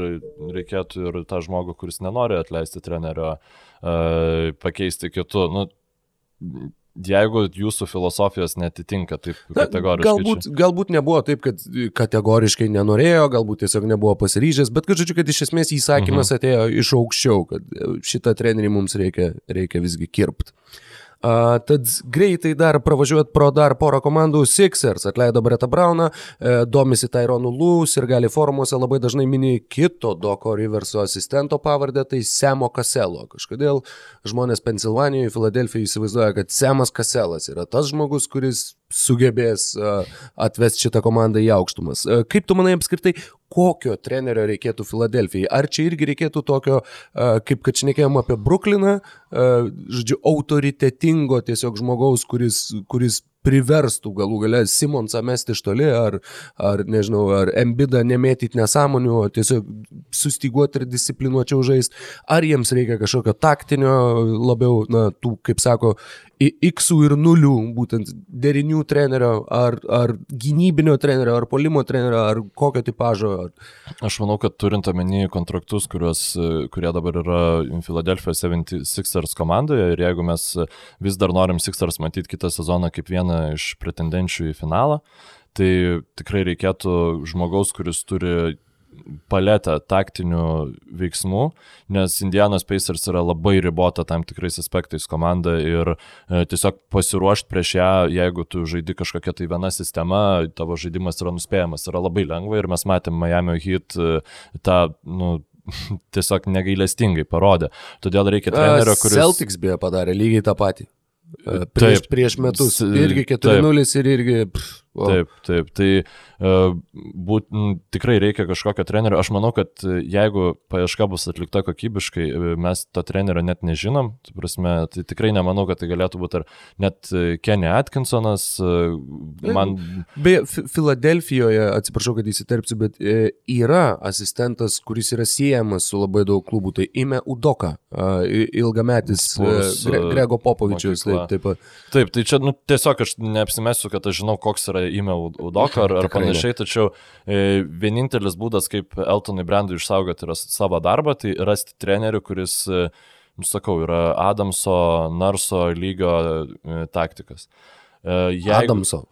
reikėtų 0.54 1.08
ir 1.10 1.20
tą 1.26 1.42
žmogų, 1.42 1.74
kuris 1.82 1.98
nenori 2.06 2.38
atleisti 2.38 2.84
trenerio, 2.86 3.36
uh, 3.40 4.52
pakeisti 4.62 5.10
kitu. 5.10 5.48
Nu, 5.50 5.66
jeigu 7.10 7.46
jūsų 7.52 7.88
filosofijos 7.90 8.56
netitinka 8.62 9.18
taip 9.18 9.40
kategoriškai. 9.50 10.08
Galbūt, 10.08 10.50
galbūt 10.62 10.94
nebuvo 10.96 11.20
taip, 11.26 11.42
kad 11.44 11.66
kategoriškai 11.98 12.70
nenorėjo, 12.72 13.28
galbūt 13.34 13.66
tiesiog 13.66 13.88
nebuvo 13.90 14.16
pasiryžęs, 14.22 14.72
bet 14.76 14.88
kad, 14.88 15.02
žodžiu, 15.02 15.18
kad 15.18 15.32
iš 15.32 15.48
esmės 15.50 15.74
įsakymas 15.76 16.32
mhm. 16.32 16.38
atėjo 16.38 16.66
iš 16.86 16.94
aukščiau, 17.02 17.46
kad 17.50 17.78
šitą 18.06 18.36
trenerį 18.38 18.72
mums 18.78 18.96
reikia, 19.00 19.34
reikia 19.50 19.84
visgi 19.84 20.08
kirpti. 20.08 20.56
A, 21.26 21.58
tad 21.66 21.88
greitai 22.14 22.52
dar 22.54 22.78
pravažiuot 22.86 23.32
pro 23.34 23.48
dar 23.56 23.74
porą 23.80 23.98
komandų 24.06 24.44
Sixers 24.46 25.08
atleido 25.10 25.42
Breta 25.42 25.66
Brauną, 25.66 26.12
e, 26.12 26.54
domisi 26.70 27.10
Tyronu 27.10 27.50
Lūs 27.50 27.96
ir 27.98 28.06
gali 28.12 28.30
forumuose 28.30 28.78
labai 28.78 29.00
dažnai 29.02 29.26
mini 29.26 29.56
kito 29.60 30.14
Doko 30.14 30.54
Riverso 30.60 31.02
asistento 31.02 31.58
pavardę, 31.58 32.04
tai 32.06 32.22
Semo 32.22 32.70
Kaselo. 32.70 33.26
Kažkodėl 33.32 33.82
žmonės 34.28 34.62
Pensilvanijoje, 34.62 35.34
Filadelfijoje 35.34 35.90
įsivaizduoja, 35.90 36.36
kad 36.38 36.54
Semas 36.54 36.94
Kaselas 36.94 37.50
yra 37.50 37.66
tas 37.66 37.90
žmogus, 37.90 38.30
kuris 38.30 38.76
sugebės 38.94 39.72
atvesti 40.38 40.86
šitą 40.86 41.02
komandą 41.06 41.42
į 41.42 41.50
aukštumas. 41.58 42.06
Kaip 42.30 42.46
tu 42.46 42.58
manai 42.58 42.76
apskritai, 42.78 43.16
kokio 43.56 43.96
trenerio 44.02 44.46
reikėtų 44.52 44.88
Filadelfijai? 44.88 45.50
Ar 45.52 45.70
čia 45.72 45.88
irgi 45.90 46.10
reikėtų 46.12 46.44
tokio, 46.48 46.82
kaip 47.16 47.64
kad 47.66 47.84
šnekėjom 47.84 48.20
apie 48.22 48.40
Brukliną, 48.48 48.98
žodžiu, 49.32 50.20
autoritetingo 50.28 51.42
tiesiog 51.48 51.80
žmogaus, 51.80 52.28
kuris, 52.30 52.68
kuris 52.92 53.24
priverstų 53.46 54.14
galų 54.20 54.40
gale 54.46 54.62
Simonsą 54.70 55.22
mesti 55.26 55.54
iš 55.56 55.62
toli, 55.66 55.86
ar, 55.86 56.18
ar 56.58 56.84
nežinau, 56.90 57.26
ar 57.38 57.52
Embidą 57.58 58.02
nemėtyti 58.08 58.60
nesąmonių, 58.60 59.14
o 59.20 59.30
tiesiog 59.34 59.68
sustiguoti 60.16 60.82
ir 60.82 60.88
disciplinuočiau 60.90 61.62
žaisti, 61.66 61.98
ar 62.32 62.46
jiems 62.48 62.74
reikia 62.76 62.98
kažkokio 63.02 63.36
taktinio, 63.38 63.96
labiau, 64.50 64.84
na, 64.92 65.08
tų, 65.14 65.36
kaip 65.46 65.62
sako, 65.64 65.96
X 66.40 66.90
ir 66.96 67.16
nulių, 67.20 67.54
būtent 67.76 68.10
derinių 68.28 68.82
trenerio, 68.90 69.46
ar, 69.52 69.78
ar 69.88 70.16
gynybinio 70.28 70.98
trenerio, 71.02 71.38
ar 71.40 71.48
polimo 71.48 71.84
trenerio, 71.88 72.24
ar 72.28 72.42
kokio 72.58 72.84
tipožo. 72.86 73.32
Ar... 73.46 73.70
Aš 74.06 74.20
manau, 74.24 74.36
kad 74.42 74.58
turint 74.60 74.88
omeny 74.92 75.30
kontraktus, 75.32 75.88
kuriuos, 75.92 76.26
kurie 76.76 76.92
dabar 76.96 77.22
yra 77.22 77.40
Philadelphia 77.86 78.36
76ers 78.36 79.38
komandoje 79.38 79.94
ir 79.94 80.04
jeigu 80.04 80.28
mes 80.28 80.50
vis 81.04 81.20
dar 81.22 81.34
norim 81.36 81.62
Sixers 81.64 82.02
matyti 82.04 82.36
kitą 82.36 82.52
sezoną 82.52 82.92
kaip 82.96 83.10
vieną 83.12 83.40
iš 83.56 83.72
pretendenčių 83.80 84.52
į 84.52 84.58
finalą, 84.60 85.00
tai 85.56 85.72
tikrai 86.20 86.44
reikėtų 86.52 87.26
žmogaus, 87.32 87.72
kuris 87.76 88.04
turi 88.08 88.58
paletę 89.32 89.78
taktinių 89.90 90.46
veiksmų, 91.00 91.46
nes 91.96 92.18
Indianos 92.26 92.66
Pacers 92.68 93.06
yra 93.12 93.24
labai 93.26 93.58
ribota 93.64 94.06
tam 94.08 94.26
tikrais 94.28 94.60
aspektais 94.62 95.08
komanda 95.10 95.58
ir 95.62 95.96
e, 95.96 96.44
tiesiog 96.52 96.80
pasiruošti 96.94 97.50
prieš 97.52 97.74
ją, 97.78 97.90
jeigu 98.14 98.46
tu 98.50 98.66
žaidi 98.70 98.98
kažkokia 98.98 99.36
tai 99.38 99.50
viena 99.52 99.72
sistema, 99.74 100.22
tavo 100.58 100.78
žaidimas 100.80 101.22
yra 101.22 101.36
nuspėjamas, 101.36 101.88
yra 101.92 102.04
labai 102.06 102.26
lengva 102.30 102.62
ir 102.62 102.70
mes 102.72 102.86
matėm 102.90 103.18
Miami 103.22 103.60
Heat 103.64 103.98
e, 103.98 104.20
tą, 104.66 104.80
nu, 105.06 105.38
tiesiog 106.16 106.50
negailestingai 106.52 107.26
parodė. 107.30 107.72
Todėl 108.04 108.30
reikia 108.36 108.54
trenerio, 108.56 108.98
kuris... 109.02 109.18
Celtics 109.18 109.60
beje 109.62 109.80
padarė 109.82 110.16
lygiai 110.18 110.46
tą 110.46 110.56
patį. 110.58 110.88
E, 111.42 111.66
prieš, 111.74 112.02
taip, 112.02 112.10
prieš 112.12 112.40
metus. 112.42 112.80
Irgi 112.86 113.28
4-0 113.36 113.86
ir 114.02 114.12
irgi... 114.16 114.42
Pff, 114.50 114.82
Wow. 114.96 115.10
Taip, 115.12 115.32
taip. 115.44 115.72
Tai 115.76 115.90
uh, 116.00 116.76
būt, 116.96 117.50
tikrai 117.92 118.16
reikia 118.24 118.46
kažkokio 118.48 118.86
trenerio. 118.88 119.20
Aš 119.20 119.34
manau, 119.36 119.52
kad 119.56 119.84
e, 119.84 119.98
jeigu 120.08 120.54
paieška 120.72 121.08
bus 121.12 121.28
atlikta 121.28 121.66
kokybiškai, 121.68 122.28
e, 122.30 122.54
mes 122.62 122.86
to 122.96 123.04
trenerio 123.04 123.44
net 123.44 123.66
nežinom. 123.68 124.14
Tai, 124.24 124.36
prasme, 124.40 124.76
tai 124.94 125.04
tikrai 125.08 125.34
nemanau, 125.36 125.66
kad 125.68 125.82
tai 125.82 125.90
galėtų 125.92 126.22
būti 126.22 126.40
ar 126.40 126.46
net 126.80 127.12
Kenny 127.44 127.68
Atkinsonas. 127.68 128.46
Uh, 128.64 128.96
man... 129.44 129.76
Beje, 130.16 130.46
Filadelfijoje, 130.72 131.66
atsiprašau, 131.76 132.16
kad 132.22 132.32
įsiterpsiu, 132.32 132.80
bet 132.86 133.00
yra 133.02 133.84
asistentas, 134.08 134.80
kuris 134.86 135.12
yra 135.16 135.28
siejamas 135.28 135.90
su 135.92 136.00
labai 136.00 136.24
daug 136.28 136.46
klubų. 136.48 136.76
Tai 136.80 136.88
Ime 136.96 137.20
Udoka, 137.28 137.76
uh, 137.92 138.24
ilgametis 138.24 139.28
Spurs, 139.34 139.84
uh, 139.90 140.00
Grego 140.14 140.40
Popovičius. 140.40 141.04
Taip, 141.04 141.36
taip, 141.36 141.68
taip, 141.92 142.16
tai 142.16 142.24
čia 142.28 142.40
nu, 142.44 142.56
tiesiog 142.72 143.04
aš 143.04 143.18
neapsimesiu, 143.20 143.92
kad 143.92 144.08
aš 144.08 144.24
žinau, 144.24 144.40
koks 144.42 144.70
yra 144.72 144.85
įmė 144.92 145.16
Udoką 145.48 145.86
ar, 145.86 145.96
ar 146.02 146.10
panašiai, 146.14 146.56
tačiau 146.58 146.92
e, 147.26 147.64
vienintelis 147.66 148.38
būdas, 148.40 148.70
kaip 148.72 148.98
Eltonui 149.02 149.46
Brandui 149.48 149.80
išsaugoti 149.80 150.30
savo 150.36 150.82
darbą, 150.84 151.16
tai 151.20 151.36
rasti 151.48 151.76
trenerių, 151.82 152.22
kuris, 152.26 152.62
e, 152.68 152.88
nu, 153.36 153.48
sakau, 153.48 153.80
yra 153.86 154.04
Adamso, 154.28 154.78
Narso 155.16 155.68
lygio 155.76 156.16
e, 156.22 156.86
taktikas. 156.94 157.50
E, 158.04 158.22
jeigu, 158.38 158.56
Adamso. 158.62 159.06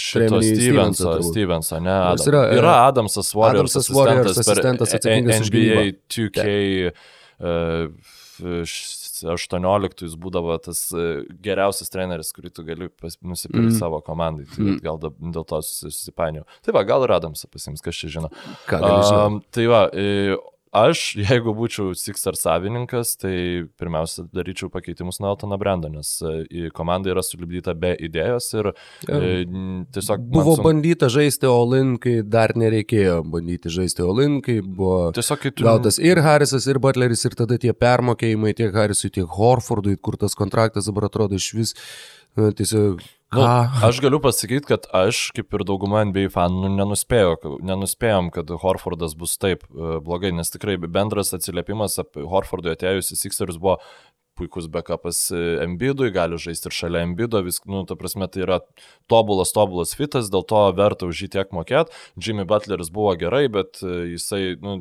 Šito 0.00 0.38
Stevenso, 0.40 1.10
Stevenso, 1.26 1.80
ne 1.84 1.92
Adams. 1.92 2.28
Yra, 2.30 2.44
e, 2.48 2.56
yra 2.56 2.76
Adamsas 2.86 3.34
Warriors 3.36 3.74
Adamsas 3.76 3.90
asistentas, 3.90 4.38
asistentas 4.38 4.94
atsakingas 4.96 5.50
NBA 5.50 5.82
2K. 6.08 6.92
Uh, 7.40 7.88
18 9.28 10.04
jis 10.06 10.16
būdavo 10.20 10.56
tas 10.62 10.86
e, 10.94 11.24
geriausias 11.42 11.92
treneris, 11.92 12.32
kurį 12.36 12.52
tu 12.54 12.64
gali 12.66 12.88
nusipirkti 12.88 13.68
mm. 13.68 13.78
savo 13.78 14.00
komandai. 14.06 14.46
Tai 14.52 14.64
mm. 14.64 14.78
gal 14.84 15.00
dėl 15.00 15.46
to 15.48 15.60
susipainiau. 15.66 16.46
Tai 16.64 16.76
va, 16.76 16.84
gal 16.88 17.04
ir 17.06 17.14
Adamsą 17.16 17.50
pasims, 17.52 17.84
kas 17.84 17.98
čia 18.00 18.12
žino. 18.18 18.32
Ką, 18.70 18.80
um, 18.80 19.40
tai 19.54 19.66
va, 19.70 19.84
e, 19.92 20.36
aš, 20.76 21.02
jeigu 21.18 21.52
būčiau 21.56 21.94
Sixer 21.98 22.36
savininkas, 22.38 23.16
tai 23.20 23.66
pirmiausia 23.80 24.26
daryčiau 24.34 24.70
pakeitimus 24.72 25.20
nuo 25.20 25.32
Eltono 25.34 25.58
Brando, 25.60 25.90
nes 25.92 26.12
e, 26.22 26.68
komanda 26.74 27.10
yra 27.12 27.24
sulibdyta 27.26 27.74
be 27.78 27.92
idėjos 27.98 28.48
ir 28.54 28.70
ja. 28.70 29.18
e, 29.18 29.32
tiesiog... 29.94 30.28
Buvo 30.30 30.56
sun... 30.58 30.66
bandyta 30.68 31.10
žaisti 31.12 31.50
Olin, 31.50 31.96
kai 32.02 32.20
dar 32.26 32.54
nereikėjo 32.58 33.20
bandyti 33.32 33.72
žaisti 33.72 34.06
Olin, 34.06 34.38
kai 34.44 34.60
buvo 34.62 35.10
tiesiog, 35.16 35.42
kai 35.42 35.54
tu... 35.54 35.66
gautas 35.66 36.00
ir 36.02 36.22
Harrisas, 36.24 36.68
ir 36.70 36.80
Butleris, 36.82 37.26
ir 37.26 37.36
tada 37.38 37.58
tie 37.60 37.74
permokėjimai 37.74 38.54
tiek 38.58 38.74
Harrisui, 38.76 39.12
tiek 39.14 39.38
Horfordui, 39.40 39.98
kur 39.98 40.18
tas 40.20 40.38
kontraktas 40.38 40.90
dabar 40.90 41.10
atrodo 41.10 41.38
iš 41.40 41.52
vis 41.58 41.76
tiesiog 42.58 43.02
Nu, 43.30 43.44
aš 43.86 44.00
galiu 44.02 44.18
pasakyti, 44.18 44.66
kad 44.66 44.88
aš, 44.90 45.28
kaip 45.36 45.54
ir 45.54 45.62
dauguma 45.62 46.00
NBA 46.08 46.32
fanų, 46.34 46.64
nu, 46.64 46.70
nenuspėjau, 46.80 47.60
nenuspėjom, 47.62 48.32
kad 48.34 48.50
Horfordas 48.58 49.14
bus 49.18 49.36
taip 49.38 49.62
e, 49.68 50.00
blogai, 50.02 50.32
nes 50.34 50.50
tikrai 50.50 50.74
bendras 50.82 51.30
atsiliepimas 51.36 51.94
apie 52.02 52.24
Horfordui 52.26 52.72
atėjus 52.74 53.12
į 53.14 53.20
Sixers 53.20 53.60
buvo 53.62 53.76
puikus 54.40 54.66
backupas 54.72 55.20
Embidui, 55.62 56.10
gali 56.14 56.40
žaisti 56.42 56.70
ir 56.70 56.74
šalia 56.74 57.04
Embido, 57.06 57.44
vis, 57.46 57.60
nu, 57.70 57.84
ta 57.86 57.94
prasme, 58.00 58.26
tai 58.32 58.42
yra 58.48 58.60
tobulas, 59.10 59.54
tobulas 59.54 59.94
fitas, 59.94 60.32
dėl 60.32 60.42
to 60.50 60.64
verta 60.74 61.06
už 61.06 61.22
jį 61.22 61.30
tiek 61.36 61.54
mokėti. 61.54 61.94
Jimmy 62.18 62.48
Butleris 62.48 62.90
buvo 62.94 63.14
gerai, 63.20 63.44
bet 63.52 63.78
e, 63.84 64.16
jisai, 64.16 64.42
nu, 64.58 64.80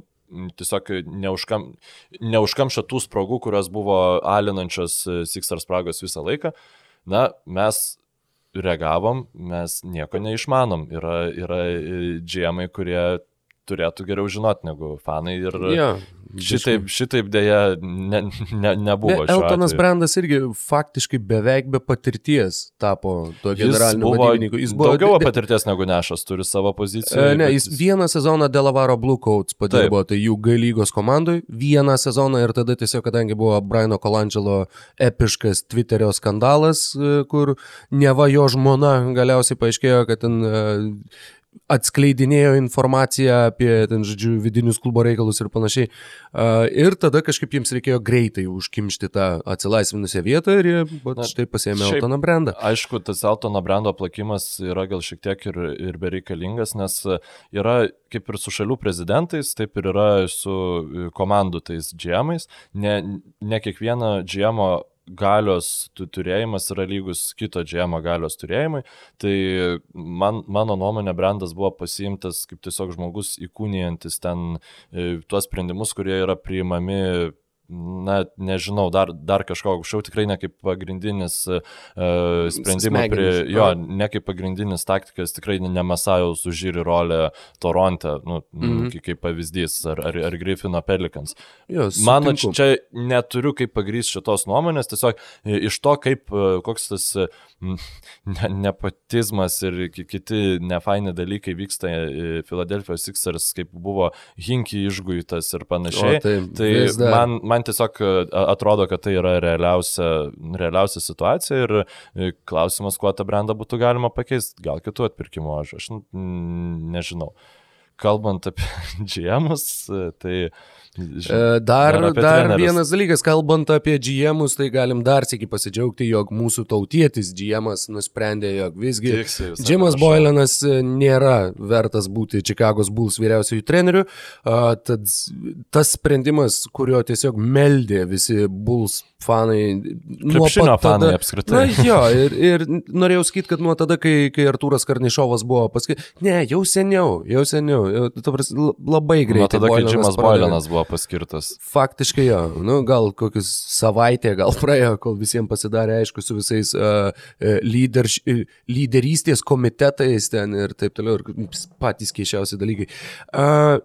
tiesiog 0.57 0.89
neužkam, 1.05 1.71
neužkamšė 2.17 2.85
tų 2.89 3.05
spragų, 3.05 3.43
kurios 3.45 3.69
buvo 3.73 3.99
alinančios 4.25 5.01
e, 5.05 5.23
Sixers 5.29 5.69
spragos 5.69 6.01
visą 6.05 6.25
laiką. 6.25 6.55
Na, 7.09 7.29
mes 7.45 7.97
reagavom, 8.53 9.25
mes 9.33 9.79
nieko 9.83 10.21
neišmanom. 10.21 10.87
Yra, 10.93 11.15
yra 11.33 11.59
džiemai, 12.21 12.67
kurie 12.73 13.01
turėtų 13.69 14.07
geriau 14.09 14.31
žinot 14.31 14.65
negu 14.67 14.95
fanai 15.05 15.37
ir 15.39 15.55
ja, 15.75 15.91
šitaip, 16.37 16.85
šitaip 16.91 17.29
dėja 17.33 17.59
ne, 17.81 18.21
ne, 18.53 18.73
nebuvo. 18.77 19.23
Be, 19.23 19.33
Eltonas 19.33 19.73
Brandas 19.77 20.13
irgi 20.19 20.41
faktiškai 20.57 21.19
beveik 21.29 21.69
be 21.71 21.81
patirties 21.81 22.61
tapo 22.81 23.31
to 23.43 23.55
generaliniu 23.57 24.11
vadybininku. 24.13 24.59
Jis 24.61 24.75
buvo 24.77 24.93
daugiau 24.93 25.17
patirties 25.23 25.65
negu 25.69 25.87
Nešas, 25.89 26.25
turi 26.27 26.45
savo 26.47 26.73
poziciją. 26.77 27.31
E, 27.31 27.37
ne, 27.39 27.49
jis 27.55 27.69
vieną 27.79 28.09
sezoną 28.11 28.49
Delavaro 28.51 28.97
Blue 29.01 29.17
Coats 29.21 29.57
padirbo, 29.57 30.03
tai 30.07 30.19
jų 30.21 30.37
galygos 30.45 30.93
komandai, 30.95 31.39
vieną 31.49 31.97
sezoną 32.01 32.43
ir 32.45 32.53
tada 32.57 32.77
tiesiog, 32.79 33.03
kadangi 33.07 33.37
buvo 33.39 33.57
Briano 33.65 33.97
Colangelo 34.01 34.61
epiškas 35.01 35.65
Twitterio 35.69 36.11
skandalas, 36.15 36.91
e, 36.93 37.23
kur 37.29 37.55
neva 37.89 38.29
jo 38.29 38.45
žmona 38.53 38.99
galiausiai 39.17 39.57
paaiškėjo, 39.59 40.05
kad 40.09 40.25
ten 40.25 40.39
e, 40.45 40.63
atskleidinėjo 41.69 42.55
informaciją 42.59 43.35
apie, 43.49 43.71
ten, 43.91 44.05
žodžiu, 44.07 44.35
vidinius 44.43 44.79
klubo 44.81 45.03
reikalus 45.05 45.41
ir 45.43 45.49
panašiai. 45.53 45.89
Ir 46.83 46.97
tada 47.01 47.21
kažkaip 47.25 47.57
jiems 47.57 47.73
reikėjo 47.75 47.99
greitai 48.05 48.45
užkimšti 48.49 49.11
tą 49.15 49.27
atsilaisvinusią 49.49 50.23
vietą 50.25 50.57
ir 50.61 50.69
jie 50.69 50.79
Na, 51.05 51.27
štai 51.27 51.47
pasėmė 51.49 51.83
šiaip, 51.85 51.99
Eltoną 51.99 52.19
Brandą. 52.21 52.55
Aišku, 52.69 53.01
tas 53.05 53.23
Eltono 53.27 53.61
Brando 53.65 53.93
plakimas 53.97 54.51
yra 54.63 54.87
gal 54.89 55.03
šiek 55.05 55.21
tiek 55.25 55.45
ir, 55.51 55.59
ir 55.89 55.99
bereikalingas, 56.01 56.75
nes 56.79 57.01
yra 57.55 57.79
kaip 58.09 58.29
ir 58.29 58.39
su 58.41 58.53
šalių 58.53 58.79
prezidentais, 58.81 59.53
taip 59.57 59.77
ir 59.77 59.91
yra 59.91 60.09
su 60.31 60.53
komandų 61.17 61.63
tais 61.71 61.91
džiemais. 61.93 62.49
Ne, 62.73 62.95
ne 63.41 63.61
kiekvieno 63.63 64.19
džiemo 64.25 64.69
galios 65.17 65.89
turėjimas 65.97 66.69
yra 66.73 66.85
lygus 66.89 67.33
kito 67.39 67.63
džiemo 67.65 68.01
galios 68.05 68.37
turėjimui. 68.39 68.83
Tai 69.21 69.33
man, 69.93 70.43
mano 70.47 70.77
nuomonė, 70.79 71.13
brandas 71.17 71.55
buvo 71.57 71.71
pasiimtas 71.79 72.45
kaip 72.49 72.61
tiesiog 72.65 72.93
žmogus 72.97 73.35
įkūnijantis 73.41 74.19
ten 74.23 74.57
e, 74.57 75.19
tuos 75.27 75.49
sprendimus, 75.49 75.95
kurie 75.97 76.19
yra 76.21 76.37
priimami 76.39 76.99
na, 77.69 78.23
nežinau, 78.37 78.89
dar, 78.93 79.11
dar 79.13 79.43
kažko 79.47 79.75
aukščiau, 79.77 80.03
tikrai 80.07 80.25
ne 80.29 80.37
kaip 80.41 80.55
pagrindinis 80.65 81.35
uh, 81.49 81.61
sprendimo 82.53 83.03
prie, 83.11 83.27
jo, 83.53 83.67
ne 83.77 84.09
kaip 84.11 84.25
pagrindinis 84.27 84.85
taktikas, 84.89 85.33
tikrai 85.35 85.59
ne 85.63 85.83
Masajaus 85.85 86.45
užžyri 86.49 86.83
rolę 86.85 87.19
Toronte, 87.61 88.17
nu, 88.25 88.41
mm 88.51 88.69
-hmm. 88.69 89.01
kaip 89.05 89.21
pavyzdys, 89.21 89.79
ar, 89.91 90.01
ar, 90.07 90.17
ar 90.29 90.37
Griffino 90.41 90.81
Pelikans. 90.81 91.35
Mano, 92.05 92.33
čia 92.33 92.75
neturiu 92.91 93.53
kaip 93.53 93.73
pagrys 93.73 94.09
šitos 94.09 94.47
nuomonės, 94.49 94.89
tiesiog 94.89 95.19
iš 95.45 95.79
to, 95.79 95.95
kaip, 95.95 96.33
koks 96.63 96.89
tas 96.89 97.07
ne, 97.61 98.49
nepotizmas 98.49 99.61
ir 99.63 99.89
kiti 99.91 100.59
nefaini 100.61 101.13
dalykai 101.13 101.53
vyksta 101.53 101.87
Filadelfijos 102.49 103.03
Sixers, 103.03 103.53
kaip 103.53 103.69
buvo 103.71 104.11
Hinky 104.37 104.85
išguitas 104.87 105.53
ir 105.53 105.65
panašiai. 105.69 106.17
O, 106.17 106.23
tai 106.23 106.39
tai 106.97 107.09
man, 107.11 107.39
man 107.43 107.58
man 107.59 107.67
tiesiog 107.67 108.01
e, 108.01 108.09
atrodo, 108.47 108.87
kad 108.89 109.03
tai 109.03 109.15
yra 109.19 109.37
realiausia, 109.43 110.09
realiausia 110.59 111.03
situacija 111.03 111.63
ir 111.65 111.75
e, 111.83 112.31
klausimas, 112.49 112.99
kuo 113.01 113.11
tą 113.15 113.27
brandą 113.27 113.55
būtų 113.59 113.81
galima 113.81 114.11
pakeisti. 114.13 114.61
Gal 114.65 114.81
kitų 114.83 115.09
atpirkimų, 115.09 115.55
aš, 115.61 115.75
aš 115.79 115.89
nežinau. 116.95 117.33
Kalbant 117.99 118.47
apie 118.47 118.65
GM'us, 119.11 119.65
e, 119.91 120.03
tai 120.21 120.35
Dar, 120.97 121.61
dar, 121.61 122.13
dar 122.13 122.57
vienas 122.57 122.89
dalykas, 122.89 123.21
kalbant 123.23 123.69
apie 123.69 123.97
GM'us, 124.01 124.55
tai 124.57 124.69
galim 124.73 125.03
dar 125.05 125.27
sėki 125.29 125.47
pasidžiaugti, 125.49 126.07
jog 126.09 126.31
mūsų 126.33 126.65
tautietis 126.71 127.29
GM'as 127.37 127.85
nusprendė, 127.93 128.51
jog 128.57 128.79
visgi 128.79 129.13
Jimas 129.69 129.95
Boylanas 129.99 130.57
nėra 130.65 131.51
vertas 131.55 132.09
būti 132.11 132.41
Chicago's 132.41 132.89
Bulls 132.89 133.19
vyriausiųjų 133.21 133.67
treneriu. 133.67 134.07
Tad 134.43 135.13
tas 135.69 135.93
sprendimas, 135.95 136.63
kurio 136.73 137.03
tiesiog 137.05 137.37
meldė 137.37 138.03
visi 138.09 138.47
Bulls 138.49 139.03
fanai. 139.23 139.61
Krepšinio 140.31 140.75
fanai 140.81 141.13
apskritai. 141.17 141.55
Na 141.55 141.85
jo, 141.85 141.99
ir, 142.25 142.35
ir 142.35 142.65
norėjau 142.89 143.25
sakyti, 143.29 143.51
kad 143.53 143.63
nuo 143.63 143.75
tada, 143.79 143.99
kai, 144.01 144.31
kai 144.35 144.47
Artūras 144.51 144.87
Karnišovas 144.89 145.45
buvo 145.47 145.67
paskirtas, 145.73 146.11
ne, 146.25 146.39
jau 146.49 146.61
seniau, 146.67 147.19
jau 147.29 147.45
seniau, 147.47 147.85
jau, 147.93 148.71
labai 148.79 149.21
greitai. 149.29 149.45
Nuo 149.45 149.51
tada, 149.53 149.73
kai 149.73 149.83
Džimas 149.87 150.19
Boilenas 150.19 150.69
buvo 150.71 150.78
paskirtas. 150.87 151.51
Faktiškai 151.71 152.25
jo, 152.27 152.39
nu, 152.65 152.79
gal 152.87 153.11
kokius 153.17 153.49
savaitę 153.73 154.33
gal 154.39 154.53
praėjo, 154.57 154.95
kol 155.01 155.17
visiems 155.19 155.49
pasidarė 155.51 155.99
aišku 155.99 156.23
su 156.23 156.37
visais 156.37 156.73
uh, 156.77 157.11
lyder, 157.65 158.09
lyderystės 158.69 159.43
komitetais 159.45 160.29
ten 160.33 160.55
ir 160.57 160.75
taip 160.79 160.97
toliau, 160.97 161.19
ir 161.19 161.47
patys 161.81 162.13
keišiausi 162.15 162.59
dalykai. 162.59 162.89
Uh, 163.33 163.79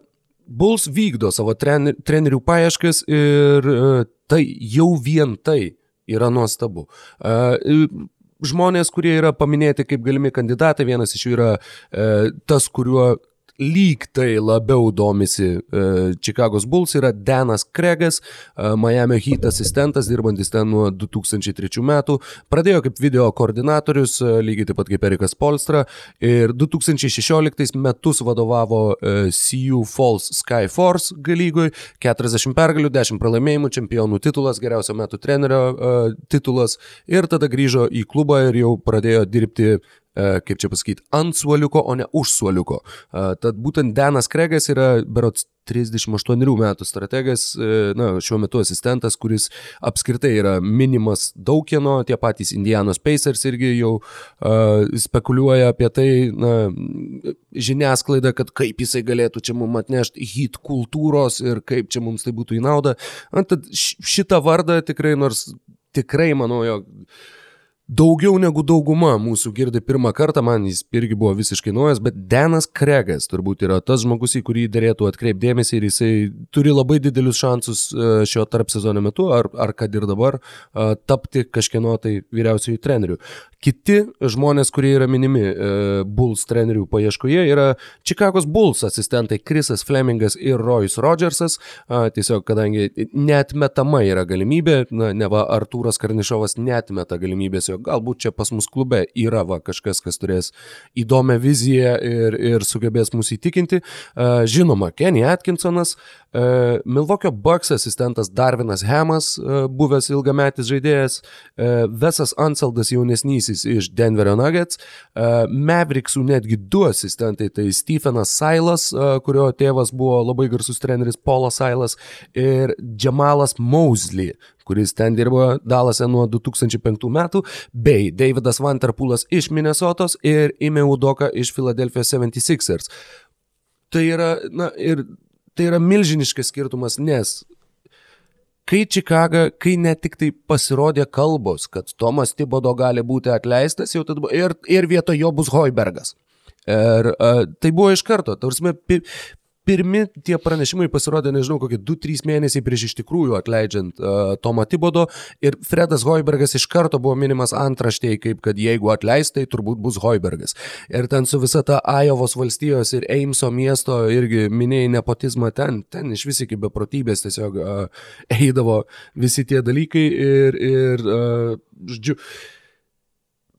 Bulls 0.45 0.89
vykdo 0.93 1.31
savo 1.33 1.55
trener, 1.57 1.97
trenerių 2.05 2.43
paieškas 2.45 3.05
ir 3.09 3.71
uh, 3.71 4.03
tai 4.29 4.43
jau 4.45 4.91
vien 5.01 5.39
tai 5.41 5.77
yra 6.11 6.29
nuostabu. 6.33 6.89
Uh, 7.19 7.57
žmonės, 8.45 8.91
kurie 8.93 9.15
yra 9.17 9.33
paminėti 9.37 9.87
kaip 9.89 10.03
galimi 10.05 10.33
kandidatai, 10.35 10.85
vienas 10.89 11.17
iš 11.17 11.27
jų 11.27 11.37
yra 11.39 11.53
uh, 11.57 12.35
tas, 12.49 12.69
kuriuo 12.69 13.15
lyg 13.59 14.07
tai 14.13 14.37
labiau 14.39 14.91
domisi 14.91 15.55
uh, 15.55 16.11
Chicago's 16.21 16.65
Bulls 16.67 16.95
yra 16.99 17.13
Danas 17.13 17.65
Kregas, 17.65 18.21
uh, 18.57 18.75
Miami 18.77 19.21
Heat 19.23 19.45
asistentas, 19.47 20.09
dirbantis 20.11 20.51
ten 20.51 20.69
nuo 20.71 20.89
2003 20.91 21.83
metų. 21.85 22.19
Pradėjo 22.51 22.83
kaip 22.87 22.99
video 23.03 23.29
koordinatorius, 23.37 24.19
uh, 24.25 24.41
lygiai 24.43 24.69
taip 24.71 24.81
pat 24.81 24.91
kaip 24.91 25.07
Erikas 25.07 25.37
Polstra. 25.39 25.85
Ir 26.19 26.55
2016 26.55 27.79
metus 27.79 28.23
vadovavo 28.25 28.83
CU 29.35 29.83
Falls 29.89 30.31
Sky 30.41 30.69
Force 30.71 31.15
galygoj. 31.15 31.71
40 32.03 32.55
pergalių, 32.57 32.91
10 32.95 33.21
pralaimėjimų, 33.23 33.71
čempionų 33.79 34.21
titulas, 34.25 34.61
geriausio 34.63 34.97
metų 34.99 35.21
trenerio 35.23 35.63
titulas. 36.33 36.79
Ir 37.11 37.29
tada 37.31 37.49
grįžo 37.51 37.87
į 37.91 38.05
klubą 38.11 38.45
ir 38.49 38.65
jau 38.65 38.75
pradėjo 38.81 39.25
dirbti 39.31 39.77
E, 39.77 39.79
kaip 40.15 40.61
čia 40.63 40.71
pasakyti, 40.71 41.03
ant 41.15 41.35
suoliuko, 41.37 41.83
o 41.83 41.95
ne 41.99 42.07
už 42.13 42.31
suoliuko. 42.39 42.81
E, 42.85 43.27
tad 43.43 43.59
būtent 43.59 43.95
Danas 43.97 44.31
Kregas 44.31 44.71
yra 44.71 44.89
berots 45.03 45.49
38 45.67 46.45
metų 46.61 46.87
strategas, 46.87 47.47
e, 47.57 47.95
na, 47.99 48.11
šiuo 48.23 48.39
metu 48.43 48.61
asistentas, 48.61 49.17
kuris 49.19 49.49
apskritai 49.83 50.35
yra 50.37 50.55
minimas 50.61 51.31
daug 51.35 51.65
kieno, 51.67 51.97
tie 52.07 52.19
patys 52.21 52.53
Indianos 52.55 53.01
Pacers 53.03 53.43
irgi 53.49 53.73
jau 53.79 53.95
uh, 53.99 54.85
spekuliuoja 55.07 55.71
apie 55.73 55.89
tai, 55.95 56.09
na, 56.31 56.55
žiniasklaida, 57.57 58.35
kad 58.37 58.53
kaip 58.55 58.85
jisai 58.85 59.03
galėtų 59.07 59.43
čia 59.45 59.57
mums 59.57 59.81
atnešti 59.81 60.29
hit 60.35 60.61
kultūros 60.61 61.41
ir 61.45 61.63
kaip 61.67 61.89
čia 61.93 62.05
mums 62.05 62.27
tai 62.27 62.35
būtų 62.37 62.59
į 62.59 62.65
naudą. 62.65 62.95
Tad 63.33 63.65
šitą 63.73 64.43
vardą 64.45 64.83
tikrai, 64.85 65.15
nors 65.19 65.49
tikrai 65.97 66.35
manau, 66.37 66.61
jog 66.67 66.85
Daugiau 67.85 68.39
negu 68.41 68.63
dauguma 68.65 69.11
mūsų 69.21 69.51
girdi 69.53 69.81
pirmą 69.85 70.15
kartą, 70.17 70.41
man 70.41 70.63
jis 70.65 70.79
irgi 70.97 71.19
buvo 71.21 71.35
visiškai 71.37 71.73
naujas, 71.77 71.99
bet 72.01 72.17
Denas 72.33 72.65
Kregas 72.65 73.29
turbūt 73.29 73.61
yra 73.67 73.77
tas 73.85 74.01
žmogus, 74.07 74.39
į 74.39 74.41
kurį 74.47 74.63
dėlėtų 74.73 75.11
atkreipdėmėsi 75.11 75.77
ir 75.77 75.85
jisai 75.91 76.09
turi 76.49 76.73
labai 76.73 76.97
didelius 77.05 77.43
šansus 77.43 77.83
e, 77.93 78.07
šio 78.25 78.47
tarp 78.49 78.73
sezono 78.73 79.03
metu, 79.05 79.27
ar, 79.37 79.51
ar 79.61 79.75
kad 79.77 79.93
ir 79.93 80.07
dabar, 80.09 80.39
e, 80.41 80.95
tapti 81.05 81.43
kažkieno 81.45 81.99
tai 82.01 82.23
vyriausiųjų 82.33 82.81
trenerių. 82.81 83.19
Kiti 83.65 83.99
žmonės, 84.33 84.73
kurie 84.73 84.95
yra 84.97 85.05
minimi 85.09 85.45
e, 85.45 85.69
Bulls 86.09 86.47
trenerių 86.49 86.87
paieškoje, 86.89 87.45
yra 87.53 87.69
Čikagos 88.01 88.49
Bulls 88.49 88.81
asistentai 88.89 89.43
Krisas 89.45 89.85
Flemingas 89.85 90.39
ir 90.41 90.57
Royce 90.57 91.05
Rodgersas. 91.05 91.61
Tiesiog, 91.89 92.47
kadangi 92.49 92.89
netmetama 93.13 94.01
yra 94.09 94.25
galimybė, 94.29 94.87
na, 94.93 95.13
ne 95.17 95.29
va, 95.33 95.45
Artūras 95.53 96.01
Karnišovas 96.01 96.57
netmeta 96.57 97.21
galimybės, 97.21 97.74
jog 97.75 97.85
galbūt 97.87 98.25
čia 98.25 98.33
pas 98.35 98.51
mus 98.55 98.69
klube 98.71 99.05
yra 99.19 99.45
va, 99.47 99.61
kažkas, 99.65 100.01
kas 100.05 100.21
turės 100.23 100.51
įdomią 100.99 101.39
viziją 101.43 101.95
ir, 102.01 102.39
ir 102.39 102.67
sugebės 102.67 103.13
mus 103.15 103.33
įtikinti. 103.35 103.83
Žinoma, 104.17 104.91
Kenny 104.97 105.25
Atkinsonas, 105.29 105.97
Milvokio 106.85 107.31
Bucks 107.31 107.71
asistentas 107.75 108.31
Darvinas 108.35 108.83
Hemas, 108.87 109.35
buvęs 109.71 110.09
ilgametis 110.11 110.67
žaidėjas, 110.71 111.21
Vesas 111.95 112.35
Anseldas 112.41 112.91
jaunesnysis 112.91 113.63
iš 113.71 113.91
Denverio 113.95 114.35
Nuggets. 114.39 114.81
Mavericksų 115.15 116.25
netgi 116.27 116.59
du 116.59 116.85
asistentai, 116.89 117.51
tai 117.55 117.69
Stephenas 117.75 118.35
Sailas, 118.35 118.89
kurio 119.27 119.47
tėvas 119.55 119.95
buvo 119.95 120.23
labai 120.25 120.49
garsus 120.51 120.83
treneris 120.83 121.19
Paulas 121.19 121.61
Sailas 121.63 121.95
ir 122.35 122.75
Jamalas 122.79 123.55
Mosley, 123.59 124.35
kuris 124.65 124.95
ten 124.97 125.17
dirbo 125.17 125.55
Dalase 125.65 126.09
nuo 126.11 126.27
2005 126.31 127.11
metų, 127.13 127.45
bei 127.73 128.11
Davidas 128.13 128.61
Vanterpoolas 128.65 129.27
iš 129.31 129.51
Minnesotos 129.55 130.17
ir 130.25 130.55
Ime 130.61 130.85
Udoka 130.85 131.31
iš 131.33 131.53
Philadelphia 131.57 132.05
76ers. 132.05 132.91
Tai 133.93 134.03
yra, 134.05 134.37
na, 134.51 134.71
ir 134.81 135.05
tai 135.55 135.69
yra 135.71 135.79
milžiniškas 135.83 136.51
skirtumas, 136.51 136.99
nes 136.99 137.43
kai 138.69 138.85
Čikaga, 138.89 139.49
kai 139.61 139.77
net 139.81 140.01
tik 140.05 140.17
tai 140.21 140.31
pasirodė 140.49 141.05
kalbos, 141.13 141.69
kad 141.71 141.93
Tomas 142.01 142.33
Tibodo 142.35 142.73
gali 142.79 143.05
būti 143.05 143.33
atleistas, 143.33 143.93
jau 143.95 144.05
tada 144.09 144.31
ir, 144.35 144.57
ir 144.71 144.89
vietoj 144.91 145.19
jo 145.21 145.33
bus 145.37 145.53
Hoibergas. 145.53 146.15
Ir 146.65 147.11
uh, 147.13 147.43
tai 147.61 147.75
buvo 147.77 147.93
iš 147.93 148.03
karto, 148.07 148.39
tarsi 148.41 148.65
pirmi 149.69 150.05
tie 150.25 150.37
pranešimai 150.41 150.89
pasirodė, 150.93 151.33
nežinau, 151.35 151.59
kokie 151.63 151.79
2-3 151.81 152.25
mėnesiai 152.29 152.65
prieš 152.65 152.87
iš 152.89 152.95
tikrųjų 153.01 153.37
atleidžiant 153.39 154.01
uh, 154.01 154.35
Tomą 154.45 154.67
Tibodo 154.69 155.07
ir 155.45 155.57
Fredas 155.65 156.05
Hoibergas 156.07 156.57
iš 156.59 156.67
karto 156.71 157.01
buvo 157.03 157.17
minimas 157.19 157.55
antraštėje, 157.57 158.21
kaip 158.23 158.43
kad 158.45 158.61
jeigu 158.61 158.93
atleis, 158.95 159.33
tai 159.35 159.47
turbūt 159.51 159.81
bus 159.85 159.99
Hoibergas. 160.05 160.57
Ir 160.93 161.09
ten 161.13 161.29
su 161.29 161.41
visa 161.43 161.65
ta 161.67 161.81
Ajovos 161.81 162.37
valstijos 162.39 162.95
ir 162.99 163.09
Eimso 163.13 163.51
miesto 163.55 164.03
irgi 164.13 164.49
minėjai 164.53 164.93
nepotizmą 164.99 165.53
ten, 165.57 165.83
ten 165.91 166.13
iš 166.15 166.27
vis 166.29 166.45
iki 166.45 166.61
beprotybės 166.61 167.25
tiesiog 167.25 167.61
uh, 167.61 167.87
eidavo 168.33 168.83
visi 169.17 169.47
tie 169.49 169.65
dalykai 169.65 170.05
ir, 170.29 170.61
ir 170.61 171.09
uh, 171.09 171.57
žodžiu, 171.89 172.19
uh, 172.19 172.54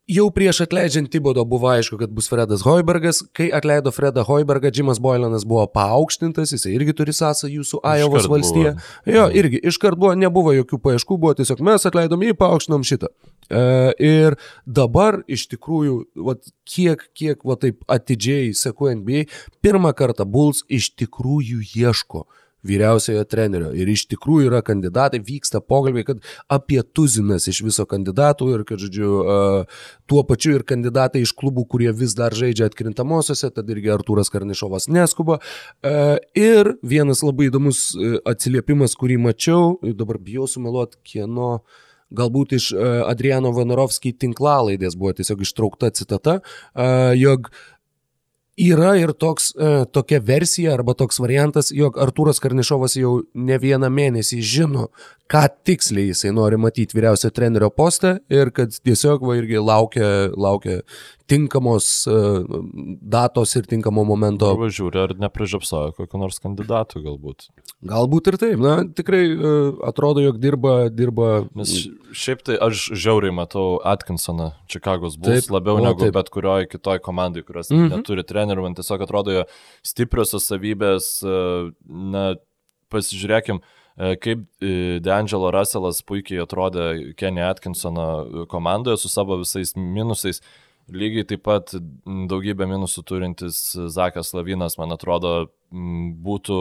Jau 0.05 0.27
prieš 0.29 0.59
atleidžiant 0.61 1.07
Tibodo 1.09 1.41
buvo 1.49 1.65
aišku, 1.71 1.97
kad 1.97 2.11
bus 2.13 2.27
Fredas 2.29 2.61
Hoibergas. 2.61 3.23
Kai 3.33 3.47
atleido 3.57 3.89
Fredą 3.89 4.21
Hoibergą, 4.27 4.69
Jimas 4.69 4.99
Boylanas 5.01 5.47
buvo 5.49 5.63
paaukštintas, 5.73 6.51
jisai 6.53 6.75
irgi 6.75 6.93
turi 6.93 7.15
sąsą 7.17 7.49
jūsų 7.49 7.79
Ajovos 7.81 8.27
valstiją. 8.29 8.75
Jo, 9.09 9.25
irgi, 9.33 9.63
iškart 9.65 9.97
buvo, 9.97 10.13
nebuvo 10.13 10.53
jokių 10.53 10.77
paieškų, 10.83 11.17
buvo 11.23 11.33
tiesiog 11.41 11.65
mes 11.65 11.89
atleidom 11.89 12.21
jį, 12.21 12.35
paaukštinom 12.37 12.85
šitą. 12.85 13.09
E, 13.49 13.65
ir 14.05 14.37
dabar 14.69 15.23
iš 15.25 15.47
tikrųjų, 15.55 15.97
vat, 16.29 16.53
kiek, 16.69 17.01
kiek 17.17 17.41
va, 17.41 17.57
taip 17.65 17.81
atidžiai 17.89 18.53
seku 18.53 18.93
NBA, 18.93 19.25
pirmą 19.65 19.95
kartą 19.97 20.29
Bulls 20.29 20.61
iš 20.69 20.93
tikrųjų 21.01 21.65
ieško 21.81 22.27
vyriausiojo 22.65 23.23
trenerio. 23.29 23.71
Ir 23.75 23.89
iš 23.91 24.05
tikrųjų 24.11 24.49
yra 24.49 24.61
kandidatai, 24.65 25.21
vyksta 25.25 25.61
pokalbiai, 25.61 26.05
kad 26.07 26.23
apie 26.51 26.81
tuzinas 26.95 27.47
iš 27.51 27.61
viso 27.65 27.85
kandidatų 27.89 28.51
ir 28.55 28.65
kad, 28.67 28.81
žodžiu, 28.81 29.11
tuo 30.09 30.25
pačiu 30.27 30.55
ir 30.57 30.65
kandidatai 30.67 31.23
iš 31.25 31.35
klubų, 31.37 31.67
kurie 31.71 31.91
vis 31.95 32.15
dar 32.17 32.35
žaidžia 32.35 32.69
atkrintamosiose, 32.69 33.51
tad 33.55 33.71
irgi 33.73 33.93
Artūras 33.93 34.31
Karnišovas 34.33 34.89
neskuba. 34.91 35.39
Ir 36.35 36.75
vienas 36.85 37.23
labai 37.25 37.49
įdomus 37.49 37.87
e, 37.95 38.15
atsiliepimas, 38.27 38.95
kurį 38.99 39.19
mačiau, 39.29 39.75
dabar 39.95 40.19
bijau 40.21 40.49
sumeluoti, 40.49 41.01
kieno 41.05 41.59
galbūt 42.15 42.53
iš 42.55 42.67
Adriano 43.09 43.49
Vanorovskį 43.51 44.11
tinklalaidės 44.21 44.93
buvo 44.95 45.15
tiesiog 45.17 45.41
ištraukta 45.41 45.89
citata, 45.97 46.37
jog 47.17 47.49
uh, 47.49 47.63
Yra 48.55 48.93
ir 48.95 49.11
toks, 49.11 49.49
e, 49.51 49.83
tokia 49.91 50.21
versija 50.23 50.73
arba 50.77 50.93
toks 50.95 51.19
variantas, 51.19 51.73
jog 51.75 51.97
Artūras 51.99 52.39
Karnišovas 52.39 52.95
jau 52.95 53.17
ne 53.35 53.57
vieną 53.59 53.89
mėnesį 53.91 54.39
žino, 54.39 54.85
ką 55.27 55.41
tiksliai 55.65 56.11
jisai 56.11 56.31
nori 56.35 56.57
matyti 56.61 56.95
vyriausio 56.95 57.31
trenerio 57.33 57.71
postą 57.73 58.15
ir 58.29 58.53
kad 58.55 58.71
tiesiog 58.85 59.25
va 59.25 59.35
irgi 59.39 59.57
laukia, 59.59 60.07
laukia 60.37 60.83
tinkamos 61.25 62.05
uh, 62.05 62.45
datos 63.01 63.55
ir 63.57 63.65
tinkamo 63.65 64.03
momento. 64.05 64.51
Arba 64.53 64.69
žiūri, 64.69 65.01
ar 65.01 65.15
neprižapsojo 65.17 65.95
kokiu 65.97 66.21
nors 66.21 66.37
kandidatu 66.43 67.01
galbūt. 67.01 67.49
Galbūt 67.85 68.29
ir 68.29 68.37
taip, 68.41 68.61
na 68.61 68.75
tikrai 68.85 69.23
uh, 69.33 69.81
atrodo, 69.89 70.21
jog 70.21 70.37
dirba, 70.41 70.75
dirba. 70.93 71.31
Nes 71.57 71.73
šiaip 72.13 72.45
tai 72.45 72.59
aš 72.61 72.91
žiauriai 72.93 73.33
matau 73.33 73.79
Atkinsoną 73.81 74.51
Čikagos 74.69 75.17
taip, 75.17 75.49
labiau 75.53 75.81
o, 75.81 75.85
negu 75.87 76.05
taip. 76.05 76.13
bet 76.19 76.29
kurioje 76.33 76.69
kitoje 76.69 77.01
komandai, 77.01 77.41
kurios 77.41 77.73
mm 77.73 77.81
-hmm. 77.81 77.97
neturi 77.97 78.23
trenerių, 78.23 78.44
man 78.53 78.77
tiesiog 78.77 79.01
atrodo 79.05 79.33
jo 79.33 79.45
stipriosios 79.85 80.45
savybės, 80.51 81.09
uh, 81.25 81.71
na 81.89 82.35
pasižiūrėkim, 82.93 83.63
kaip 83.95 84.43
D'Angelo 85.03 85.49
Russellas 85.55 86.01
puikiai 86.03 86.41
atrodė 86.43 87.15
Kenny 87.15 87.43
Atkinsono 87.47 88.45
komandoje 88.51 88.99
su 88.99 89.11
savo 89.11 89.39
visais 89.39 89.71
minusais. 89.75 90.41
Lygiai 90.85 91.25
taip 91.25 91.41
pat 91.47 91.71
daugybę 92.29 92.67
minusų 92.69 93.01
turintis 93.09 93.57
Zakas 93.89 94.35
Lavinas, 94.37 94.75
man 94.77 94.93
atrodo, 94.93 95.47
būtų 95.73 96.59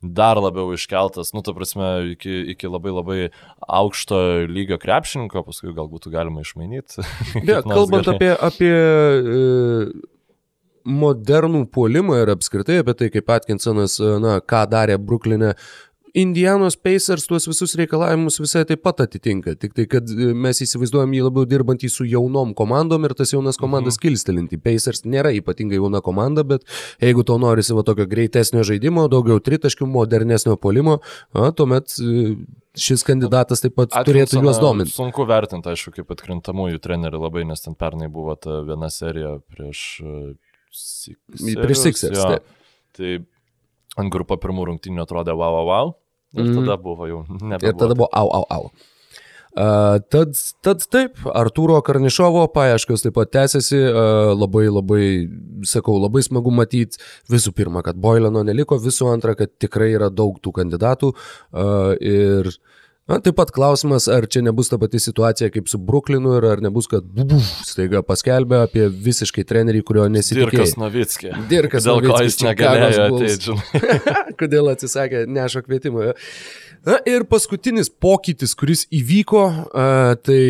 dar 0.00 0.38
labiau 0.40 0.70
iškeltas, 0.72 1.34
nu, 1.34 1.42
ta 1.44 1.52
prasme, 1.52 2.14
iki, 2.14 2.54
iki 2.54 2.70
labai 2.70 2.94
labai 2.94 3.18
aukšto 3.60 4.46
lygio 4.48 4.78
krepšininko, 4.80 5.42
paskui 5.44 5.74
gal 5.76 5.90
būtų 5.90 6.14
galima 6.14 6.46
išmainyti. 6.46 7.02
Ja, 7.48 7.60
kalbant 7.66 8.06
gerai. 8.06 8.16
apie, 8.16 8.30
apie 8.48 8.72
e, 8.72 10.08
modernų 10.88 11.66
puolimą 11.74 12.22
ir 12.22 12.32
apskritai 12.32 12.80
apie 12.82 12.96
tai, 12.98 13.10
kaip 13.14 13.30
Atkinsonas, 13.34 13.98
na, 14.22 14.38
ką 14.40 14.64
darė 14.72 14.98
Bruklinė, 14.98 15.54
Indianos 16.14 16.76
Pacers 16.76 17.26
tuos 17.28 17.46
visus 17.48 17.74
reikalavimus 17.78 18.38
visai 18.40 18.64
taip 18.68 18.80
pat 18.82 19.02
atitinka, 19.04 19.54
tik 19.60 19.74
tai, 19.76 19.84
kad 19.90 20.08
e, 20.08 20.30
mes 20.34 20.60
įsivaizduojam 20.64 21.12
jį 21.14 21.24
labiau 21.26 21.48
dirbantį 21.48 21.90
su 21.92 22.06
jaunom 22.08 22.54
komandom 22.58 23.04
ir 23.06 23.14
tas 23.18 23.32
jaunas 23.34 23.60
komandas 23.60 23.98
mhm. 23.98 24.04
kilstelinti. 24.06 24.60
Pacers 24.62 25.04
nėra 25.04 25.34
ypatingai 25.36 25.78
jauna 25.78 26.00
komanda, 26.04 26.44
bet 26.48 26.64
jeigu 27.04 27.24
to 27.28 27.36
norisi 27.40 27.76
va 27.76 27.84
tokio 27.86 28.08
greitesnio 28.10 28.64
žaidimo, 28.66 29.06
daugiau 29.12 29.42
tritaškių, 29.44 29.88
modernesnio 29.92 30.56
polimo, 30.60 30.98
a, 31.36 31.50
tuomet 31.52 31.94
e, 32.00 32.34
šis 32.78 33.04
kandidatas 33.06 33.64
taip 33.64 33.76
pat 33.76 33.92
Atkinsoną 33.92 34.08
turėtų 34.08 34.42
juos 34.42 34.62
dominti. 34.62 34.96
Sunku 34.96 35.28
vertinti, 35.28 35.74
aišku, 35.74 35.94
kaip 36.00 36.12
atkrintamųjų 36.16 36.82
trenerių 36.82 37.22
labai, 37.28 37.44
nes 37.48 37.64
ten 37.64 37.76
pernai 37.78 38.10
buvo 38.12 38.38
ta 38.40 38.62
viena 38.66 38.90
serija 38.92 39.38
prieš... 39.52 39.86
Sixers, 40.74 41.48
prieš 41.62 41.82
Sixers. 41.86 42.20
Tai 42.98 43.16
ant 43.98 44.12
grupo 44.12 44.38
pirmų 44.40 44.68
rungtynių 44.72 45.02
atrodė 45.04 45.34
wow, 45.38 45.58
wow, 45.58 45.66
wow. 45.68 45.96
Ir 46.36 46.44
mm. 46.44 46.60
tada 46.60 46.78
buvo 46.82 47.08
jau 47.08 47.24
nebe. 47.40 47.64
Ir 47.64 47.76
tada 47.78 47.96
buvo 47.96 48.08
au, 48.12 48.30
au, 48.40 48.46
au. 48.52 48.70
Uh, 49.58 49.96
tad, 50.12 50.36
tad 50.62 50.84
taip, 50.92 51.16
Artūro 51.34 51.80
Karnišovo 51.82 52.44
paieškos 52.54 53.02
taip 53.02 53.16
pat 53.16 53.32
tęsiasi, 53.34 53.80
uh, 53.88 54.30
labai 54.36 54.68
labai, 54.68 55.04
sakau, 55.66 55.96
labai 55.98 56.22
smagu 56.22 56.52
matyti 56.54 57.00
visų 57.32 57.54
pirma, 57.56 57.82
kad 57.82 57.98
Boileno 57.98 58.44
neliko, 58.46 58.78
visų 58.78 59.08
antra, 59.10 59.34
kad 59.38 59.56
tikrai 59.58 59.88
yra 59.96 60.12
daug 60.14 60.36
tų 60.44 60.52
kandidatų 60.60 61.10
uh, 61.10 61.96
ir 61.96 62.52
uh, 62.52 62.60
Na, 63.08 63.16
taip 63.24 63.38
pat 63.38 63.48
klausimas, 63.56 64.04
ar 64.12 64.26
čia 64.28 64.42
nebus 64.44 64.68
ta 64.68 64.76
pati 64.80 65.00
situacija 65.00 65.48
kaip 65.52 65.70
su 65.70 65.78
Brooklynu 65.80 66.34
ir 66.36 66.46
ar 66.50 66.60
nebus, 66.60 66.90
kad 66.92 67.06
buf, 67.08 67.46
staiga 67.64 68.02
paskelbė 68.04 68.58
apie 68.66 68.84
visiškai 68.92 69.46
trenerį, 69.48 69.80
kurio 69.88 70.04
nesitikėjo. 70.12 70.50
Dirkas 70.52 70.74
Novickė. 70.76 71.32
Dirkas 71.48 71.88
Dėl 71.88 72.02
Novickė. 72.02 72.10
Dėl 72.10 72.18
ko 72.18 72.26
jis 72.26 72.38
negalėjo 72.44 73.06
ateiti. 73.08 73.56
Kodėl 74.42 74.68
atsisakė 74.74 75.24
nešo 75.24 75.64
kvietimą. 75.64 76.12
Na 76.84 76.98
ir 77.08 77.24
paskutinis 77.32 77.88
pokytis, 77.88 78.52
kuris 78.58 78.84
įvyko, 78.92 79.46
tai 80.28 80.42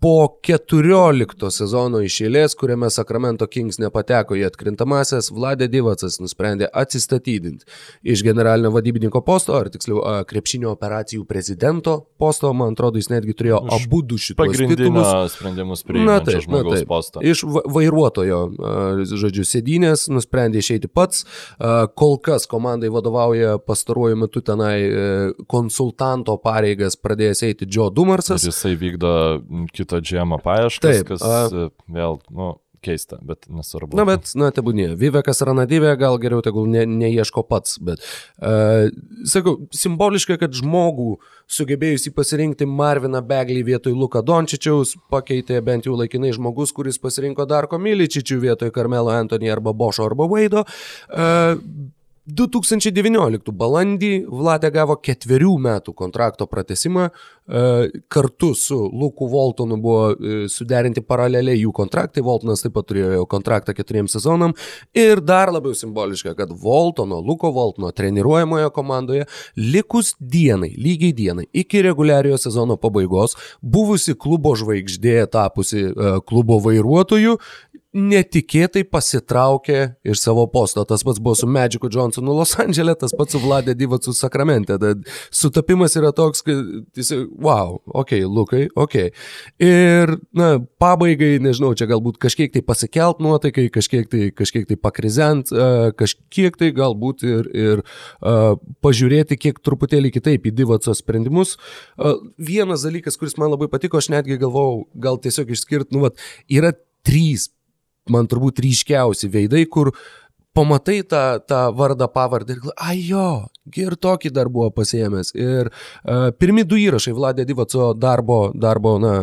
po 0.00 0.38
14 0.46 1.50
sezono 1.50 2.00
iš 2.04 2.20
eilės, 2.26 2.54
kuriame 2.58 2.90
Sacramento 2.92 3.46
Kings 3.50 3.80
nepateko 3.82 4.36
į 4.38 4.44
atkrintamasias, 4.46 5.32
Vladė 5.34 5.66
Divacas 5.72 6.20
nusprendė 6.22 6.68
atsistatydinti 6.70 7.66
iš 8.06 8.22
generalinio 8.26 8.70
vadybininko 8.74 9.22
posto, 9.26 9.56
ar 9.58 9.70
tiksliau 9.74 10.02
krepšinio 10.28 10.70
operacijų 10.70 11.24
prezidento 11.26 11.96
posto, 12.18 12.52
man 12.54 12.76
atrodo, 12.76 13.00
jis 13.02 13.10
netgi 13.10 13.34
turėjo 13.38 13.60
abu 13.78 14.02
du 14.06 14.20
šitus 14.22 14.62
titulus. 14.62 15.10
sprendimus 15.34 15.82
priimti 15.86 16.38
žmogaus 16.46 16.86
postą. 16.86 17.24
Iš 17.26 17.42
vairuotojo, 17.48 18.40
žodžiu, 19.08 19.46
sėdynės 19.48 20.06
nusprendė 20.12 20.62
išeiti 20.62 20.90
pats, 20.90 21.24
kol 21.98 22.18
kas 22.22 22.46
komandai 22.50 22.92
vadovauja 22.94 23.58
pastaruoju 23.58 24.18
metu 24.22 24.42
tenai 24.44 24.76
e, 24.78 25.06
konsultanto 25.50 26.36
pareigas 26.42 26.96
pradėjęs 27.00 27.42
eiti 27.48 27.66
Joe 27.66 27.90
Dumarsas. 27.94 28.44
Ir 28.46 28.52
jisai 28.52 28.74
vykdo 28.78 29.12
kitų 29.74 29.87
kito 29.88 30.00
džiemo 30.04 30.38
paieškas, 30.44 31.00
Taip, 31.00 31.08
kas 31.08 31.24
a... 31.24 31.68
vėl, 31.88 32.20
nu, 32.30 32.56
keista, 32.84 33.18
bet 33.24 33.48
nesvarbu. 33.50 33.96
Na, 33.98 34.04
bet, 34.06 34.30
na, 34.38 34.52
tebūnė. 34.54 34.92
Vivekas 34.98 35.42
Ranadyvė 35.46 35.96
gal 35.98 36.18
geriau 36.22 36.44
tegul 36.44 36.68
ne, 36.70 36.84
neieško 36.86 37.42
pats, 37.48 37.78
bet, 37.82 38.04
uh, 38.38 38.86
sakau, 39.26 39.56
simboliška, 39.74 40.38
kad 40.38 40.54
žmogų 40.54 41.16
sugebėjusi 41.50 42.12
pasirinkti 42.14 42.68
Marviną 42.68 43.22
Beglį 43.26 43.64
vietoj 43.72 43.96
Luka 43.98 44.22
Dončičiaus 44.22 44.94
pakeitė 45.10 45.58
bent 45.64 45.88
jau 45.88 45.96
laikinai 45.98 46.30
žmogus, 46.36 46.74
kuris 46.76 47.00
pasirinko 47.02 47.48
Darko 47.48 47.80
Miličičių 47.82 48.42
vietoj 48.46 48.74
Karmelo 48.74 49.14
Antony 49.14 49.50
arba 49.50 49.74
Bošo 49.74 50.06
arba 50.06 50.28
Vaido. 50.30 50.66
Uh, 51.08 51.56
2019 52.28 53.52
balandį 53.56 54.12
Vladė 54.28 54.68
gavo 54.74 54.98
ketverių 55.00 55.54
metų 55.64 55.94
kontrakto 55.96 56.44
pratesimą, 56.50 57.06
e, 57.08 57.62
kartu 58.12 58.50
su 58.58 58.76
Luku 58.76 59.28
Voltonu 59.32 59.78
buvo 59.80 60.10
e, 60.12 60.42
suderinti 60.52 61.00
paraleliai 61.00 61.62
jų 61.62 61.72
kontraktai, 61.72 62.24
Voltonas 62.24 62.60
taip 62.64 62.74
pat 62.76 62.90
turėjo 62.90 63.24
kontraktą 63.30 63.72
keturiems 63.76 64.12
sezonam. 64.18 64.52
Ir 64.92 65.22
dar 65.24 65.52
labiau 65.54 65.72
simboliška, 65.72 66.34
kad 66.36 66.52
Voltono, 66.52 67.22
Luko 67.24 67.52
Voltono 67.56 67.94
treniruojamoje 67.96 68.68
komandoje 68.76 69.24
likus 69.56 70.12
dienai, 70.20 70.74
lygiai 70.76 71.16
dienai, 71.16 71.48
iki 71.56 71.80
reguliariojo 71.88 72.42
sezono 72.44 72.76
pabaigos, 72.76 73.38
buvusi 73.62 74.12
klubo 74.20 74.52
žvaigždė 74.58 75.22
tapusi 75.32 75.86
e, 75.88 76.12
klubo 76.28 76.60
vairuotoju 76.68 77.38
netikėtai 77.96 78.82
pasitraukė 78.84 79.78
iš 80.04 80.20
savo 80.20 80.44
posto. 80.52 80.84
Tas 80.88 81.04
pats 81.06 81.20
buvo 81.22 81.36
su 81.38 81.48
Magicu 81.48 81.88
Johnsonu 81.92 82.34
Los 82.36 82.52
Andželė, 82.60 82.94
tas 83.00 83.14
pats 83.16 83.32
su 83.32 83.40
Vladė 83.40 83.72
Divacu 83.78 84.12
Sakramente. 84.12 84.76
Tad 84.80 85.06
sutapimas 85.32 85.96
yra 85.96 86.12
toks, 86.16 86.44
kad 86.44 86.60
jis, 86.98 87.14
wow, 87.40 87.78
ok, 87.88 88.12
Lukai, 88.28 88.66
ok. 88.76 88.98
Ir, 89.64 90.14
na, 90.36 90.50
pabaigai, 90.80 91.38
nežinau, 91.44 91.72
čia 91.78 91.88
galbūt 91.88 92.20
kažkiek 92.20 92.52
tai 92.52 92.62
pasikelt 92.66 93.22
nuotaikai, 93.24 93.68
kažkiek 93.72 94.08
tai, 94.12 94.28
kažkiek 94.36 94.68
tai 94.68 94.76
pakrizent, 94.76 95.52
kažkiek 95.98 96.60
tai 96.60 96.72
galbūt 96.76 97.24
ir, 97.24 97.52
ir 97.56 97.84
pažiūrėti 98.84 99.40
kiek 99.40 99.62
truputėlį 99.64 100.12
kitaip 100.18 100.44
į 100.44 100.56
Divaco 100.60 100.92
sprendimus. 100.96 101.56
Vienas 102.36 102.84
dalykas, 102.84 103.16
kuris 103.16 103.40
man 103.40 103.54
labai 103.56 103.70
patiko, 103.72 104.02
aš 104.02 104.12
netgi 104.12 104.36
galvojau, 104.40 104.84
gal 104.92 105.16
tiesiog 105.24 105.56
išskirti, 105.56 105.96
nu, 105.96 106.04
vat, 106.04 106.20
yra 106.52 106.76
trys 107.06 107.48
man 108.12 108.28
turbūt 108.30 108.62
ryškiausi 108.64 109.30
veidai, 109.32 109.64
kur 109.70 109.92
pamatai 110.58 111.02
tą, 111.06 111.22
tą 111.46 111.60
vardą, 111.76 112.08
pavardę 112.10 112.56
ir, 112.56 112.70
ai 112.82 112.98
jo, 113.06 113.46
ir 113.76 113.94
tokį 114.00 114.32
dar 114.34 114.50
buvo 114.52 114.70
pasiemęs. 114.74 115.32
Ir 115.38 115.70
uh, 115.70 116.28
pirmi 116.38 116.64
du 116.66 116.78
įrašai 116.80 117.14
Vladė 117.14 117.46
Divaco 117.48 117.92
darbo, 117.94 118.40
darbo 118.54 118.96
na, 119.02 119.14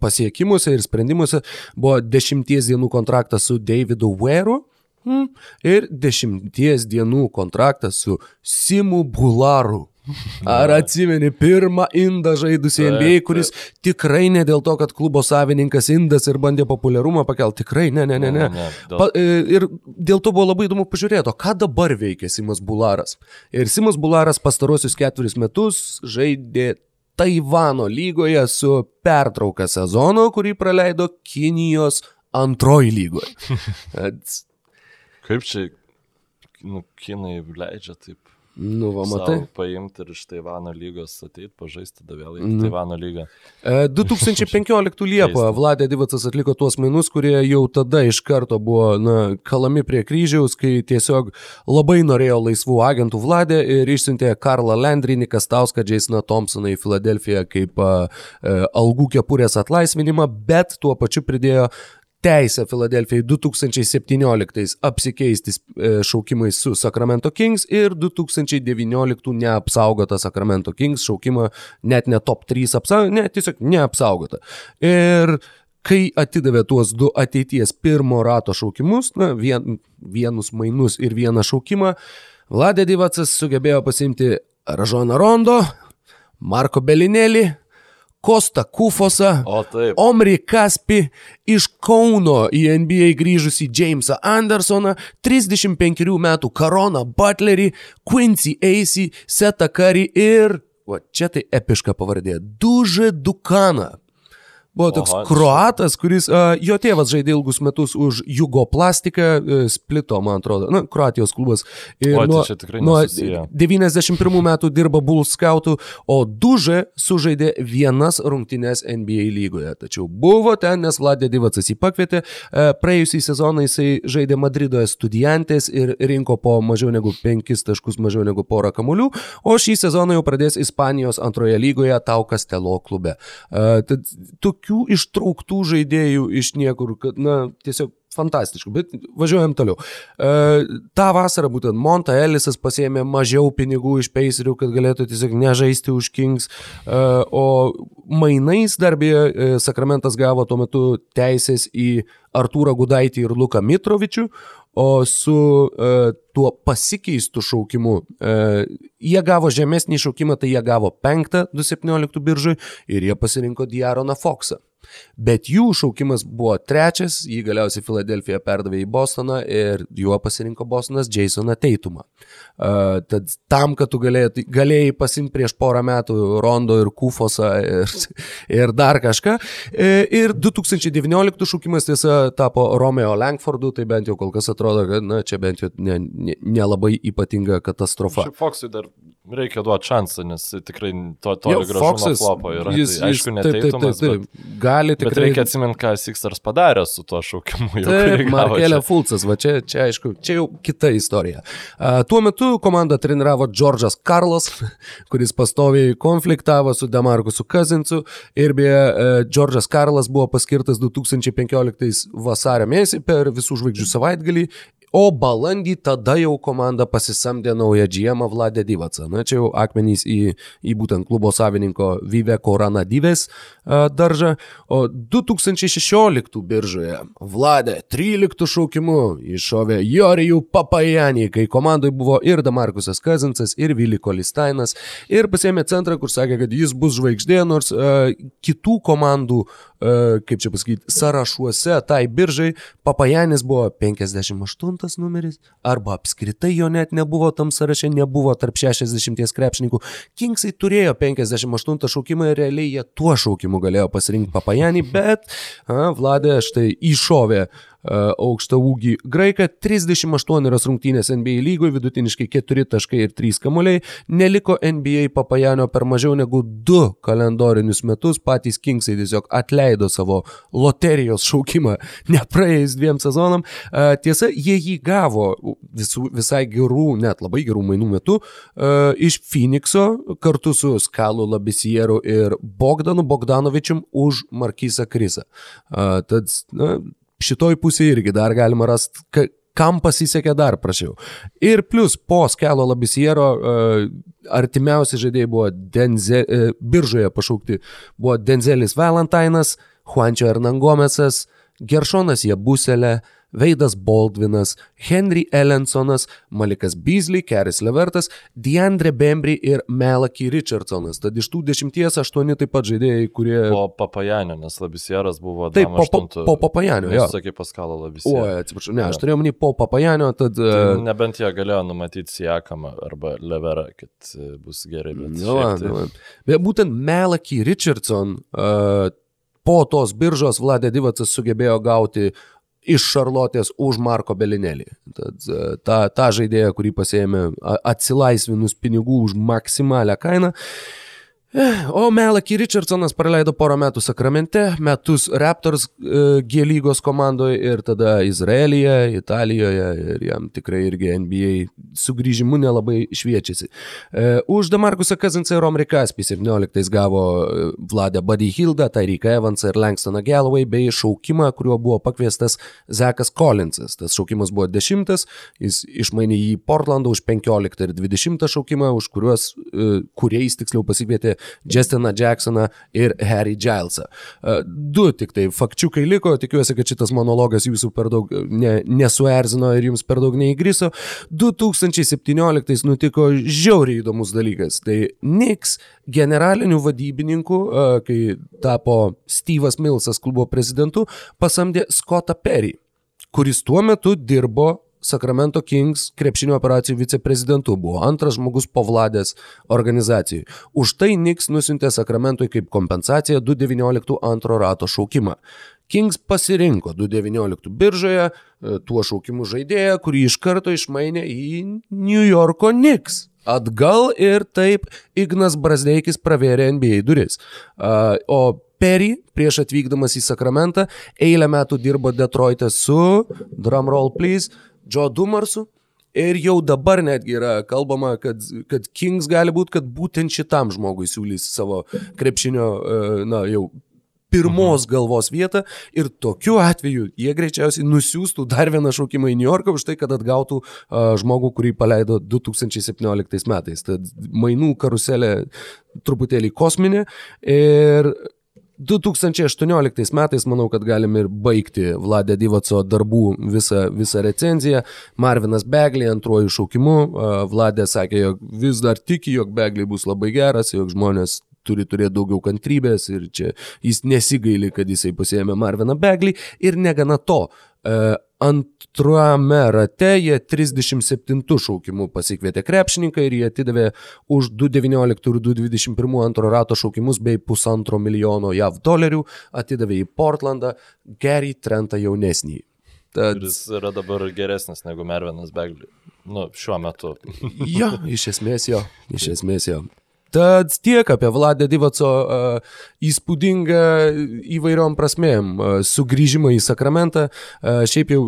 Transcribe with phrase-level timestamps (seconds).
[0.00, 1.42] pasiekimuose ir sprendimuose
[1.76, 4.62] buvo dešimties dienų kontraktas su Davidu Weru.
[5.08, 5.30] Hmm,
[5.64, 9.86] ir dešimties dienų kontraktas su Simu Bularu.
[10.48, 13.52] Ar atsimeni pirmą indą žaidusi NBA, kuris
[13.84, 18.18] tikrai ne dėl to, kad klubo savininkas indas ir bandė populiarumą pakelti, tikrai ne, ne,
[18.22, 18.48] ne, ne.
[18.52, 22.62] ne, ne pa, e, ir dėl to buvo labai įdomu pažiūrėti, ką dabar veikia Simas
[22.64, 23.18] Bularas.
[23.52, 26.74] Ir Simas Bularas pastarosius ketverius metus žaidė
[27.20, 28.70] Taivano lygoje su
[29.04, 32.00] pertrauka sezono, kurį praleido Kinijos
[32.32, 33.34] antroji lygoje.
[35.26, 35.66] Kaip čia,
[36.64, 39.36] nu, kinai leidžia taip Nu, va, matai.
[39.56, 42.56] Paimti ir iš Taivano lygos ateiti, pažaisti, tada vėl į mm.
[42.64, 43.26] Taivano lygą.
[43.94, 49.14] 2015 Liepą Vladė Divacas atliko tuos mainus, kurie jau tada iš karto buvo na,
[49.46, 51.30] kalami prie kryžiaus, kai tiesiog
[51.70, 57.46] labai norėjo laisvų agentų Vladė ir išsiuntė Karlą Landry, Niką Stauską, Jasoną Thompsoną į Filadelfiją
[57.48, 61.70] kaip a, a, algų kepurės atlaisvinimą, bet tuo pačiu pridėjo
[62.20, 71.48] teisę Filadelfijai 2017 apsikeisti e, šaukimais su Sacramento Kings ir 2019 neapsaugotą Sacramento Kings šaukimą
[71.82, 74.40] net ne top 3 apsaugotą, ne, tiesiog neapsaugotą.
[74.84, 75.38] Ir
[75.86, 81.94] kai atidavė tuos du ateities pirmo rato šaukimus, na, vien, vienus mainus ir vieną šaukimą,
[82.50, 84.32] Vladė Divacas sugebėjo pasimti
[84.66, 85.60] Ražoną Rondo,
[86.40, 87.44] Marko Belinėlį,
[88.20, 89.44] Kosta Kufosą,
[89.96, 91.06] Omri Kaspi,
[91.48, 94.92] iš Kauno į NBA grįžusi Jamesą Andersoną,
[95.24, 97.70] 35 metų Karoną Butlerį,
[98.04, 103.94] Quincy Acey, Setą Curry ir, o čia tai epiška pavardė, Dužė Dukaną.
[104.74, 109.64] Buvo toks Oha, kroatas, kuris, uh, jo tėvas žaidė ilgus metus už Jugo plastiką, uh,
[109.66, 111.64] Splito, man atrodo, na, Kroatijos klubas.
[111.98, 113.00] Ir o, nuo, tai nuo
[113.50, 115.74] 91 metų dirba Bulls scoutų,
[116.06, 119.72] o Dužė sužaidė vienas rungtynes NBA lygoje.
[119.80, 122.22] Tačiau buvo ten, nes Vladė Divacas jį pakvietė.
[122.22, 128.22] Uh, praėjusį sezoną jisai žaidė Madridoje studijantės ir rinko po mažiau negu 5 taškus, mažiau
[128.28, 129.10] negu porą kamuolių,
[129.42, 133.18] o šį sezoną jau pradės Ispanijos antroje lygoje Tau Kastelo klube.
[133.50, 134.06] Uh, tad,
[134.38, 139.76] tu, tokių ištrauktų žaidėjų iš niekur, kad, na, tiesiog fantastiškų, bet važiuojam toliau.
[140.18, 140.64] E,
[140.98, 146.10] tą vasarą būtent Monta Ellisas pasėmė mažiau pinigų iš Pacerių, kad galėtų tiesiog nežaisti už
[146.10, 147.00] Kings, e,
[147.30, 147.72] o
[148.10, 150.84] mainais darbėje e, Sakramentas gavo tuo metu
[151.14, 152.02] teisės į
[152.34, 154.26] Artūrą Gudaitį ir Luką Mitrovičių,
[154.78, 155.34] o su
[155.66, 158.60] uh, tuo pasikeistu šaukimu uh,
[159.00, 162.56] jie gavo žemesnį šaukimą, tai jie gavo penktą 2017 biržui
[162.88, 164.60] ir jie pasirinko Diaroną Foxą.
[165.20, 171.10] Bet jų šaukimas buvo trečias, jį galiausiai Filadelfija perdavė į Bostoną ir juo pasirinko Bostonas
[171.12, 172.06] Jasoną Teitumą.
[172.56, 177.94] Uh, tad tam, kad tu galėjai, galėjai pasimti prieš porą metų Rondo ir Kufosą ir,
[178.60, 179.36] ir dar kažką.
[179.72, 179.90] E,
[180.22, 185.20] ir 2019 šaukimas tiesa tapo Romeo Langfordu, tai bent jau kol kas atrodo, kad na,
[185.26, 188.30] čia bent jau nelabai ne, ne ypatinga katastrofa.
[188.40, 188.89] Foxui dar
[189.36, 190.90] reikia duoti šansą, nes tikrai
[191.22, 192.72] to, to gražumo flopo yra.
[192.76, 195.10] Jis, tai, aišku, neteitumas, taip, taip, taip, bet, gali tikrai.
[195.10, 197.70] Bet reikia atsiminti, ką Sixers padarė su tuo šaukimu.
[197.86, 201.44] Taip, Markelė Fulcas, va čia, čia aišku, čia jau kita istorija.
[201.76, 204.50] Uh, tuo metu komandą treniravo Džordžas Karlas,
[205.12, 208.02] kuris pastoviai konfliktavo su Demarkusu Kazincu
[208.38, 214.46] ir beje, uh, Džordžas Karlas buvo paskirtas 2015 vasario mėnesį per visų žvaigždžių savaitgalį
[214.90, 219.06] O balandį tada jau komanda pasisamdė naują GM Vladę Divacą.
[219.06, 220.34] Na čia jau akmenys į,
[220.66, 223.28] į būtent klubo savininko Vive Korana Dives
[223.66, 224.34] daržą.
[224.66, 228.98] O 2016 biržoje Vladė 13 šaukimu
[229.38, 234.74] iššovė Jorijų Papajanį, kai komandai buvo ir Damarkusas Kazinsas, ir Vili Kolistainas.
[235.06, 238.10] Ir pasėmė centrą, kur sakė, kad jis bus žvaigždė, nors uh,
[238.42, 242.52] kitų komandų uh, kaip čia pasakyti, sąrašuose tai biržai
[242.82, 249.80] Papajanis buvo 58 numeris, arba apskritai jo net nebuvo tam sąraše, nebuvo tarp 60 krepšininkų.
[250.18, 255.26] Kingsai turėjo 58 šaukimą ir realiai jie tuo šaukimu galėjo pasirinkti Papajanį, bet
[255.66, 263.04] a, Vladė štai iššovė uh, aukštą ūgį graiką, 38 rungtynės NBA lygoje, vidutiniškai 4 taškai
[263.06, 269.28] ir 3 kamuoliai, neliko NBA papajanio per mažiau negu 2 kalendorinius metus, patys Kingsai tiesiog
[269.32, 271.76] atleido savo loterijos šaukimą
[272.14, 273.44] nepraėjus dviem sezonam.
[273.72, 275.30] E, tiesa, jie jį gavo
[275.76, 278.72] visų, visai gerų, net labai gerų mainų metu e,
[279.08, 279.86] iš Phoenixo
[280.20, 285.24] kartu su Skalu Labisieru ir Bogdanu Bogdanovičium už Markysą Krisą.
[285.70, 286.78] Tad na,
[287.24, 290.94] šitoj pusėje irgi dar galima rasti, kam pasisekė dar prašiau.
[291.42, 293.84] Ir plus po Skelo Labisiero uh,
[294.30, 297.60] artimiausi žaidėjai buvo Denze, uh, biržoje pašaukti,
[297.98, 299.56] buvo Denzelis Valentinas,
[299.90, 301.24] Juančio Hernangomesas,
[301.60, 304.56] Geršonas Jabuselė, uh, Veidas Baldvinas,
[304.88, 311.00] Henry Ellensonas, Malikas Beasley, Keris Levertas, Deandre Bembry ir Melaki Richardsonas.
[311.02, 313.38] Tad iš tų dešimties aštuoni taip pat žaidėjai, kurie...
[313.52, 315.50] Po Papajanio, nes Labisieras buvo...
[315.54, 316.90] Taip, po, po, po Papajanio.
[316.94, 318.34] Jo, sakė Paskalo Labisieras.
[318.36, 320.38] O, atsiprašau, ne, aš turėjau manį po Papajanio, tad...
[320.38, 325.14] Tai e, nebent jie galėjo numatyti Siakamą arba Leverą, kad e, bus gerai, bet...
[325.20, 325.70] Nu, tai...
[325.70, 325.86] nu,
[326.26, 328.90] bet būtent Melaki Richardson uh,
[329.46, 332.10] po tos biržos Vladė Divacas sugebėjo gauti
[332.62, 334.68] iš Šarlotės už Marko Belinelį.
[334.96, 337.24] Tad e, tą, tą žaidėją, kurį pasėmė
[337.72, 340.32] atsilaisvinus pinigų už maksimalią kainą,
[341.72, 348.00] O Melaki Richardsonas praleido porą metų Sakramente, metus Raptors e, G lygos komandoje ir tada
[348.02, 351.30] Izraelyje, Italijoje ir jam tikrai irgi NBA
[351.78, 353.46] sugrįžimu nelabai šviečiasi.
[353.46, 359.52] E, už Damarkusą Kazinsą ir Romri Kaspį 17 gavo e, Vladę Buddy Hildą, Tyreeką Evansą
[359.52, 363.78] ir Langstoną Galloway bei šaukimą, kuriuo buvo pakviestas Zekas Collinsas.
[363.78, 365.06] Tas šaukimas buvo 10,
[365.38, 369.30] jis išmainė jį Portlandą už 15 ir 20 šaukimą, už kuriuos,
[369.94, 373.86] kuriais tiksliau pasikvietė Justiną Jacksoną ir Harry Gilesą.
[374.22, 379.52] E, du tik tai fakčiukai liko, tikiuosi, kad šitas monologas jūsų per daug ne, nesuerzino
[379.56, 380.70] ir jums per daug neįgriso.
[381.10, 384.60] 2017 nutiko žiauriai įdomus dalykas.
[384.64, 385.58] Tai Nix
[385.90, 388.00] generaliniu vadybininku, e, kai
[388.42, 388.80] tapo
[389.10, 390.86] Steve'as Millsas klubo prezidentu,
[391.20, 392.56] pasamdė Scottą Perry
[393.10, 399.14] kuris tuo metu dirbo Sacramento Kings krepšinio operacijų viceprezidentu, buvo antras žmogus po Vladės
[399.48, 400.26] organizacijai.
[400.56, 405.16] Už tai Nix nusintė Sacramentui kaip kompensaciją 219 antro rato šaukimą.
[405.70, 408.12] Kings pasirinko 219 biržoje e,
[408.66, 411.30] tuo šaukimu žaidėją, kurį iš karto išmainė į
[411.70, 413.06] New Yorko Knicks.
[413.28, 414.64] Atgal ir taip
[414.98, 417.20] Ignas Brasdeikis pravėrė NBA duris.
[418.08, 420.66] O Perry prieš atvykdamas į Sakramentą
[421.00, 424.32] eilę metų dirbo Detroit'e su, drumroll please,
[424.66, 425.46] Joe Dumarsu.
[425.90, 430.86] Ir jau dabar netgi yra kalbama, kad, kad Kings gali būti, kad būtent šitam žmogui
[430.86, 431.64] siūlys savo
[431.98, 433.48] krepšinio, e, na, jau
[434.10, 434.70] pirmos mhm.
[434.70, 435.42] galvos vietą
[435.76, 439.92] ir tokiu atveju jie greičiausiai nusiųstų dar vieną šaukimą į New Yorką už tai, kad
[439.94, 443.66] atgautų uh, žmogų, kurį paleido 2017 metais.
[443.66, 445.12] Tad mainų karuselė
[445.86, 446.86] truputėlį kosminė
[447.22, 447.92] ir
[448.60, 454.60] 2018 metais manau, kad galim ir baigti Vladė Divaco darbų visą, visą recenziją.
[455.00, 456.76] Marvinas Begley antruoju šaukimu.
[457.32, 461.94] Vladė sakė, jog vis dar tiki, jog Begley bus labai geras, jog žmonės turi turėti
[461.96, 463.32] daugiau kantrybės ir čia
[463.64, 466.14] jis nesigaili, kad jisai pasėmė Marviną Beglį
[466.44, 467.24] ir negana to.
[468.20, 473.64] Antrame rate jie 37 šaukimų pasikvietė krepšininką ir jie atidavė
[474.12, 479.00] už 2,19 ir 2,21 antro rato šaukimus bei pusantro milijono JAV dolerių,
[479.32, 480.52] atidavė į Portlandą
[481.00, 482.42] Gary Trentą jaunesnį.
[482.92, 483.22] Tad...
[483.24, 485.70] Jis yra dabar geresnis negu Mervinas Beglį.
[486.10, 486.96] Nu, šiuo metu.
[487.58, 488.60] jo, iš esmės jo.
[488.92, 489.62] Iš esmės jo.
[490.10, 493.64] Tad tiek apie Vladę Divaco uh, įspūdingą
[494.38, 497.08] įvairiom prasmėm uh, sugrįžimą į Sakramentą.
[497.40, 498.04] Uh, šiaip jau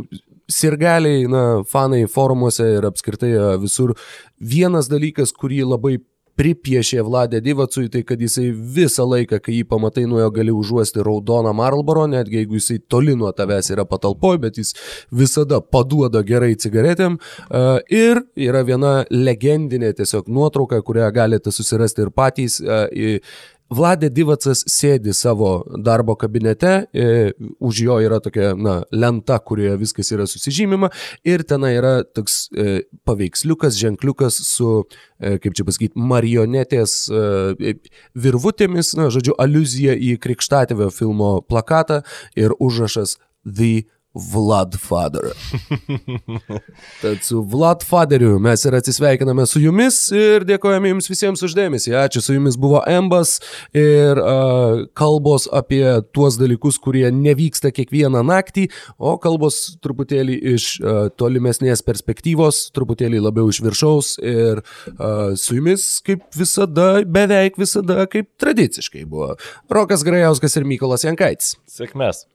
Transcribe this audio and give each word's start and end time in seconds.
sirgaliai, 0.52 1.26
na, 1.30 1.42
fanai 1.68 2.04
forumuose 2.10 2.66
ir 2.78 2.86
apskritai 2.88 3.32
visur. 3.62 3.94
Vienas 4.42 4.90
dalykas, 4.90 5.32
kurį 5.32 5.62
labai 5.70 6.00
pripiešė 6.42 7.04
Vladė 7.06 7.40
Divacui, 7.44 7.86
tai 7.92 8.02
kad 8.06 8.20
jisai 8.22 8.48
visą 8.50 9.06
laiką, 9.06 9.38
kai 9.42 9.60
jį 9.60 9.66
pamatai 9.70 10.06
nuo 10.10 10.18
jo 10.18 10.30
gali 10.34 10.54
užuosti 10.54 11.04
raudoną 11.06 11.52
Marlboro, 11.54 12.08
netgi 12.10 12.40
jeigu 12.40 12.58
jisai 12.58 12.80
toli 12.90 13.14
nuo 13.18 13.30
tavęs 13.36 13.70
yra 13.74 13.86
patalpoj, 13.88 14.40
bet 14.42 14.58
jis 14.58 14.74
visada 15.14 15.60
paduoda 15.62 16.24
gerai 16.26 16.56
cigaretėm. 16.58 17.20
Ir 17.94 18.24
yra 18.48 18.64
viena 18.66 18.94
legendinė 19.12 19.92
tiesiog 19.98 20.30
nuotrauka, 20.32 20.82
kurią 20.82 21.12
galite 21.14 21.54
susirasti 21.54 22.06
ir 22.06 22.14
patys. 22.16 22.58
Vladė 23.72 24.10
Divacas 24.12 24.62
sėdi 24.68 25.14
savo 25.16 25.52
darbo 25.84 26.16
kabinete, 26.18 26.72
e, 26.92 27.32
už 27.60 27.80
jo 27.86 27.98
yra 28.04 28.18
tokia 28.22 28.52
na, 28.58 28.80
lenta, 28.92 29.38
kurioje 29.38 29.78
viskas 29.80 30.12
yra 30.14 30.26
susižymima 30.28 30.90
ir 31.24 31.44
ten 31.48 31.64
yra 31.68 31.94
toks 32.04 32.48
e, 32.52 32.82
paveiksliukas, 33.08 33.78
ženkliukas 33.80 34.38
su, 34.46 34.84
e, 35.18 35.38
kaip 35.42 35.56
čia 35.56 35.66
pasakyti, 35.68 35.96
marionetės 36.12 36.96
e, 37.08 37.74
virvutėmis, 38.26 38.94
na, 38.98 39.08
žodžiu, 39.14 39.36
aluzija 39.40 39.96
į 39.96 40.16
Krikštatėvio 40.22 40.90
filmo 40.92 41.34
plakatą 41.48 42.02
ir 42.38 42.56
užrašas 42.60 43.18
The 43.42 43.88
Vladfather. 44.14 45.32
Tad 47.02 47.22
su 47.22 47.42
Vladfatheriu 47.42 48.38
mes 48.38 48.64
ir 48.64 48.74
atsisveikiname 48.76 49.46
su 49.48 49.60
jumis 49.62 49.96
ir 50.12 50.44
dėkojame 50.44 50.90
jums 50.92 51.08
visiems 51.08 51.40
uždėmesį. 51.46 51.94
Ačiū, 51.96 52.20
su 52.20 52.36
jumis 52.36 52.58
buvo 52.60 52.82
Embas 52.88 53.38
ir 53.72 54.20
uh, 54.20 54.82
kalbos 54.98 55.48
apie 55.48 55.84
tuos 56.12 56.36
dalykus, 56.40 56.76
kurie 56.82 57.06
nevyksta 57.08 57.72
kiekvieną 57.72 58.20
naktį, 58.28 58.66
o 59.00 59.14
kalbos 59.22 59.78
truputėlį 59.84 60.36
iš 60.54 60.68
uh, 60.82 61.06
tolimesnės 61.16 61.84
perspektyvos, 61.86 62.66
truputėlį 62.76 63.22
labiau 63.24 63.48
iš 63.48 63.62
viršaus 63.64 64.12
ir 64.20 64.60
uh, 64.60 65.32
su 65.40 65.56
jumis 65.56 65.88
kaip 66.04 66.28
visada, 66.36 66.90
beveik 67.08 67.56
visada, 67.60 68.04
kaip 68.12 68.28
tradiciškai 68.42 69.06
buvo 69.08 69.32
Rokas 69.72 70.04
Grajauskas 70.04 70.60
ir 70.60 70.68
Mykolas 70.68 71.08
Jankaitis. 71.08 71.56
Sėkmės. 71.70 72.26